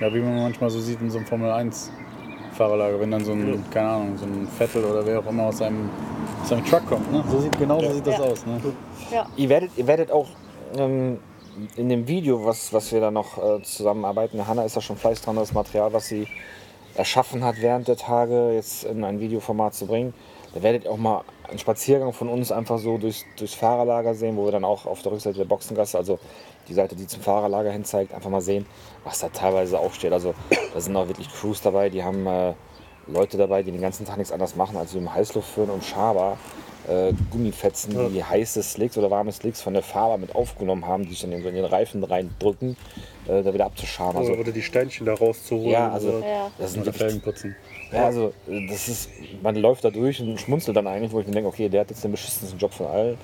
ja, 0.00 0.12
wie 0.12 0.20
man 0.20 0.42
manchmal 0.42 0.70
so 0.70 0.80
sieht 0.80 1.00
in 1.00 1.10
so 1.10 1.18
einem 1.18 1.26
Formel 1.26 1.50
1 1.50 1.90
Fahrerlager, 2.56 3.00
wenn 3.00 3.10
dann 3.10 3.24
so 3.24 3.32
ein, 3.32 3.64
keine 3.72 3.88
Ahnung, 3.88 4.16
so 4.16 4.24
ein 4.26 4.46
Vettel 4.58 4.84
oder 4.84 5.04
wer 5.06 5.20
auch 5.20 5.26
immer 5.26 5.44
aus 5.44 5.58
seinem, 5.58 5.90
aus 6.44 6.50
seinem 6.50 6.64
Truck 6.66 6.86
kommt. 6.86 7.10
Ne? 7.10 7.24
So 7.30 7.40
sieht, 7.40 7.58
genau 7.58 7.80
so 7.80 7.90
sieht 7.92 8.06
das 8.06 8.18
Ja. 8.18 8.24
aus. 8.24 8.46
Ne? 8.46 8.60
ja. 9.10 9.26
Ihr 9.36 9.48
werdet, 9.48 9.70
ihr 9.76 9.86
werdet 9.86 10.10
auch 10.10 10.26
ähm, 10.76 11.18
in 11.76 11.88
dem 11.88 12.06
Video, 12.06 12.44
was, 12.44 12.72
was 12.72 12.92
wir 12.92 13.00
da 13.00 13.10
noch 13.10 13.38
äh, 13.38 13.62
zusammenarbeiten, 13.62 14.46
Hanna 14.46 14.64
ist 14.64 14.76
da 14.76 14.80
schon 14.82 14.96
fleißig 14.96 15.24
dran, 15.24 15.36
das 15.36 15.54
Material, 15.54 15.92
was 15.92 16.08
sie 16.08 16.26
erschaffen 16.96 17.42
hat 17.42 17.56
während 17.60 17.88
der 17.88 17.96
Tage, 17.96 18.52
jetzt 18.52 18.84
in 18.84 19.04
ein 19.04 19.20
Videoformat 19.20 19.74
zu 19.74 19.86
bringen. 19.86 20.12
Da 20.54 20.62
werdet 20.62 20.84
ihr 20.84 20.90
auch 20.90 20.98
mal 20.98 21.22
einen 21.48 21.58
Spaziergang 21.58 22.12
von 22.12 22.28
uns 22.28 22.52
einfach 22.52 22.78
so 22.78 22.98
durchs, 22.98 23.24
durchs 23.36 23.54
Fahrerlager 23.54 24.14
sehen, 24.14 24.36
wo 24.36 24.44
wir 24.44 24.52
dann 24.52 24.64
auch 24.64 24.86
auf 24.86 25.02
der 25.02 25.12
Rückseite 25.12 25.38
der 25.38 25.44
Boxengasse, 25.46 25.96
also 25.96 26.18
die 26.68 26.74
Seite, 26.74 26.94
die 26.94 27.06
zum 27.06 27.22
Fahrerlager 27.22 27.70
hin 27.70 27.84
zeigt, 27.84 28.12
einfach 28.14 28.30
mal 28.30 28.40
sehen, 28.40 28.66
was 29.02 29.18
da 29.18 29.28
teilweise 29.30 29.78
aufsteht. 29.78 30.12
Also 30.12 30.34
da 30.72 30.80
sind 30.80 30.94
auch 30.96 31.08
wirklich 31.08 31.28
Crews 31.32 31.62
dabei, 31.62 31.88
die 31.88 32.04
haben 32.04 32.26
äh, 32.26 32.52
Leute 33.06 33.36
dabei, 33.36 33.62
die 33.62 33.70
den 33.72 33.80
ganzen 33.80 34.06
Tag 34.06 34.16
nichts 34.18 34.32
anderes 34.32 34.56
machen, 34.56 34.76
als 34.76 34.94
im 34.94 35.12
Heißluftföhn 35.12 35.70
und 35.70 35.84
Schaber 35.84 36.36
äh, 36.88 37.12
Gummifetzen, 37.30 37.94
Ja. 37.96 38.08
die 38.08 38.22
heiße 38.22 38.62
Slicks 38.62 38.98
oder 38.98 39.10
warme 39.10 39.32
Slicks 39.32 39.62
von 39.62 39.72
der 39.72 39.82
Farbe 39.82 40.18
mit 40.20 40.34
aufgenommen 40.34 40.86
haben, 40.86 41.04
die 41.04 41.10
sich 41.10 41.22
dann 41.22 41.32
in 41.32 41.42
so 41.42 41.48
in 41.48 41.54
den 41.54 41.64
Reifen 41.64 42.04
reindrücken, 42.04 42.76
äh, 43.26 43.42
da 43.42 43.54
wieder 43.54 43.64
abzuschaben. 43.64 44.18
Also, 44.18 44.32
oder, 44.34 44.52
die 44.52 44.60
Steinchen 44.60 45.06
da 45.06 45.14
rauszuholen. 45.14 45.70
Ja, 45.70 45.90
also- 45.90 46.18
Ja. 46.20 46.50
das 46.58 46.72
sind 46.72 46.82
Oder 46.82 46.86
wirklich 46.92 47.02
Felgen 47.02 47.20
putzen. 47.22 47.56
Ja, 47.90 48.04
also 48.06 48.34
äh, 48.50 48.66
das 48.68 48.88
ist, 48.88 49.08
man 49.42 49.56
läuft 49.56 49.84
da 49.84 49.90
durch 49.90 50.20
und 50.20 50.38
schmunzelt 50.38 50.76
dann 50.76 50.86
eigentlich, 50.86 51.12
wo 51.12 51.20
ich 51.20 51.26
mir 51.26 51.32
denke, 51.32 51.48
okay, 51.48 51.70
der 51.70 51.82
hat 51.82 51.90
jetzt 51.90 52.04
den 52.04 52.10
beschissensten 52.10 52.58
Job 52.58 52.72
von 52.74 52.86
allen. 52.86 53.16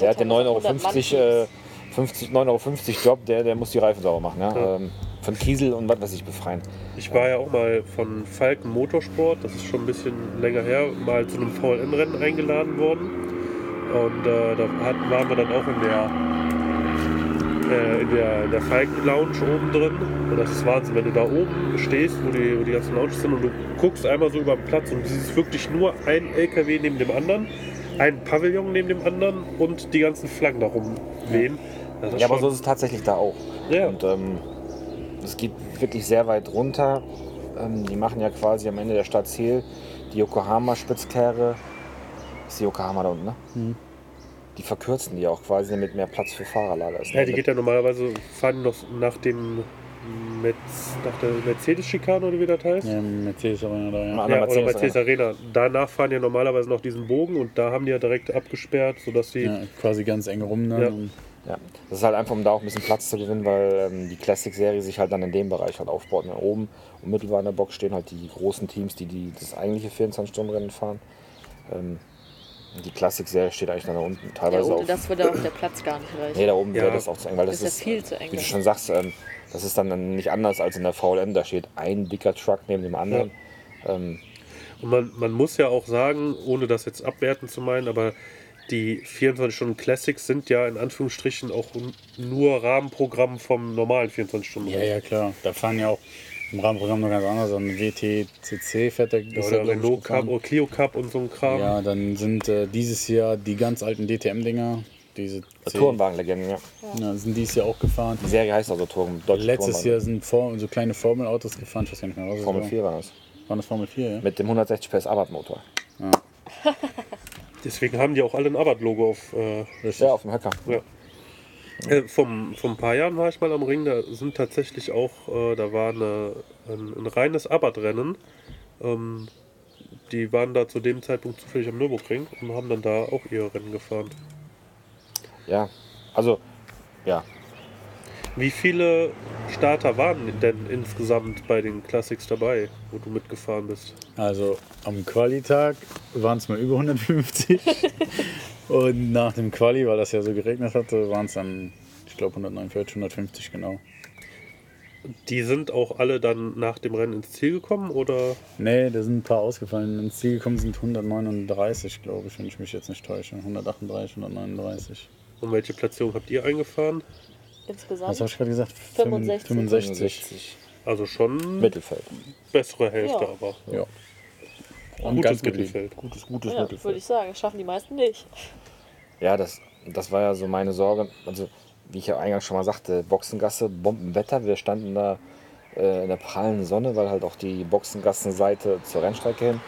Der 0.00 0.10
hat 0.10 0.18
den 0.18 0.28
teilweise 0.28 0.68
9,50 0.68 1.16
Euro, 1.16 1.42
äh, 1.42 1.46
50, 1.92 2.30
9,50 2.32 2.88
Euro 2.96 3.04
Job, 3.04 3.24
der, 3.26 3.44
der 3.44 3.54
muss 3.54 3.70
die 3.70 3.78
Reifen 3.78 4.02
sauber 4.02 4.20
machen. 4.20 4.40
Ja? 4.40 4.56
Ja. 4.56 4.76
Ähm, 4.76 4.90
von 5.24 5.34
Kiesel 5.34 5.72
und 5.72 5.88
was 5.88 6.00
weiß 6.00 6.12
ich 6.12 6.24
befreien. 6.24 6.60
Ich 6.96 7.12
war 7.12 7.28
ja 7.28 7.38
auch 7.38 7.50
mal 7.50 7.82
von 7.96 8.24
Falken 8.26 8.70
Motorsport, 8.70 9.38
das 9.42 9.54
ist 9.54 9.66
schon 9.66 9.80
ein 9.80 9.86
bisschen 9.86 10.12
länger 10.40 10.62
her, 10.62 10.86
mal 11.04 11.26
zu 11.26 11.38
einem 11.38 11.50
VLN-Rennen 11.50 12.22
eingeladen 12.22 12.78
worden. 12.78 13.10
Und 13.92 14.26
äh, 14.26 14.56
da 14.56 14.68
hatten, 14.84 15.10
waren 15.10 15.28
wir 15.28 15.36
dann 15.36 15.52
auch 15.52 15.66
in 15.66 15.80
der, 15.80 16.10
äh, 17.70 18.02
in 18.02 18.10
der, 18.10 18.44
in 18.44 18.50
der 18.50 18.62
Falken-Lounge 18.62 19.36
oben 19.42 19.72
drin. 19.72 19.92
Und 20.30 20.36
das 20.36 20.50
ist 20.50 20.66
Wahnsinn, 20.66 20.94
wenn 20.94 21.04
du 21.04 21.12
da 21.12 21.24
oben 21.24 21.78
stehst, 21.78 22.16
wo 22.24 22.30
die, 22.30 22.58
wo 22.58 22.64
die 22.64 22.72
ganzen 22.72 22.94
Lounges 22.94 23.20
sind 23.20 23.32
und 23.32 23.42
du 23.42 23.50
guckst 23.78 24.04
einmal 24.04 24.30
so 24.30 24.38
über 24.40 24.56
den 24.56 24.64
Platz 24.64 24.90
und 24.90 25.04
du 25.04 25.08
siehst 25.08 25.34
wirklich 25.36 25.70
nur 25.70 25.94
ein 26.06 26.34
LKW 26.34 26.78
neben 26.80 26.98
dem 26.98 27.10
anderen, 27.10 27.46
ein 27.98 28.22
Pavillon 28.24 28.72
neben 28.72 28.88
dem 28.88 29.02
anderen 29.06 29.44
und 29.58 29.94
die 29.94 30.00
ganzen 30.00 30.28
Flaggen 30.28 30.60
da 30.60 30.66
rumwehen. 30.66 31.58
Ist 32.02 32.20
Ja, 32.20 32.26
aber 32.26 32.38
so 32.38 32.48
ist 32.48 32.54
es 32.54 32.62
tatsächlich 32.62 33.02
da 33.02 33.14
auch. 33.14 33.34
Ja. 33.70 33.86
Und 33.86 34.02
ähm, 34.02 34.38
es 35.24 35.36
geht 35.36 35.52
wirklich 35.80 36.06
sehr 36.06 36.26
weit 36.26 36.48
runter. 36.52 37.02
Ähm, 37.58 37.86
die 37.86 37.96
machen 37.96 38.20
ja 38.20 38.30
quasi 38.30 38.68
am 38.68 38.78
Ende 38.78 38.94
der 38.94 39.04
Stadt 39.04 39.26
Ziel 39.26 39.62
die 40.12 40.18
Yokohama-Spitzkehre. 40.18 41.56
Ist 42.46 42.60
die 42.60 42.64
Yokohama 42.64 43.02
da 43.02 43.08
unten, 43.10 43.24
ne? 43.24 43.34
Mhm. 43.54 43.76
Die 44.58 44.62
verkürzen 44.62 45.16
die 45.16 45.26
auch 45.26 45.42
quasi, 45.42 45.72
damit 45.72 45.96
mehr 45.96 46.06
Platz 46.06 46.32
für 46.32 46.44
Fahrerlager 46.44 47.00
ist. 47.00 47.12
Ja, 47.12 47.24
die 47.24 47.32
geht 47.32 47.48
ja 47.48 47.54
normalerweise, 47.54 48.10
fahren 48.38 48.62
noch 48.62 48.76
nach 49.00 49.16
dem 49.16 49.64
Metz, 50.42 50.96
nach 51.04 51.18
der 51.20 51.30
Mercedes-Schikane 51.44 52.26
oder 52.26 52.38
wie 52.38 52.46
das 52.46 52.62
heißt. 52.62 52.86
Ja, 52.86 53.00
Mercedes 53.00 53.64
Arena 53.64 53.90
da, 53.90 53.98
ja. 53.98 54.14
Ja, 54.14 54.24
oder 54.24 54.40
Mercedes 54.40 54.64
Mercedes 54.64 54.96
Arena. 54.96 55.34
Danach 55.52 55.88
fahren 55.88 56.12
ja 56.12 56.20
normalerweise 56.20 56.68
noch 56.68 56.80
diesen 56.80 57.08
Bogen 57.08 57.36
und 57.36 57.58
da 57.58 57.72
haben 57.72 57.86
die 57.86 57.90
ja 57.90 57.98
direkt 57.98 58.32
abgesperrt, 58.32 58.98
sodass 59.04 59.32
sie. 59.32 59.44
ja. 59.44 59.62
Quasi 59.80 60.04
ganz 60.04 60.28
eng 60.28 60.42
rum 60.42 60.68
dann. 60.68 60.80
Ja. 60.80 60.90
Und 61.44 61.50
Ja, 61.50 61.58
das 61.90 61.98
ist 61.98 62.04
halt 62.04 62.14
einfach, 62.14 62.32
um 62.32 62.44
da 62.44 62.50
auch 62.52 62.60
ein 62.60 62.64
bisschen 62.64 62.82
Platz 62.82 63.10
zu 63.10 63.18
gewinnen, 63.18 63.44
weil 63.44 63.90
ähm, 63.92 64.08
die 64.08 64.16
Classic-Serie 64.16 64.82
sich 64.82 64.98
halt 64.98 65.12
dann 65.12 65.22
in 65.22 65.32
dem 65.32 65.48
Bereich 65.48 65.78
halt 65.78 65.88
aufbaut. 65.88 66.24
Und 66.26 66.32
oben 66.32 66.68
unmittelbar 67.02 67.40
in 67.40 67.44
der 67.46 67.52
Box 67.52 67.74
stehen 67.74 67.92
halt 67.94 68.10
die 68.10 68.28
großen 68.28 68.66
Teams, 68.68 68.94
die, 68.94 69.06
die 69.06 69.32
das 69.38 69.56
eigentliche 69.56 69.88
24-Stunden-Rennen 69.88 70.70
fahren. 70.70 71.00
Ähm, 71.72 71.98
die 72.84 72.90
Classic-Serie 72.90 73.52
steht 73.52 73.70
eigentlich 73.70 73.84
dann 73.84 73.94
da 73.94 74.00
unten. 74.00 74.26
Ja, 74.26 74.32
Teilweise 74.34 74.64
ohne 74.72 74.74
auf. 74.80 74.86
das 74.86 75.08
würde 75.08 75.30
auch 75.30 75.36
der 75.42 75.50
Platz 75.50 75.84
gar 75.84 75.98
nicht 76.00 76.10
reichen. 76.18 76.38
Nee, 76.38 76.46
da 76.46 76.54
oben 76.54 76.74
Ja. 76.74 76.82
wäre 76.82 76.92
das 76.94 77.06
auch 77.08 77.16
zu 77.16 77.28
eng, 77.28 77.36
weil 77.36 77.46
das, 77.46 77.60
Das 77.60 77.68
ist 77.74 77.78
ja 77.80 77.84
viel 77.84 78.04
zu 78.04 78.18
eng. 78.18 78.32
Wie 78.32 78.36
du 78.36 78.42
schon 78.42 78.62
sagst, 78.62 78.90
ähm, 78.90 79.12
das 79.52 79.62
ist 79.62 79.78
dann 79.78 80.16
nicht 80.16 80.30
anders 80.32 80.60
als 80.60 80.76
in 80.76 80.82
der 80.82 80.92
VLN. 80.92 81.34
Da 81.34 81.44
steht 81.44 81.68
ein 81.76 82.08
dicker 82.08 82.34
Truck 82.34 82.60
neben 82.66 82.82
dem 82.82 82.94
anderen. 82.96 83.30
Ähm, 83.86 84.18
Und 84.82 84.90
man, 84.90 85.12
man 85.16 85.30
muss 85.30 85.56
ja 85.56 85.68
auch 85.68 85.86
sagen, 85.86 86.34
ohne 86.46 86.66
das 86.66 86.84
jetzt 86.84 87.04
abwerten 87.04 87.48
zu 87.48 87.60
meinen, 87.60 87.86
aber 87.86 88.12
die 88.70 88.96
24 89.04 89.54
Stunden 89.54 89.76
Classics 89.76 90.26
sind 90.26 90.48
ja 90.50 90.66
in 90.66 90.78
Anführungsstrichen 90.78 91.50
auch 91.50 91.66
nur 92.16 92.62
Rahmenprogramm 92.62 93.38
vom 93.38 93.74
normalen 93.74 94.10
24 94.10 94.50
Stunden. 94.50 94.68
ja, 94.70 94.82
ja, 94.82 95.00
klar. 95.00 95.34
Da 95.42 95.52
fahren 95.52 95.78
ja 95.78 95.88
auch 95.88 95.98
im 96.52 96.60
Rahmenprogramm 96.60 97.00
noch 97.00 97.10
ganz 97.10 97.24
anders. 97.24 97.52
An 97.52 97.68
WTCC 97.78 98.90
fährt 98.92 99.12
der 99.12 99.20
Ja, 99.22 99.42
oder 99.42 99.58
er, 99.58 99.68
Renault 99.68 100.04
Cup 100.04 100.28
oder 100.28 100.42
Clio 100.42 100.66
Cup 100.66 100.96
und 100.96 101.10
so 101.10 101.18
ein 101.18 101.30
Kram. 101.30 101.58
Ja, 101.58 101.82
dann 101.82 102.16
sind 102.16 102.48
äh, 102.48 102.66
dieses 102.66 103.08
Jahr 103.08 103.36
die 103.36 103.56
ganz 103.56 103.82
alten 103.82 104.06
DTM-Dinger, 104.06 104.82
diese 105.16 105.42
Tourenwagenlegenden, 105.72 106.50
ja. 106.50 106.58
ja, 107.00 107.14
sind 107.14 107.36
dieses 107.36 107.56
Jahr 107.56 107.66
auch 107.66 107.78
gefahren. 107.78 108.18
Die 108.22 108.28
Serie 108.28 108.54
heißt 108.54 108.70
also 108.70 108.86
Touren. 108.86 109.22
Deutsche 109.26 109.44
Letztes 109.44 109.66
Tourenwagen. 109.66 109.90
Jahr 109.90 110.00
sind 110.00 110.24
Form, 110.24 110.58
so 110.58 110.68
kleine 110.68 110.94
Formelautos 110.94 111.58
gefahren, 111.58 111.84
ich 111.84 111.92
weiß 111.92 112.00
gar 112.00 112.08
nicht 112.08 112.16
mehr, 112.16 112.28
was 112.28 112.38
es 112.38 112.44
Formel 112.44 112.62
war. 112.62 112.68
4 112.68 112.82
war 112.84 112.96
das. 112.96 113.12
Waren 113.48 113.58
das 113.58 113.66
Formel 113.66 113.86
4, 113.86 114.10
ja? 114.10 114.20
Mit 114.20 114.38
dem 114.38 114.46
160 114.46 114.90
PS 114.90 115.06
Abarth-Motor. 115.06 115.62
Deswegen 117.64 117.98
haben 117.98 118.14
die 118.14 118.22
auch 118.22 118.34
alle 118.34 118.48
ein 118.48 118.56
Abarth-Logo 118.56 119.10
auf. 119.10 119.32
Äh. 119.32 119.64
Ja, 119.82 120.12
auf 120.12 120.22
dem 120.22 120.32
Höcker. 120.32 120.50
ja. 120.66 120.80
Äh, 121.88 122.02
vom, 122.08 122.54
ein 122.62 122.76
paar 122.76 122.94
Jahren 122.94 123.16
war 123.16 123.28
ich 123.28 123.40
mal 123.40 123.52
am 123.52 123.62
Ring, 123.62 123.84
da 123.84 124.02
sind 124.02 124.36
tatsächlich 124.36 124.92
auch, 124.92 125.28
äh, 125.28 125.56
da 125.56 125.72
war 125.72 125.90
eine, 125.90 126.36
ein, 126.68 126.94
ein 126.96 127.06
reines 127.06 127.46
Abarth-Rennen. 127.46 128.16
Ähm, 128.80 129.28
die 130.12 130.32
waren 130.32 130.54
da 130.54 130.68
zu 130.68 130.80
dem 130.80 131.02
Zeitpunkt 131.02 131.40
zufällig 131.40 131.68
am 131.68 131.78
Nürburgring 131.78 132.26
und 132.40 132.52
haben 132.52 132.68
dann 132.68 132.82
da 132.82 133.04
auch 133.04 133.22
ihre 133.30 133.52
Rennen 133.52 133.72
gefahren. 133.72 134.08
Ja, 135.46 135.68
also, 136.14 136.38
ja. 137.04 137.24
Wie 138.36 138.50
viele 138.50 139.12
Starter 139.52 139.96
waren 139.96 140.40
denn 140.40 140.66
insgesamt 140.68 141.46
bei 141.46 141.60
den 141.60 141.84
Classics 141.84 142.26
dabei, 142.26 142.68
wo 142.90 142.98
du 142.98 143.08
mitgefahren 143.10 143.68
bist? 143.68 143.94
Also 144.16 144.58
am 144.84 145.06
Qualitag 145.06 145.76
waren 146.14 146.38
es 146.38 146.48
mal 146.48 146.58
über 146.58 146.74
150. 146.74 147.60
Und 148.68 149.12
nach 149.12 149.34
dem 149.34 149.52
Quali, 149.52 149.86
weil 149.86 149.98
das 149.98 150.10
ja 150.10 150.20
so 150.20 150.34
geregnet 150.34 150.74
hatte, 150.74 151.10
waren 151.10 151.26
es 151.26 151.34
dann, 151.34 151.72
ich 152.06 152.16
glaube, 152.16 152.32
149, 152.36 152.96
150 152.96 153.52
genau. 153.52 153.78
Die 155.28 155.42
sind 155.42 155.70
auch 155.70 156.00
alle 156.00 156.18
dann 156.18 156.58
nach 156.58 156.78
dem 156.78 156.94
Rennen 156.94 157.12
ins 157.12 157.30
Ziel 157.30 157.52
gekommen 157.52 157.90
oder? 157.90 158.34
Nee, 158.58 158.90
da 158.90 159.02
sind 159.02 159.18
ein 159.18 159.22
paar 159.22 159.40
ausgefallen. 159.40 160.00
Ins 160.00 160.18
Ziel 160.18 160.38
gekommen 160.38 160.58
sind 160.58 160.74
139, 160.76 162.02
glaube 162.02 162.26
ich, 162.26 162.38
wenn 162.38 162.46
ich 162.46 162.58
mich 162.58 162.72
jetzt 162.72 162.88
nicht 162.88 163.04
täusche. 163.04 163.36
138, 163.36 164.16
139. 164.16 165.08
Und 165.40 165.52
welche 165.52 165.74
Platzierung 165.74 166.14
habt 166.14 166.30
ihr 166.30 166.44
eingefahren? 166.44 167.04
Insgesamt. 167.66 168.10
Was 168.10 168.20
habe 168.20 168.30
ich 168.30 168.36
gerade 168.36 168.50
gesagt? 168.50 168.72
65. 168.72 169.48
65. 169.48 170.56
Also 170.84 171.06
schon 171.06 171.60
Mittelfeld. 171.60 172.02
bessere 172.52 172.90
Hälfte, 172.90 173.24
Ja. 173.24 173.28
aber 173.30 173.54
Ja. 173.72 173.86
Und 175.02 175.16
gutes. 175.16 175.42
Mittelfeld. 175.42 175.96
Gutes, 175.96 176.26
gutes 176.26 176.52
ja, 176.52 176.58
würde 176.58 176.74
Mittelfeld. 176.74 176.96
ich 176.96 177.04
sagen. 177.04 177.28
Das 177.30 177.38
schaffen 177.38 177.58
die 177.58 177.64
meisten 177.64 177.94
nicht. 177.94 178.26
Ja, 179.20 179.36
das, 179.36 179.60
das 179.86 180.12
war 180.12 180.20
ja 180.20 180.34
so 180.34 180.46
meine 180.46 180.72
Sorge. 180.72 181.08
Also, 181.26 181.48
wie 181.90 181.98
ich 181.98 182.06
ja 182.06 182.18
eingangs 182.18 182.44
schon 182.44 182.56
mal 182.56 182.64
sagte, 182.64 183.02
Boxengasse, 183.02 183.68
Bombenwetter. 183.68 184.44
Wir 184.44 184.56
standen 184.56 184.94
da 184.94 185.18
äh, 185.76 186.02
in 186.02 186.08
der 186.08 186.16
prallen 186.16 186.64
Sonne, 186.64 186.96
weil 186.96 187.08
halt 187.10 187.24
auch 187.24 187.36
die 187.36 187.64
Boxengassenseite 187.64 188.80
zur 188.84 189.02
Rennstrecke 189.02 189.44
hin 189.46 189.60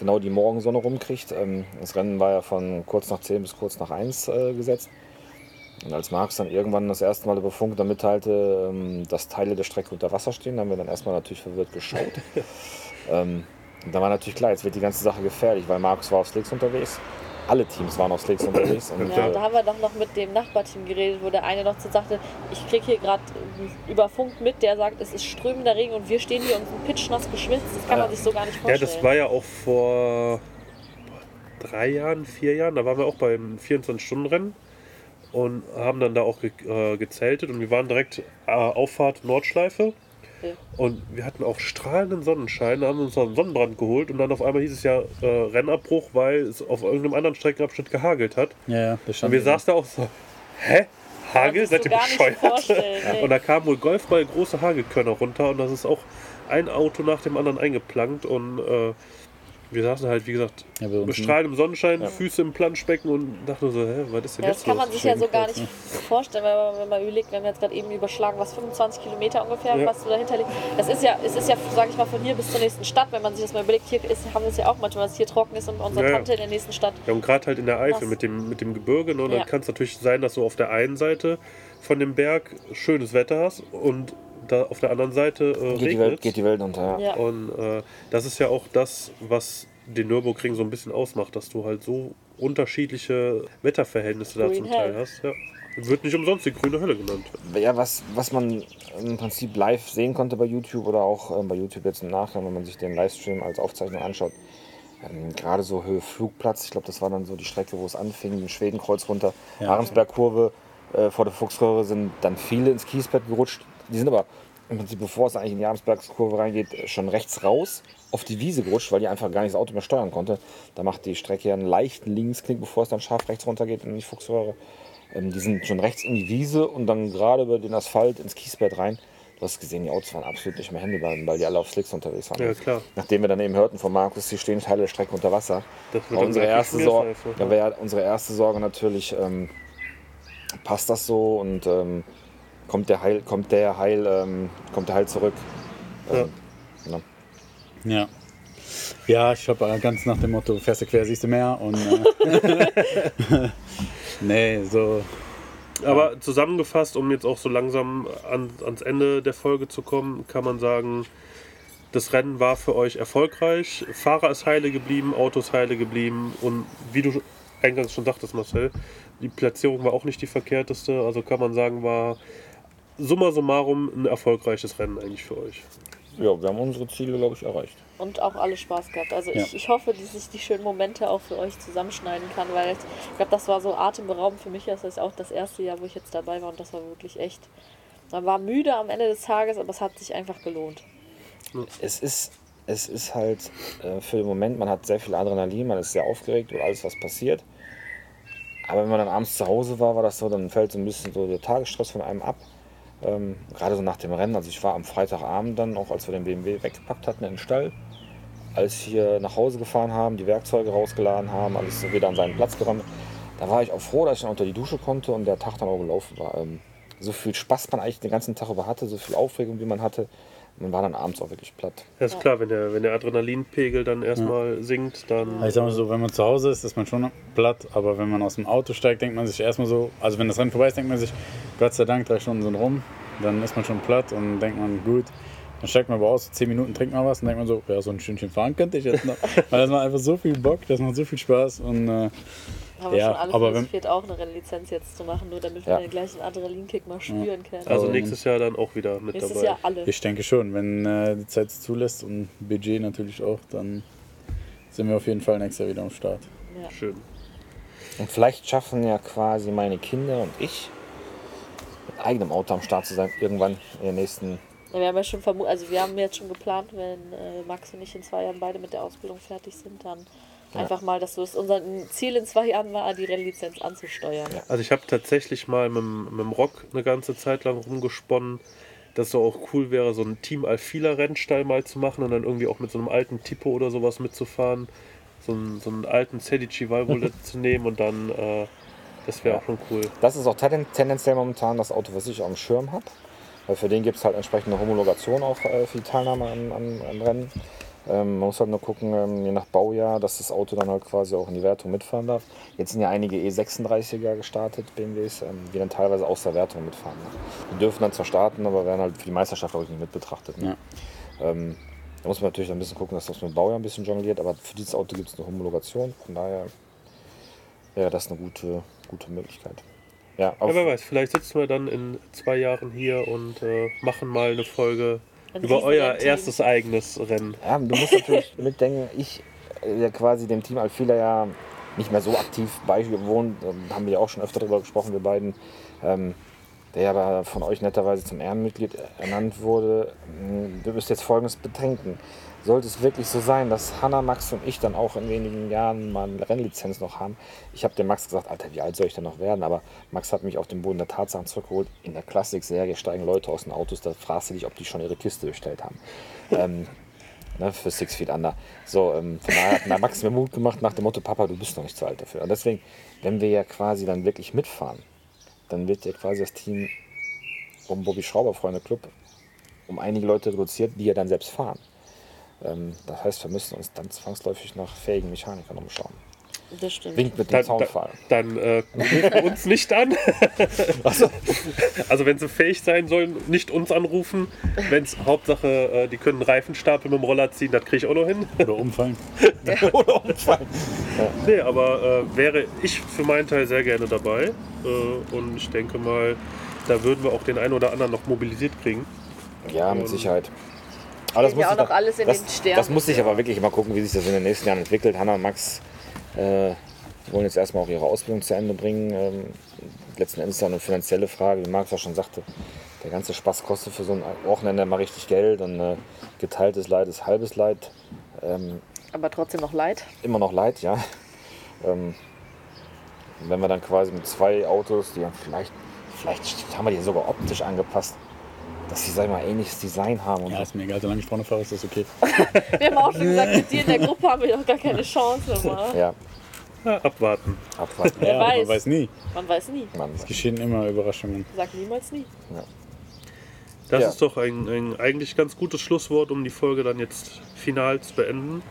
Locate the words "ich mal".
71.90-72.06, 429.04-429.22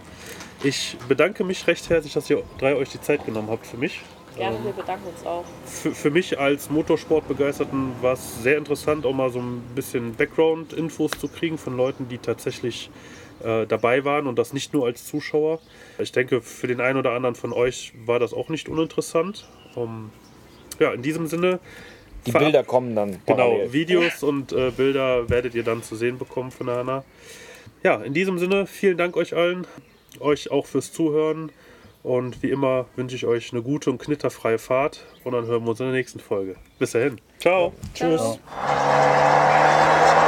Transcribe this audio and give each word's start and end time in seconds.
Ich 0.63 0.97
bedanke 1.07 1.43
mich 1.43 1.65
recht 1.67 1.89
herzlich, 1.89 2.13
dass 2.13 2.29
ihr 2.29 2.43
drei 2.57 2.75
euch 2.75 2.89
die 2.89 3.01
Zeit 3.01 3.25
genommen 3.25 3.49
habt 3.49 3.65
für 3.67 3.77
mich. 3.77 4.01
Gerne, 4.35 4.57
wir 4.63 4.71
bedanken 4.71 5.07
uns 5.07 5.25
auch. 5.25 5.45
Für, 5.65 5.91
für 5.91 6.11
mich 6.11 6.39
als 6.39 6.69
Motorsportbegeisterten 6.69 7.91
war 8.01 8.13
es 8.13 8.41
sehr 8.41 8.57
interessant, 8.57 9.05
auch 9.05 9.13
mal 9.13 9.29
so 9.29 9.39
ein 9.39 9.61
bisschen 9.75 10.15
Background-Infos 10.15 11.11
zu 11.11 11.27
kriegen 11.27 11.57
von 11.57 11.75
Leuten, 11.75 12.07
die 12.07 12.17
tatsächlich 12.17 12.89
äh, 13.43 13.65
dabei 13.67 14.05
waren 14.05 14.27
und 14.27 14.37
das 14.37 14.53
nicht 14.53 14.73
nur 14.73 14.85
als 14.85 15.05
Zuschauer. 15.05 15.59
Ich 15.97 16.11
denke, 16.11 16.41
für 16.41 16.67
den 16.67 16.81
einen 16.81 16.97
oder 16.97 17.11
anderen 17.11 17.35
von 17.35 17.53
euch 17.53 17.93
war 18.05 18.19
das 18.19 18.33
auch 18.33 18.49
nicht 18.49 18.69
uninteressant. 18.69 19.47
Um, 19.75 20.11
ja, 20.79 20.93
in 20.93 21.01
diesem 21.01 21.27
Sinne. 21.27 21.59
Die 22.25 22.31
Bilder 22.31 22.63
kommen 22.63 22.95
dann. 22.95 23.11
Genau, 23.25 23.49
parallel. 23.49 23.73
Videos 23.73 24.23
und 24.23 24.51
äh, 24.51 24.71
Bilder 24.71 25.29
werdet 25.29 25.55
ihr 25.55 25.63
dann 25.63 25.83
zu 25.83 25.95
sehen 25.95 26.17
bekommen 26.17 26.51
von 26.51 26.67
der 26.67 26.77
Hanna. 26.77 27.03
Ja, 27.83 27.95
in 27.95 28.13
diesem 28.13 28.39
Sinne, 28.39 28.67
vielen 28.67 28.97
Dank 28.97 29.15
euch 29.15 29.33
allen, 29.35 29.65
euch 30.19 30.51
auch 30.51 30.65
fürs 30.65 30.91
Zuhören. 30.91 31.51
Und 32.01 32.41
wie 32.41 32.49
immer 32.49 32.85
wünsche 32.95 33.15
ich 33.15 33.25
euch 33.25 33.51
eine 33.51 33.61
gute 33.61 33.89
und 33.89 33.97
knitterfreie 33.97 34.57
Fahrt 34.57 35.05
und 35.23 35.33
dann 35.33 35.45
hören 35.45 35.63
wir 35.63 35.71
uns 35.71 35.79
in 35.79 35.87
der 35.87 35.95
nächsten 35.95 36.19
Folge. 36.19 36.55
Bis 36.77 36.91
dahin. 36.91 37.19
Ciao. 37.39 37.73
Ciao. 37.93 38.09
Tschüss. 38.11 38.21
Ciao. 38.21 40.18